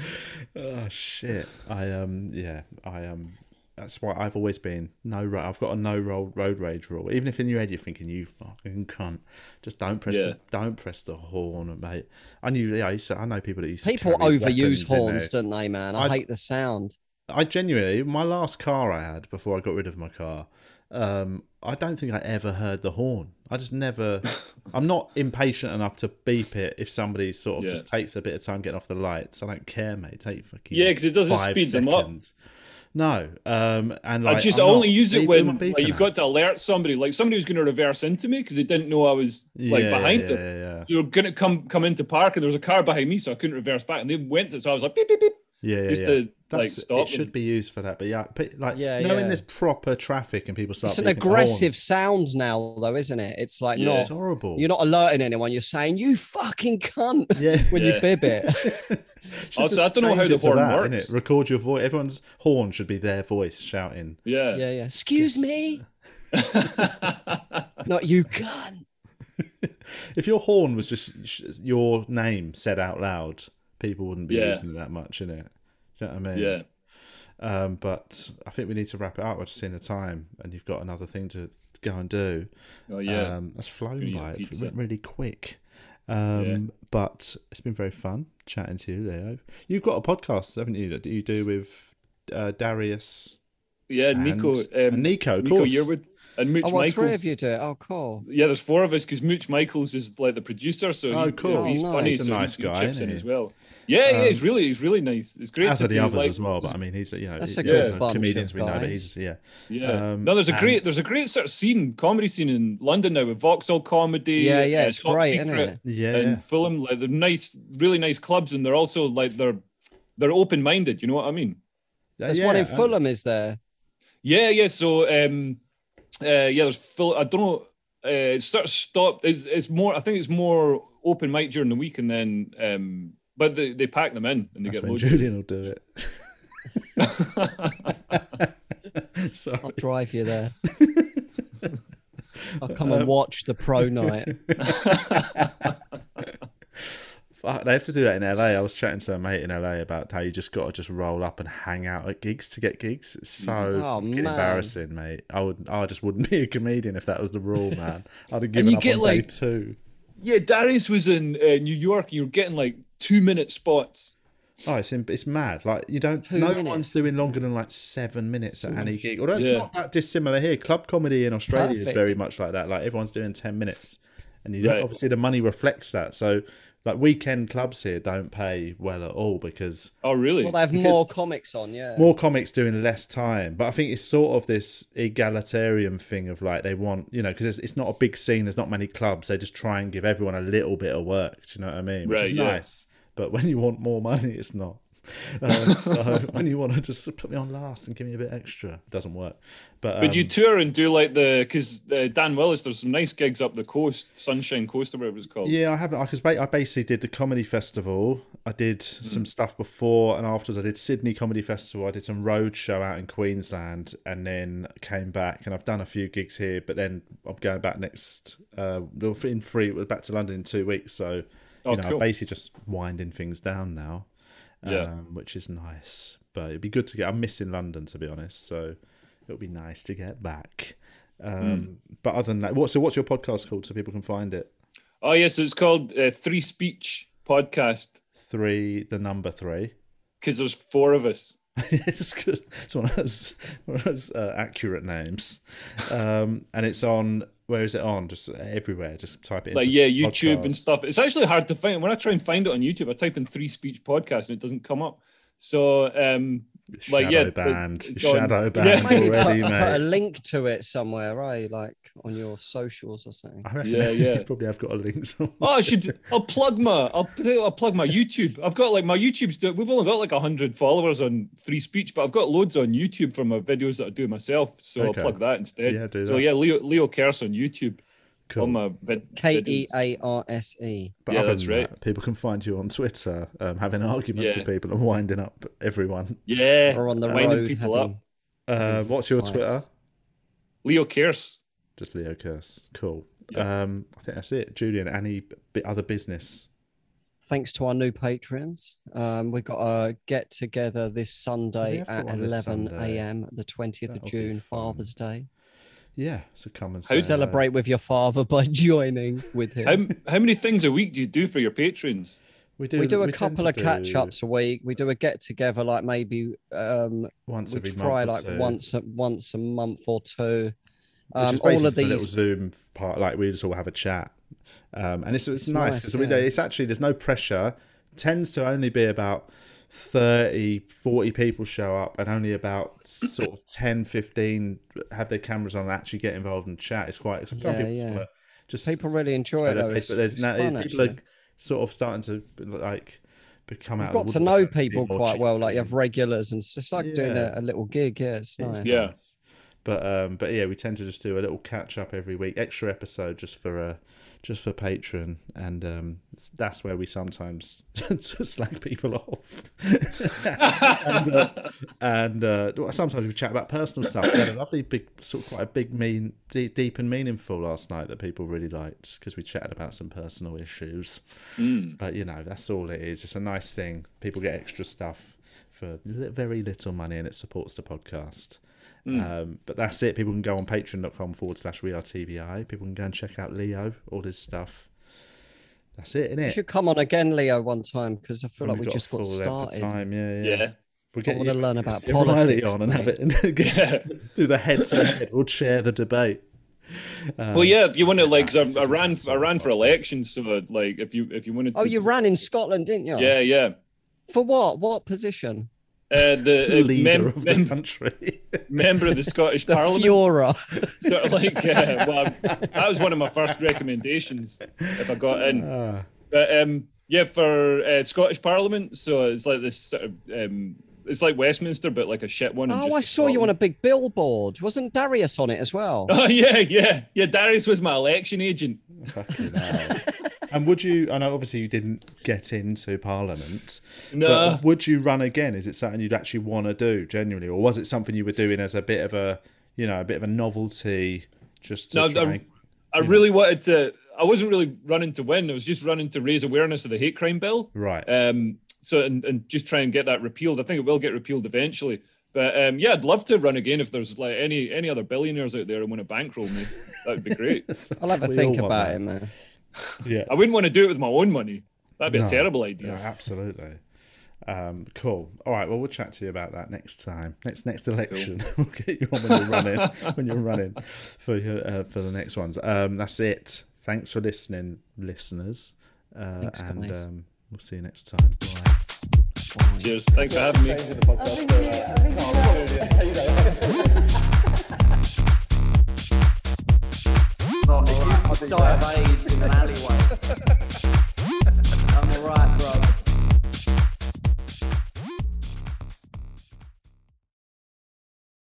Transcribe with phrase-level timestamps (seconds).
[0.59, 1.47] Oh shit!
[1.69, 3.32] I um yeah I um
[3.78, 7.11] that's why I've always been no ro- I've got a no roll road rage rule.
[7.11, 9.19] Even if in your head you're thinking you fucking cunt,
[9.61, 10.21] just don't press Yeah.
[10.28, 12.07] the don't press the horn, mate.
[12.41, 14.88] I knew yeah I, used to, I know people that used people to carry overuse
[14.88, 16.97] horns don't they man i I'd- hate the sound
[17.30, 20.47] I genuinely, my last car I had before I got rid of my car,
[20.91, 23.34] um, I don't think I ever heard the horn.
[23.51, 24.21] I just never.
[24.73, 27.71] I'm not impatient enough to beep it if somebody sort of Yeah.
[27.71, 29.43] just takes a bit of time getting off the lights.
[29.43, 30.21] I don't care, mate.
[30.21, 32.09] Take fucking Yeah, 'cause it doesn't five speed them up.
[32.98, 36.24] No, um, and I like, just I'm only use it when like, you've got to
[36.24, 39.12] alert somebody, like somebody was going to reverse into me because they didn't know I
[39.12, 40.38] was like Yeah, behind yeah, them.
[40.39, 40.84] yeah, yeah.
[40.89, 43.20] They were going to come come into park, and there was a car behind me,
[43.20, 44.62] so I couldn't reverse back, and they went to.
[44.62, 45.34] So I was like, beep beep beep.
[45.62, 46.08] Yeah, yeah, just yeah.
[46.08, 49.22] to, like, stop It should be used for that, but yeah, pe- like Yeah, knowing
[49.22, 49.28] yeah.
[49.28, 50.91] there's proper traffic and people start.
[50.91, 53.86] it's an beeping the aggressive sound now though isn't it it's like Yeah.
[53.86, 54.55] not It's horrible.
[54.60, 55.51] You're not alerting anyone.
[55.51, 57.58] You're saying you fucking cunt Yeah.
[57.72, 57.95] when Yeah.
[57.95, 59.05] you bib it.
[59.58, 61.10] Also, I don't know how the it horn that, works.
[61.10, 61.14] innit?
[61.14, 61.84] Record your voice.
[61.84, 64.18] Everyone's horn should be their voice shouting.
[64.24, 64.55] Yeah.
[64.55, 64.84] yeah, yeah.
[64.86, 65.82] Excuse me.
[67.86, 68.86] not you cunt.
[70.16, 73.43] If your horn was just sh- your name said out loud,
[73.80, 74.55] people wouldn't be Yeah.
[74.55, 75.47] using it that much, in it.
[75.99, 76.43] Do you know what I mean?
[76.43, 76.61] Yeah.
[77.39, 79.39] Um, but I think we need to wrap it up.
[79.39, 81.49] I've just seen the time, and you've got another thing to
[81.82, 82.47] go and do.
[82.91, 83.36] Oh yeah.
[83.36, 84.34] Um, that's flown by.
[84.39, 85.57] It went really quick.
[86.07, 86.57] Um, Yeah.
[86.89, 89.38] But it's been very fun chatting to you, Leo.
[89.67, 90.89] You've got a podcast, haven't you?
[90.89, 91.95] That you do with
[92.32, 93.38] uh, Darius
[93.89, 94.13] yeah.
[94.13, 94.51] Nico.
[94.73, 95.69] Um, Nico, of Nico course.
[95.75, 96.05] Yearwood
[96.38, 97.22] and Mooch Oh, well, three Michaels.
[97.22, 97.58] of you do it.
[97.60, 98.24] Oh, cool.
[98.28, 101.32] Yeah, there's four of us because Mooch Michaels is like the producer, so Oh, he-
[101.32, 101.64] cool.
[101.66, 102.12] he's Oh, funny.
[102.12, 102.20] nice.
[102.20, 103.16] He's a so nice he, guy, he chips isn't in he?
[103.16, 103.52] as well.
[103.90, 105.38] Yeah, yeah, Um, he's really, he's really nice.
[105.38, 105.70] It's great.
[105.70, 107.40] As to are the be, others like- as well, but I mean, he's you know,
[107.40, 109.36] That's a good those are bunch comedians of we know, but he's yeah.
[109.70, 110.12] Yeah.
[110.12, 112.78] Um, no, there's a and- great, there's a great sort of scene, comedy scene in
[112.82, 114.40] London now with Vauxhall Comedy.
[114.42, 115.80] Yeah, yeah, uh, it's Top great, Secret, isn't it?
[115.86, 116.36] Yeah, and yeah.
[116.36, 116.82] Fulham.
[116.84, 119.56] Like they're nice, really nice clubs, and they're also like they're
[120.18, 121.02] they're open minded.
[121.02, 121.56] You know what I mean?
[122.18, 123.58] There's yeah, one in um, Fulham, is there?
[124.22, 124.68] Yeah, yeah.
[124.68, 125.58] So, um,
[126.22, 127.15] uh, yeah, there's Phil.
[127.15, 127.68] I don't know.
[128.05, 129.26] Uh, it's sort of stopped.
[129.26, 129.95] It's, it's more.
[129.95, 133.88] I think it's more open mic during the week, and then, um, but they, they
[133.88, 135.03] pack them in and they That's get when loads.
[135.03, 135.82] Julian will do it.
[139.34, 139.59] Sorry.
[139.63, 140.51] I'll drive you there.
[142.61, 144.28] I'll come and watch the pro night.
[147.42, 148.46] Fuck, they have to do that in LA.
[148.46, 150.90] I was chatting to a mate in LA about how you just got to just
[150.90, 153.16] roll up and hang out at gigs to get gigs.
[153.16, 155.22] It's so Oh, embarrassing, mate.
[155.30, 158.06] I would, I just wouldn't be a comedian if that was the rule, man.
[158.34, 159.76] I'd have given you up get, on like- day two.
[160.20, 162.12] Yeah, Darius was in uh, New York.
[162.12, 164.14] You're getting like two minute spots.
[164.66, 165.64] Oh, it's in, it's mad.
[165.64, 166.26] Like you don't.
[166.26, 166.68] Two no minutes.
[166.68, 169.20] one's doing longer than like seven minutes at any gig.
[169.20, 169.60] Although it's Yeah.
[169.60, 170.58] not that dissimilar here.
[170.58, 172.68] Club comedy in Australia is very much like that.
[172.68, 174.00] Like everyone's doing ten minutes,
[174.44, 174.84] and you don't, Right.
[174.84, 176.16] obviously the money reflects that.
[176.16, 176.42] So
[176.86, 180.43] like weekend clubs here don't pay well at all because Oh, really?
[180.43, 181.95] Well, they have more comics on, yeah.
[181.97, 183.55] more comics doing less time.
[183.55, 187.32] But I think it's sort of this egalitarian thing of like they want, you know,
[187.32, 188.45] because it's, it's not a big scene.
[188.45, 189.28] There's not many clubs.
[189.28, 191.45] They just try and give everyone a little bit of work.
[191.47, 192.07] Do you know what I mean?
[192.07, 192.43] Which Right, is yeah.
[192.51, 192.86] nice.
[193.15, 194.78] But when you want more money, it's not.
[195.41, 195.93] Uh, so
[196.32, 198.74] when you want to just put me on last and give me a bit extra,
[198.74, 199.36] it doesn't work.
[199.80, 202.91] But, But you um, tour and do like the because uh, Dan Willis, there's some
[202.91, 205.49] nice gigs up the coast, Sunshine Coast or whatever it's called.
[205.49, 208.26] Yeah, I haven't because I basically did the comedy festival.
[208.45, 210.58] I did some stuff before and afterwards.
[210.58, 211.86] I did Sydney Comedy Festival.
[211.86, 215.45] I did some road show out in Queensland, and then came back.
[215.45, 218.82] And I've done a few gigs here, but then I'm going back next uh,
[219.24, 220.93] in free back to London in two weeks.
[220.93, 221.24] So
[221.68, 221.93] Oh, you know, cool.
[221.93, 224.05] I'm basically just winding things down now,
[224.68, 224.93] um, Yeah.
[225.13, 226.18] which is nice.
[226.34, 227.07] But it'd be good to get.
[227.09, 228.76] I'm missing London to be honest, so
[229.28, 230.76] it'll be nice to get back.
[231.24, 234.34] Um, But other than that, what so what's your podcast called so people can find
[234.34, 234.51] it?
[235.01, 239.74] Oh yes, it's called uh, Three Speech Podcast Three, the number three.
[240.20, 241.34] because there's four of us.
[241.72, 242.39] it's good.
[242.65, 245.39] It's one of those, one of those uh, accurate names,
[245.91, 247.24] um, and it's on.
[247.48, 248.10] Where is it on?
[248.10, 248.98] Just everywhere.
[248.98, 249.56] Just type it.
[249.56, 250.84] Like yeah, YouTube and stuff.
[250.84, 251.82] It's actually hard to find.
[251.82, 254.32] When I try and find it on YouTube, I type in Three Speech Podcast and
[254.32, 255.00] it doesn't come up.
[255.38, 256.43] So um,
[256.91, 257.86] like Shadow yeah, it's- banned.
[257.89, 258.82] it's Shadow on- banned Yeah.
[259.09, 261.49] Already, put, put a link to it somewhere, right?
[261.49, 263.43] Like on your socials or something.
[263.45, 264.20] I Yeah, yeah.
[264.20, 265.36] you probably have got a link somewhere.
[265.41, 265.99] Oh, I should.
[266.11, 266.89] I'll plug my.
[266.93, 267.09] I'll,
[267.41, 268.39] I'll plug my YouTube.
[268.43, 269.38] I've got like my YouTube's.
[269.38, 272.74] do- We've only got like hundred followers on Free Speech, but I've got loads on
[272.74, 274.59] YouTube from my videos that I do myself.
[274.59, 275.01] So Okay.
[275.01, 275.74] I'll plug that instead.
[275.74, 276.07] Yeah, do that.
[276.07, 277.80] So yeah, Leo Leo Kearse on YouTube.
[278.30, 278.43] Cool.
[278.43, 279.75] On my vid- K E videos.
[279.75, 280.91] A R S E.
[281.05, 281.69] But Yeah, other that's than right.
[281.69, 284.39] that, people can find you on Twitter, um, having arguments Yeah.
[284.43, 286.17] with people and winding up everyone.
[286.25, 287.93] Yeah, Or on the winding road people having.
[287.93, 288.01] up.
[288.49, 289.32] Uh, what's your fights.
[289.32, 289.59] Twitter?
[290.63, 291.39] Leo Kearse.
[291.78, 292.67] Just Leo Kearse.
[292.73, 293.05] Cool.
[293.30, 293.63] Yeah.
[293.63, 294.55] Um, I think that's it.
[294.55, 295.21] Julian, any
[295.53, 296.49] b- other business?
[297.23, 302.69] Thanks to our new patrons, um, we've got a get together this Sunday at 11
[302.73, 303.28] a.m.
[303.34, 304.39] the 20th of That'll be June.
[304.39, 305.25] Father's Day.
[305.98, 309.89] Yeah, so come and How- Celebrate with your father by joining with him.
[310.06, 312.22] How how many things a week do you do for your patrons?
[312.60, 312.80] We do.
[312.80, 314.62] we do a tend couple to of catch ups a week.
[314.64, 318.26] We do a get together, like maybe um, once we every try month or like
[318.26, 320.54] two, once a, once a month or two.
[321.14, 323.00] Um, all of just a little these, Zoom part.
[323.00, 324.12] Like we just all have a chat,
[324.74, 326.16] um, and it's, it's, It's nice nice, because we do.
[326.16, 327.56] It's actually there's no pressure.
[327.95, 329.30] Tends to only be about
[329.70, 334.59] 30, 40 people show up, and only about sort of 10, 15
[334.91, 336.89] have their cameras on and actually get involved and chat.
[336.89, 337.28] It's quite.
[337.28, 338.05] Some Yeah, people just yeah.
[338.47, 339.55] just people really enjoy it.
[339.55, 339.74] Though.
[339.74, 340.89] paste, It's, but there's it's no, fun, people actually.
[340.89, 340.95] are
[341.38, 343.01] sort of starting to like
[343.47, 343.93] become out.
[343.93, 345.38] We've of got to know woodwork a bit people quite well.
[345.38, 347.99] Like you have regulars, and it's just like doing a, a little gig.
[347.99, 348.65] Yeah, it's It's nice.
[348.65, 348.91] Yeah.
[349.63, 352.38] But um, but yeah, we tend to just do a little catch up every week,
[352.38, 353.74] extra episode just for uh,
[354.28, 355.99] just for patron, and um,
[356.36, 357.63] that's where we sometimes
[358.01, 359.53] slag people off.
[360.86, 361.30] and uh,
[361.80, 364.03] and uh, sometimes we chat about personal stuff.
[364.11, 367.39] We had a lovely big, sort of quite a big, mean, deep, deep and meaningful
[367.39, 370.99] last night that people really liked because we chatted about some personal issues.
[371.38, 371.78] Mm.
[371.78, 373.05] But you know, that's all it is.
[373.05, 373.86] It's a nice thing.
[374.01, 375.15] People get extra stuff
[375.49, 378.39] for very little money, and it supports the podcast.
[378.88, 379.96] Um, but that's it.
[379.96, 382.48] People can go on patreon.com forward slash we are TBI.
[382.48, 384.70] People can go and check out Leo, all his stuff.
[385.76, 386.32] That's it, You innit?
[386.32, 388.90] should come on again, Leo, one time because I feel When like we we've just
[388.90, 389.60] got full length of started.
[389.62, 389.92] Time.
[389.94, 390.36] Yeah, yeah.
[390.36, 390.52] Yeah.
[390.96, 392.06] We'll I want to learn about get Reilly
[392.42, 392.50] politics.
[392.50, 393.12] on and have it and
[394.16, 395.10] do the head to head.
[395.12, 396.22] We'll share the debate.
[397.18, 397.66] Well, yeah.
[397.66, 400.80] If you want to, like, 'cause I, I ran, I ran for elections, so like,
[400.80, 402.98] if you if you wanted, to, Oh, you ran in Scotland, didn't you?
[403.00, 403.50] Yeah, yeah.
[404.12, 404.60] For what?
[404.60, 405.50] What position?
[405.90, 408.22] Uh, the uh, Leader mem- of the country.
[408.50, 409.86] member of the Scottish The Parliament.
[409.86, 410.80] Führer.
[410.80, 415.22] sort of like uh, well, that was one of my first recommendations if I got
[415.22, 415.50] in.
[415.50, 415.86] Ah.
[416.12, 421.02] But um, yeah, for uh, Scottish Parliament, so it's like this sort of um, it's
[421.02, 422.52] like Westminster, but like a shit one.
[422.52, 424.42] Oh, I saw you on a big billboard.
[424.42, 425.88] Wasn't Darius on it as well?
[425.90, 427.06] Oh yeah, yeah, yeah.
[427.06, 428.60] Darius was my election agent.
[430.28, 430.38] Fucking hell.
[430.39, 430.91] And would you?
[430.91, 433.61] I know obviously you didn't get into Parliament.
[433.93, 434.07] No.
[434.07, 435.36] But would you run again?
[435.36, 438.11] Is it something you'd actually want to do genuinely, or was it something you were
[438.11, 439.19] doing as a bit of a,
[439.55, 441.05] you know, a bit of a novelty,
[441.41, 442.01] just to No, try?
[442.01, 442.25] I, and-
[442.73, 443.73] I really wanted to.
[443.99, 445.30] I wasn't really running to win.
[445.30, 447.49] I was just running to raise awareness of the hate crime bill.
[447.55, 447.84] right.
[447.89, 450.39] Um, so and, and just try and get that repealed.
[450.39, 451.82] I think it will get repealed eventually.
[452.13, 455.36] But um, yeah, I'd love to run again if there's like any any other billionaires
[455.36, 456.45] out there who want to bankroll me.
[456.86, 457.45] That'd be great.
[457.82, 458.75] I'll have a We think about that.
[458.75, 459.09] it, man.
[459.86, 460.03] Yeah.
[460.12, 461.43] I wouldn't want to do it with my own money.
[461.78, 462.05] That'd be No.
[462.05, 462.74] a terrible Yeah, idea.
[462.74, 463.60] absolutely.
[464.28, 465.12] Um, cool.
[465.26, 465.47] All right.
[465.47, 467.16] Well, we'll chat to you about that next time.
[467.24, 469.60] Next next election, we'll get you on when you're running.
[469.95, 470.55] when you're running
[470.99, 472.38] for your uh, for the next ones.
[472.41, 473.43] Um, that's it.
[473.64, 475.53] Thanks for listening, listeners.
[475.95, 478.10] Uh, Thanks, and um, we'll see you next time.
[478.43, 479.58] Bye.
[479.60, 479.86] Cheers.
[479.86, 480.43] Thanks for having
[484.97, 485.07] me.
[487.48, 489.80] From the used to die of AIDS in an alleyway.
[491.78, 492.87] I'm alright, bro.